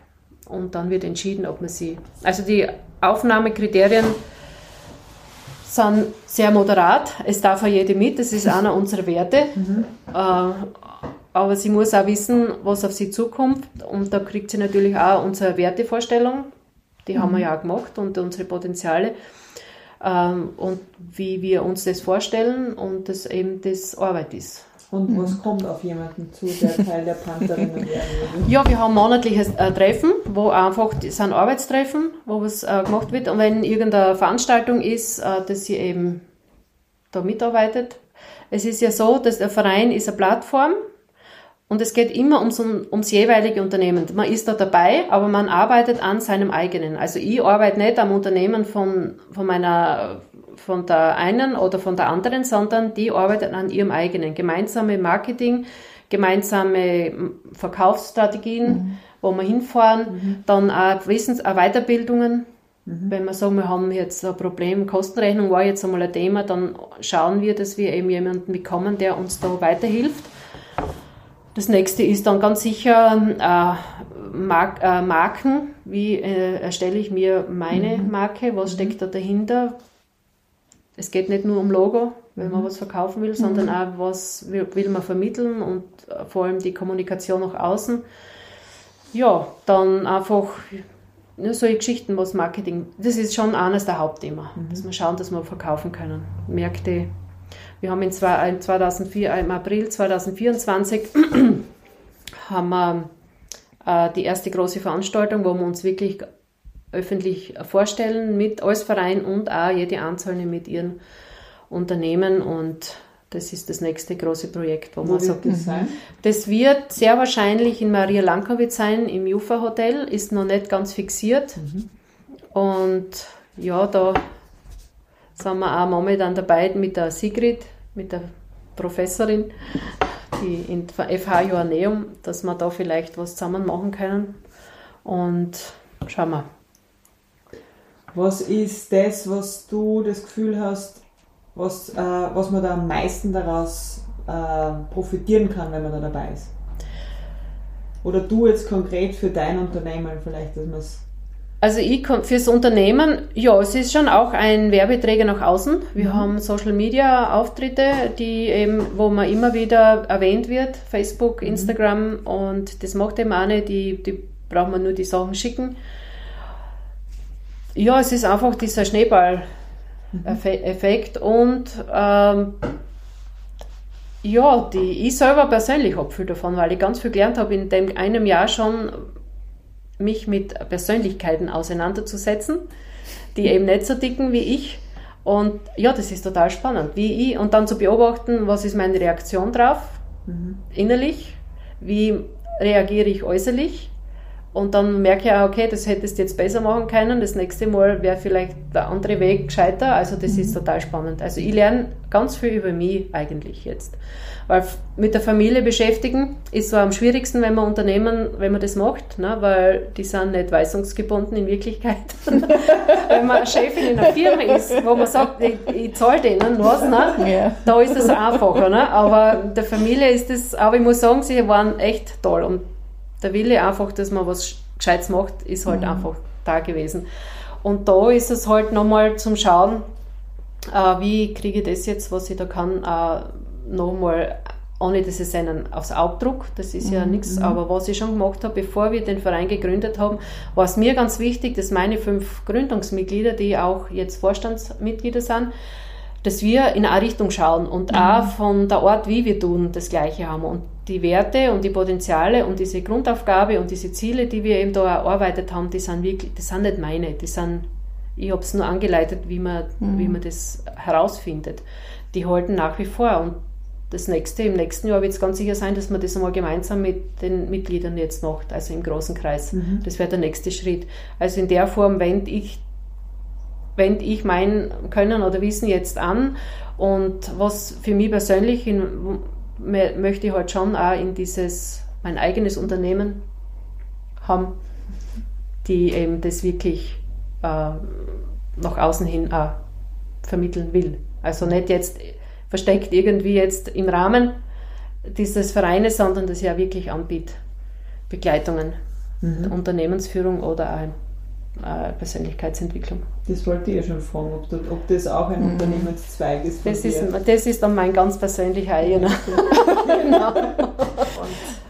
und 0.48 0.76
dann 0.76 0.92
wird 0.92 1.04
entschieden, 1.04 1.48
ob 1.48 1.60
man 1.60 1.70
sie. 1.70 1.98
Also 2.24 2.44
die 2.44 2.68
Aufnahmekriterien 3.02 4.06
sind 5.66 6.06
sehr 6.28 6.52
moderat. 6.52 7.14
Es 7.26 7.42
darf 7.42 7.64
auch 7.64 7.68
jede 7.68 7.96
mit, 7.96 8.20
das 8.20 8.32
ist 8.32 8.48
einer 8.48 8.76
unserer 8.76 9.08
Werte. 9.08 9.46
Mhm. 9.56 9.86
Äh, 10.14 10.54
aber 11.34 11.56
sie 11.56 11.70
muss 11.70 11.96
auch 11.96 12.06
wissen, 12.06 12.48
was 12.64 12.86
auf 12.86 12.94
sie 12.94 13.10
zukommt. 13.10 13.68
Und 13.90 14.14
da 14.14 14.20
kriegt 14.20 14.52
sie 14.52 14.60
natürlich 14.60 14.96
auch 14.96 15.24
unsere 15.24 15.58
Wertevorstellung. 15.58 16.46
Die 17.08 17.16
mhm. 17.16 17.22
haben 17.24 17.32
wir 17.32 17.38
mhm. 17.38 17.44
ja 17.44 17.58
auch 17.58 17.62
gemacht 17.62 17.98
und 17.98 18.18
unsere 18.20 18.46
Potenziale 18.46 19.16
ähm, 20.04 20.50
und 20.58 20.80
wie 20.98 21.42
wir 21.42 21.64
uns 21.64 21.84
das 21.84 22.02
vorstellen 22.02 22.74
und 22.74 23.10
das 23.10 23.26
eben 23.26 23.62
das 23.62 23.98
Arbeit 23.98 24.34
ist. 24.34 24.66
Und 24.90 25.18
was 25.18 25.34
mhm. 25.34 25.42
kommt 25.42 25.66
auf 25.66 25.84
jemanden 25.84 26.32
zu, 26.32 26.46
der 26.46 26.78
Teil 26.78 27.04
der 27.04 27.16
Pantherinnen 27.16 27.76
werden 27.76 27.88
will? 27.88 28.46
Ja, 28.48 28.66
wir 28.66 28.80
haben 28.80 28.94
monatliches 28.94 29.50
äh, 29.56 29.72
Treffen, 29.74 30.14
wo 30.26 30.50
einfach, 30.50 30.94
das 30.94 31.18
sind 31.18 31.34
Arbeitstreffen, 31.34 32.12
wo 32.26 32.42
was 32.42 32.64
äh, 32.64 32.84
gemacht 32.86 33.12
wird. 33.12 33.28
Und 33.28 33.38
wenn 33.38 33.66
irgendeine 33.66 34.16
Veranstaltung 34.16 34.80
ist, 34.82 35.20
äh, 35.20 35.42
dass 35.46 35.66
sie 35.66 35.76
eben 35.76 36.22
da 37.12 37.22
mitarbeitet. 37.22 38.00
Es 38.50 38.64
ist 38.64 38.82
ja 38.82 38.92
so, 38.92 39.18
dass 39.18 39.40
der 39.40 39.50
Verein 39.50 39.92
ist 39.92 40.08
eine 40.08 40.16
Plattform, 40.16 40.74
und 41.70 41.82
es 41.82 41.94
geht 41.94 42.16
immer 42.16 42.40
ums, 42.40 42.60
ums 42.60 43.12
jeweilige 43.12 43.62
Unternehmen. 43.62 44.06
Man 44.14 44.32
ist 44.32 44.48
da 44.48 44.54
dabei, 44.54 45.04
aber 45.10 45.28
man 45.28 45.50
arbeitet 45.50 46.02
an 46.02 46.22
seinem 46.22 46.50
eigenen. 46.50 46.96
Also 46.96 47.20
ich 47.20 47.44
arbeite 47.44 47.78
nicht 47.78 48.00
am 48.00 48.12
Unternehmen 48.12 48.64
von, 48.64 49.16
von 49.32 49.46
meiner, 49.46 50.22
von 50.56 50.86
der 50.86 51.18
einen 51.18 51.58
oder 51.58 51.78
von 51.80 51.98
der 51.98 52.08
anderen, 52.08 52.46
sondern 52.46 52.94
die 52.94 53.12
arbeitet 53.12 53.54
an 53.54 53.70
ihrem 53.70 53.92
eigenen. 53.92 54.34
Gemeinsame 54.34 54.98
Marketing, 54.98 55.66
gemeinsame 56.10 57.32
Verkaufsstrategien, 57.52 58.68
mhm. 58.68 58.98
wo 59.22 59.34
wir 59.34 59.44
hinfahren, 59.44 60.06
mhm. 60.14 60.44
dann 60.46 60.72
auch 60.72 61.06
Wissens-, 61.06 61.44
auch 61.44 61.56
Weiterbildungen. 61.56 62.46
Mhm. 62.86 63.12
Wenn 63.12 63.26
wir 63.26 63.34
sagen, 63.34 63.58
wir 63.58 63.68
haben 63.68 63.92
jetzt 63.92 64.24
ein 64.24 64.38
Problem, 64.38 64.88
Kostenrechnung 64.88 65.50
war 65.50 65.64
jetzt 65.64 65.84
einmal 65.84 66.02
ein 66.02 66.14
Thema, 66.14 66.44
dann 66.44 66.80
schauen 67.02 67.42
wir, 67.42 67.56
dass 67.56 67.78
wir 67.78 67.92
eben 67.92 68.10
jemanden 68.10 68.54
bekommen, 68.54 68.98
der 68.98 69.18
uns 69.18 69.42
da 69.42 69.60
weiterhilft. 69.60 70.24
Das 71.58 71.70
nächste 71.70 72.04
ist 72.04 72.28
dann 72.28 72.40
ganz 72.40 72.62
sicher 72.62 73.20
äh, 73.40 74.38
Mark, 74.38 74.80
äh, 74.84 75.02
Marken. 75.02 75.70
Wie 75.86 76.14
äh, 76.14 76.62
erstelle 76.62 77.00
ich 77.00 77.10
mir 77.10 77.48
meine 77.50 77.98
mhm. 77.98 78.12
Marke? 78.12 78.56
Was 78.56 78.74
steckt 78.74 78.94
mhm. 78.94 79.00
da 79.00 79.08
dahinter? 79.08 79.74
Es 80.98 81.10
geht 81.10 81.30
nicht 81.30 81.46
nur 81.46 81.60
um 81.60 81.72
Logo, 81.72 82.12
wenn 82.36 82.52
man 82.52 82.62
mhm. 82.62 82.66
was 82.66 82.78
verkaufen 82.78 83.24
will, 83.24 83.34
sondern 83.34 83.70
auch, 83.70 83.98
was 83.98 84.52
will, 84.52 84.68
will, 84.76 84.90
man 84.90 85.02
vermitteln 85.02 85.64
und 85.64 85.86
äh, 86.10 86.26
vor 86.26 86.46
allem 86.46 86.60
die 86.60 86.76
Kommunikation 86.76 87.42
nach 87.42 87.56
außen. 87.56 88.04
Ja, 89.14 89.48
dann 89.66 90.06
einfach 90.06 90.50
ja, 91.38 91.56
solche 91.56 91.78
Geschichten, 91.78 92.18
was 92.18 92.36
Marketing, 92.36 92.86
das 93.00 93.18
ist 93.18 93.34
schon 93.34 93.56
eines 93.56 93.86
der 93.86 93.98
Hauptthemen, 93.98 94.46
mhm. 94.56 94.70
dass 94.70 94.84
wir 94.84 94.94
schauen, 94.94 95.18
dass 95.18 95.32
wir 95.32 95.44
verkaufen 95.44 95.92
können. 95.92 96.22
Märkte 96.48 97.08
wir 97.82 97.92
haben 97.92 98.02
in 98.02 98.12
2004, 98.12 99.34
im 99.36 99.52
April 99.52 99.90
2024 99.90 101.10
haben 102.50 102.70
wir 102.70 103.10
äh, 103.86 104.10
die 104.14 104.24
erste 104.24 104.50
große 104.50 104.80
Veranstaltung, 104.80 105.46
wo 105.46 105.54
wir 105.54 105.66
uns 105.66 105.84
wirklich 105.84 106.20
öffentlich 106.92 107.54
vorstellen 107.70 108.38
mit 108.38 108.64
als 108.64 108.84
Verein 108.84 109.26
und 109.26 109.52
auch 109.52 109.70
jede 109.70 110.02
Einzelne 110.02 110.46
mit 110.46 110.68
ihren 110.68 111.02
Unternehmen 111.70 112.42
und 112.42 112.96
das 113.30 113.52
ist 113.52 113.70
das 113.70 113.82
nächste 113.82 114.16
große 114.16 114.48
Projekt, 114.48 114.96
wo, 114.96 115.06
wo 115.06 115.12
man 115.12 115.20
sagt, 115.20 115.46
das, 115.46 115.66
sein? 115.66 115.88
das 116.22 116.48
wird 116.48 116.94
sehr 116.94 117.18
wahrscheinlich 117.18 117.82
in 117.82 117.92
Maria 117.92 118.22
Lankowitz 118.22 118.78
sein, 118.78 119.10
im 119.10 119.28
Jufa 119.28 119.62
Hotel, 119.62 120.08
ist 120.08 120.32
noch 120.32 120.46
nicht 120.46 120.70
ganz 120.70 120.94
fixiert. 120.94 121.58
Mhm. 121.58 121.90
Und 122.54 123.28
ja, 123.58 123.86
da 123.86 124.14
sind 125.42 125.60
wir 125.60 125.82
auch 125.82 125.88
momentan 125.88 126.36
dabei 126.36 126.72
mit 126.76 126.98
der 126.98 127.12
Sigrid, 127.12 127.66
mit 127.96 128.12
der 128.12 128.22
Professorin, 128.76 129.52
die 130.42 130.72
in 130.72 130.88
FH 130.88 131.42
Joanneum, 131.42 132.08
dass 132.24 132.44
wir 132.44 132.56
da 132.56 132.70
vielleicht 132.70 133.18
was 133.18 133.36
zusammen 133.36 133.66
machen 133.66 133.92
können. 133.92 134.36
Und 135.04 135.58
schauen 136.08 136.32
wir. 136.32 136.44
Was 138.16 138.42
ist 138.42 138.92
das, 138.92 139.30
was 139.30 139.68
du 139.68 140.02
das 140.02 140.24
Gefühl 140.24 140.60
hast, 140.60 141.02
was, 141.56 141.90
äh, 141.90 141.96
was 141.98 142.50
man 142.52 142.64
da 142.64 142.74
am 142.74 142.88
meisten 142.88 143.32
daraus 143.32 144.04
äh, 144.28 144.94
profitieren 144.94 145.50
kann, 145.50 145.72
wenn 145.72 145.84
man 145.84 145.92
da 145.92 146.00
dabei 146.00 146.30
ist? 146.34 146.48
Oder 148.04 148.22
du 148.22 148.48
jetzt 148.48 148.70
konkret 148.70 149.16
für 149.16 149.30
dein 149.30 149.60
Unternehmen 149.60 150.18
vielleicht, 150.24 150.56
dass 150.58 150.66
man 150.66 150.80
es 150.80 151.00
also 151.60 151.80
ich 151.80 152.06
fürs 152.06 152.48
Unternehmen, 152.48 153.24
ja, 153.34 153.60
es 153.60 153.74
ist 153.74 153.92
schon 153.92 154.08
auch 154.08 154.34
ein 154.34 154.72
Werbeträger 154.72 155.26
nach 155.26 155.42
außen. 155.42 155.80
Wir 155.96 156.10
mhm. 156.10 156.14
haben 156.14 156.38
Social 156.40 156.72
Media 156.72 157.34
Auftritte, 157.34 158.12
die 158.20 158.50
eben, 158.50 158.86
wo 158.96 159.10
man 159.10 159.28
immer 159.28 159.56
wieder 159.56 160.06
erwähnt 160.08 160.50
wird, 160.50 160.78
Facebook, 160.78 161.42
mhm. 161.42 161.48
Instagram 161.48 162.20
und 162.26 162.84
das 162.84 162.94
macht 162.94 163.18
eben 163.18 163.34
auch 163.34 163.48
nicht, 163.48 163.70
die, 163.70 164.04
die 164.04 164.22
braucht 164.50 164.70
man 164.70 164.84
nur 164.84 164.94
die 164.94 165.04
Sachen 165.04 165.34
schicken. 165.34 165.78
Ja, 167.74 168.00
es 168.00 168.12
ist 168.12 168.24
einfach 168.26 168.54
dieser 168.56 168.86
Schneeball-Effekt 168.86 171.20
mhm. 171.20 171.26
und 171.26 171.72
ähm, 171.92 172.54
ja, 174.24 174.70
die, 174.74 175.08
ich 175.08 175.18
selber 175.18 175.48
persönlich 175.48 175.96
habe 175.96 176.12
viel 176.12 176.26
davon, 176.26 176.56
weil 176.56 176.72
ich 176.72 176.80
ganz 176.80 177.00
viel 177.00 177.12
gelernt 177.12 177.38
habe 177.38 177.54
in 177.56 177.70
dem 177.70 177.96
einem 177.98 178.26
Jahr 178.26 178.48
schon, 178.48 178.92
mich 179.98 180.28
mit 180.28 180.54
Persönlichkeiten 180.70 181.50
auseinanderzusetzen, 181.50 182.60
die 183.36 183.48
eben 183.48 183.66
nicht 183.66 183.86
so 183.86 183.96
dicken 183.96 184.32
wie 184.32 184.56
ich. 184.56 184.80
Und 185.24 185.60
ja, 185.76 185.94
das 185.94 186.12
ist 186.12 186.24
total 186.24 186.50
spannend. 186.50 186.92
Wie 186.96 187.32
ich, 187.32 187.38
und 187.38 187.54
dann 187.54 187.68
zu 187.68 187.78
beobachten, 187.78 188.48
was 188.48 188.64
ist 188.64 188.76
meine 188.76 189.00
Reaktion 189.00 189.52
drauf, 189.52 189.82
mhm. 190.26 190.58
innerlich, 190.74 191.36
wie 191.80 192.20
reagiere 192.60 193.10
ich 193.10 193.24
äußerlich. 193.24 193.90
Und 194.58 194.74
dann 194.74 195.04
merke 195.04 195.26
ich 195.26 195.32
auch, 195.32 195.48
okay, 195.48 195.68
das 195.70 195.86
hättest 195.86 196.18
du 196.18 196.24
jetzt 196.24 196.36
besser 196.36 196.62
machen 196.62 196.88
können. 196.88 197.22
Das 197.22 197.36
nächste 197.36 197.68
Mal 197.68 198.02
wäre 198.02 198.18
vielleicht 198.18 198.56
der 198.74 198.88
andere 198.88 199.20
Weg 199.20 199.50
gescheiter. 199.50 199.94
Also 199.94 200.16
das 200.16 200.34
mhm. 200.34 200.42
ist 200.42 200.54
total 200.56 200.82
spannend. 200.82 201.22
Also 201.22 201.40
ich 201.40 201.54
lerne 201.54 201.90
ganz 202.10 202.38
viel 202.38 202.54
über 202.54 202.72
mich 202.72 203.06
eigentlich 203.14 203.66
jetzt. 203.66 203.94
Weil 204.48 204.64
mit 204.96 205.14
der 205.14 205.22
Familie 205.22 205.62
beschäftigen 205.62 206.38
ist 206.52 206.72
so 206.72 206.78
am 206.78 206.92
schwierigsten, 206.92 207.44
wenn 207.44 207.54
man 207.54 207.68
Unternehmen, 207.68 208.30
wenn 208.40 208.52
man 208.52 208.60
das 208.60 208.76
macht, 208.76 209.20
ne? 209.20 209.38
weil 209.42 209.90
die 209.96 210.04
sind 210.04 210.32
nicht 210.32 210.52
weisungsgebunden 210.52 211.38
in 211.38 211.46
Wirklichkeit. 211.46 211.98
wenn 213.10 213.28
man 213.28 213.46
Chefin 213.46 213.90
in 213.90 214.00
einer 214.00 214.12
Firma 214.14 214.42
ist, 214.56 214.74
wo 214.84 214.96
man 214.96 215.06
sagt, 215.06 215.44
ich, 215.44 215.58
ich 215.72 215.94
zahle 215.94 216.20
denen 216.22 216.58
was, 216.58 216.82
ne? 216.82 217.30
Ja. 217.32 217.56
da 217.64 217.80
ist 217.80 217.96
es 217.96 218.10
einfacher. 218.10 218.70
Ne? 218.70 218.90
Aber 218.90 219.52
der 219.56 219.66
Familie 219.66 220.10
ist 220.10 220.32
das, 220.32 220.56
aber 220.56 220.78
ich 220.78 220.82
muss 220.82 221.00
sagen, 221.00 221.22
sie 221.22 221.48
waren 221.48 221.80
echt 221.80 222.24
toll. 222.24 222.42
Und 222.42 222.62
der 223.24 223.34
Wille 223.34 223.64
einfach, 223.64 223.92
dass 223.92 224.12
man 224.12 224.28
was 224.28 224.56
Gescheites 224.78 225.10
macht, 225.10 225.44
ist 225.44 225.66
halt 225.66 225.82
mhm. 225.82 225.90
einfach 225.90 226.16
da 226.46 226.60
gewesen. 226.60 227.08
Und 227.64 227.88
da 227.88 228.10
ist 228.10 228.32
es 228.32 228.48
halt 228.48 228.72
nochmal 228.72 229.18
zum 229.18 229.36
Schauen, 229.36 229.82
äh, 230.74 231.00
wie 231.00 231.34
kriege 231.34 231.60
ich 231.60 231.66
das 231.66 231.86
jetzt, 231.86 232.12
was 232.12 232.30
ich 232.30 232.38
da 232.38 232.46
kann, 232.46 232.84
äh, 232.84 233.76
nochmal, 233.76 234.38
ohne 234.80 235.02
dass 235.02 235.20
ich 235.20 235.36
einen 235.36 235.72
aufs 235.74 235.92
Auge 235.92 236.18
druck, 236.20 236.46
das 236.56 236.74
ist 236.74 236.92
ja 236.92 237.06
mhm. 237.06 237.12
nichts, 237.12 237.38
mhm. 237.38 237.44
aber 237.44 237.70
was 237.70 237.88
ich 237.88 237.98
schon 237.98 238.12
gemacht 238.12 238.44
habe, 238.44 238.62
bevor 238.62 238.92
wir 238.92 239.04
den 239.04 239.20
Verein 239.20 239.48
gegründet 239.48 239.98
haben, 239.98 240.20
war 240.56 240.66
es 240.66 240.78
mir 240.78 240.94
ganz 240.94 241.20
wichtig, 241.20 241.56
dass 241.56 241.72
meine 241.72 241.98
fünf 241.98 242.46
Gründungsmitglieder, 242.46 243.34
die 243.34 243.58
auch 243.58 243.90
jetzt 243.90 244.22
Vorstandsmitglieder 244.22 245.22
sind, 245.22 245.52
dass 246.28 246.42
wir 246.42 246.76
in 246.76 246.86
eine 246.86 247.02
Richtung 247.02 247.32
schauen 247.32 247.66
und 247.68 247.94
mhm. 247.94 247.98
auch 247.98 248.28
von 248.32 248.68
der 248.68 248.80
Art, 248.80 249.08
wie 249.08 249.24
wir 249.24 249.40
tun, 249.40 249.70
das 249.72 249.88
Gleiche 249.88 250.28
haben. 250.28 250.44
Und 250.44 250.62
die 250.90 251.02
Werte 251.02 251.54
und 251.54 251.64
die 251.64 251.70
Potenziale 251.70 252.46
und 252.46 252.60
diese 252.60 252.82
Grundaufgabe 252.82 253.62
und 253.62 253.72
diese 253.72 253.94
Ziele, 253.94 254.28
die 254.28 254.44
wir 254.44 254.58
eben 254.58 254.74
da 254.74 254.96
erarbeitet 254.96 255.54
haben, 255.54 255.70
die 255.70 255.80
sind 255.80 256.04
wirklich, 256.04 256.34
das 256.36 256.50
sind 256.50 256.64
nicht 256.64 256.80
meine, 256.80 257.14
die 257.14 257.28
sind, 257.28 257.62
ich 258.18 258.30
habe 258.30 258.42
es 258.42 258.54
nur 258.54 258.66
angeleitet, 258.66 259.30
wie 259.30 259.40
man, 259.40 259.68
mhm. 259.80 260.00
wie 260.00 260.10
man 260.10 260.20
das 260.20 260.66
herausfindet. 260.76 261.64
Die 262.14 262.26
halten 262.26 262.56
nach 262.56 262.78
wie 262.78 262.86
vor 262.86 263.22
und 263.22 263.36
das 263.90 264.10
nächste, 264.10 264.44
im 264.44 264.56
nächsten 264.56 264.90
Jahr 264.90 265.02
wird 265.02 265.14
es 265.14 265.22
ganz 265.22 265.38
sicher 265.38 265.56
sein, 265.56 265.76
dass 265.76 265.90
man 265.90 266.02
das 266.02 266.18
einmal 266.18 266.34
gemeinsam 266.34 266.82
mit 266.82 267.22
den 267.22 267.50
Mitgliedern 267.50 267.98
jetzt 267.98 268.22
macht, 268.22 268.52
also 268.52 268.74
im 268.74 268.84
großen 268.84 269.16
Kreis. 269.16 269.54
Mhm. 269.54 269.80
Das 269.86 269.98
wäre 269.98 270.10
der 270.10 270.20
nächste 270.20 270.52
Schritt. 270.52 270.88
Also 271.20 271.40
in 271.40 271.48
der 271.48 271.68
Form 271.68 272.02
wende 272.02 272.30
ich, 272.32 272.60
wende 273.78 274.04
ich 274.04 274.24
mein 274.26 274.72
Können 274.90 275.22
oder 275.22 275.42
Wissen 275.42 275.70
jetzt 275.70 275.98
an 275.98 276.36
und 276.78 277.32
was 277.38 277.72
für 277.82 277.96
mich 277.96 278.12
persönlich 278.12 278.68
in, 278.68 279.20
möchte 279.60 280.28
ich 280.28 280.34
halt 280.34 280.52
schon 280.52 280.76
auch 280.76 281.00
in 281.00 281.14
dieses, 281.14 281.84
mein 282.04 282.18
eigenes 282.18 282.58
Unternehmen 282.58 283.22
haben, 284.22 284.54
die 285.68 285.92
eben 285.94 286.22
das 286.22 286.44
wirklich 286.44 286.98
äh, 287.42 287.72
nach 288.58 288.78
außen 288.78 289.08
hin 289.08 289.32
auch 289.32 289.52
vermitteln 290.24 290.74
will. 290.74 291.00
Also 291.22 291.46
nicht 291.46 291.70
jetzt 291.70 292.00
versteckt 292.50 292.94
irgendwie 292.94 293.34
jetzt 293.34 293.70
im 293.70 293.90
Rahmen 293.90 294.34
dieses 295.06 295.52
Vereines, 295.52 295.98
sondern 295.98 296.28
das 296.28 296.42
ja 296.42 296.58
wirklich 296.58 296.92
anbietet. 296.92 297.36
Begleitungen, 298.10 298.74
mhm. 299.22 299.52
Unternehmensführung 299.52 300.42
oder 300.42 300.74
auch 300.74 300.88
äh, 301.64 301.94
Persönlichkeitsentwicklung. 301.94 303.02
Das 303.28 303.46
wollte 303.46 303.72
ich 303.72 303.78
ja 303.78 303.84
schon 303.84 304.02
fragen, 304.02 304.34
ob, 304.34 304.50
das, 304.50 304.60
ob 304.70 304.88
das 304.88 305.08
auch 305.08 305.30
ein 305.30 305.44
mhm. 305.44 305.52
Unternehmenszweig 305.54 306.46
ist. 306.46 306.66
Das 306.66 306.86
ist, 306.86 307.02
das 307.26 307.46
ist 307.46 307.62
dann 307.62 307.76
mein 307.76 307.94
ganz 307.94 308.18
persönlicher 308.18 308.76
eigener. 308.76 309.10
genau. 310.04 310.34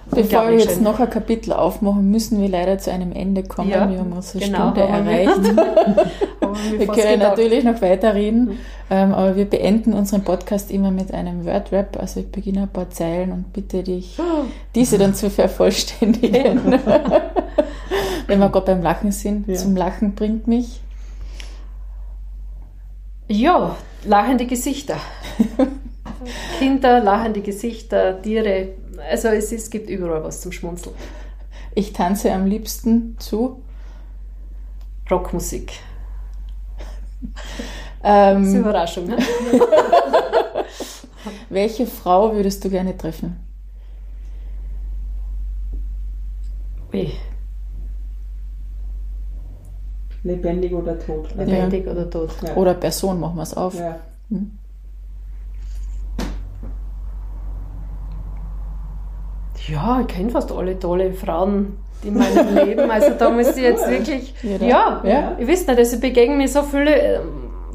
Bevor 0.10 0.50
wir 0.50 0.58
jetzt 0.58 0.82
noch 0.82 1.00
ein 1.00 1.10
Kapitel 1.10 1.54
aufmachen, 1.54 2.10
müssen 2.10 2.42
wir 2.42 2.48
leider 2.48 2.78
zu 2.78 2.92
einem 2.92 3.12
Ende 3.12 3.44
kommen. 3.44 3.70
Ja, 3.70 3.90
wir 3.90 4.00
haben 4.00 4.14
unsere 4.14 4.44
genau, 4.44 4.72
Stunde 4.72 4.82
erreicht. 4.82 5.40
Wir, 6.72 6.80
wir 6.80 6.88
können 6.88 7.20
gedacht. 7.20 7.38
natürlich 7.38 7.64
noch 7.64 7.82
weiterreden, 7.82 8.46
mhm. 8.46 8.58
ähm, 8.90 9.14
aber 9.14 9.36
wir 9.36 9.46
beenden 9.46 9.94
unseren 9.94 10.24
Podcast 10.24 10.72
immer 10.72 10.90
mit 10.90 11.14
einem 11.14 11.46
Word-Rap. 11.46 11.98
Also 12.00 12.22
ich 12.22 12.32
beginne 12.32 12.64
ein 12.64 12.70
paar 12.70 12.90
Zeilen 12.90 13.32
und 13.32 13.54
bitte 13.54 13.84
dich, 13.84 14.18
diese 14.74 14.98
dann 14.98 15.14
zu 15.14 15.30
vervollständigen. 15.30 16.80
Wenn 18.28 18.40
wir 18.40 18.50
gerade 18.50 18.66
beim 18.68 18.82
Lachen 18.82 19.12
sind, 19.12 19.48
ja. 19.48 19.56
zum 19.56 19.76
Lachen 19.76 20.14
bringt 20.14 20.48
mich. 20.48 20.82
Ja, 23.30 23.76
lachende 24.06 24.46
Gesichter. 24.46 24.98
Kinder, 26.60 27.00
lachende 27.02 27.42
Gesichter, 27.42 28.22
Tiere. 28.22 28.70
Also 29.10 29.30
es, 29.30 29.52
es 29.52 29.70
gibt 29.70 29.90
überall 29.90 30.24
was 30.24 30.42
zum 30.42 30.52
Schmunzeln. 30.52 30.96
Ich 31.74 31.94
tanze 31.94 32.32
am 32.32 32.46
liebsten 32.46 33.18
zu 33.20 33.62
Rockmusik. 35.10 35.74
ähm, 38.04 38.42
das 38.42 38.48
ist 38.48 38.50
eine 38.50 38.60
Überraschung, 38.60 39.08
ne? 39.08 39.18
Welche 41.50 41.88
Frau 41.88 42.34
würdest 42.34 42.64
du 42.66 42.70
gerne 42.70 42.98
treffen? 42.98 43.40
Ui. 46.94 47.12
Lebendig 50.24 50.74
oder 50.74 50.98
tot? 51.00 51.30
Lebendig 51.36 51.86
ja. 51.86 51.92
oder 51.92 52.10
tot. 52.10 52.30
Ja. 52.46 52.56
Oder 52.56 52.74
Person, 52.74 53.20
machen 53.20 53.36
wir 53.36 53.44
es 53.44 53.56
auf. 53.56 53.78
Ja. 53.80 54.00
Hm? 54.30 54.52
Ja, 59.68 60.02
ich 60.02 60.08
kenne 60.08 60.30
fast 60.30 60.52
alle 60.52 60.80
tolle 60.80 61.14
Frauen 61.14 61.78
in 62.04 62.14
meinem 62.14 62.56
Leben. 62.68 62.90
Also 62.90 63.12
da 63.18 63.30
muss 63.30 63.56
ich 63.56 63.64
jetzt 63.64 63.90
wirklich, 63.90 64.34
ja, 64.44 65.02
ja, 65.04 65.36
ich 65.40 65.48
weiß 65.48 65.68
nicht, 65.68 65.78
also 65.78 66.00
begegnen 66.00 66.38
mir 66.38 66.48
so 66.48 66.64
viele 66.64 66.96
ähm, 66.96 67.22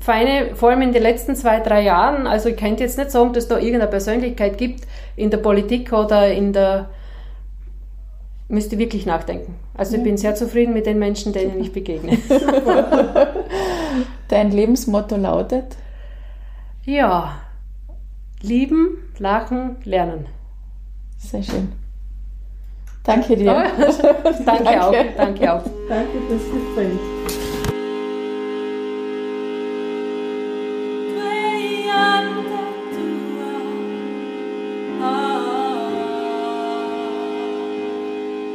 feine, 0.00 0.54
vor 0.54 0.70
allem 0.70 0.82
in 0.82 0.92
den 0.92 1.02
letzten 1.02 1.36
zwei, 1.36 1.60
drei 1.60 1.82
Jahren. 1.82 2.26
Also 2.26 2.48
ich 2.48 2.56
könnte 2.56 2.82
jetzt 2.82 2.98
nicht 2.98 3.10
sagen, 3.10 3.32
dass 3.32 3.48
da 3.48 3.58
irgendeine 3.58 3.88
Persönlichkeit 3.88 4.58
gibt 4.58 4.86
in 5.16 5.30
der 5.30 5.38
Politik 5.38 5.92
oder 5.92 6.32
in 6.32 6.52
der, 6.52 6.88
müsste 8.52 8.78
wirklich 8.78 9.06
nachdenken. 9.06 9.54
Also 9.74 9.96
ich 9.96 10.02
bin 10.02 10.16
sehr 10.16 10.34
zufrieden 10.34 10.74
mit 10.74 10.86
den 10.86 10.98
Menschen, 10.98 11.32
denen 11.32 11.60
ich 11.60 11.72
begegne. 11.72 12.18
Dein 14.28 14.50
Lebensmotto 14.50 15.16
lautet? 15.16 15.76
Ja, 16.84 17.40
lieben, 18.42 18.98
lachen, 19.18 19.76
lernen. 19.84 20.26
Sehr 21.16 21.42
schön. 21.42 21.72
Danke 23.04 23.36
dir. 23.36 23.52
danke, 23.52 24.44
danke, 24.44 24.84
auch. 24.84 24.92
Danke 25.16 25.52
auch. 25.52 25.64
Danke 25.88 26.18
fürs 26.28 26.42
Gespräch. 26.42 27.11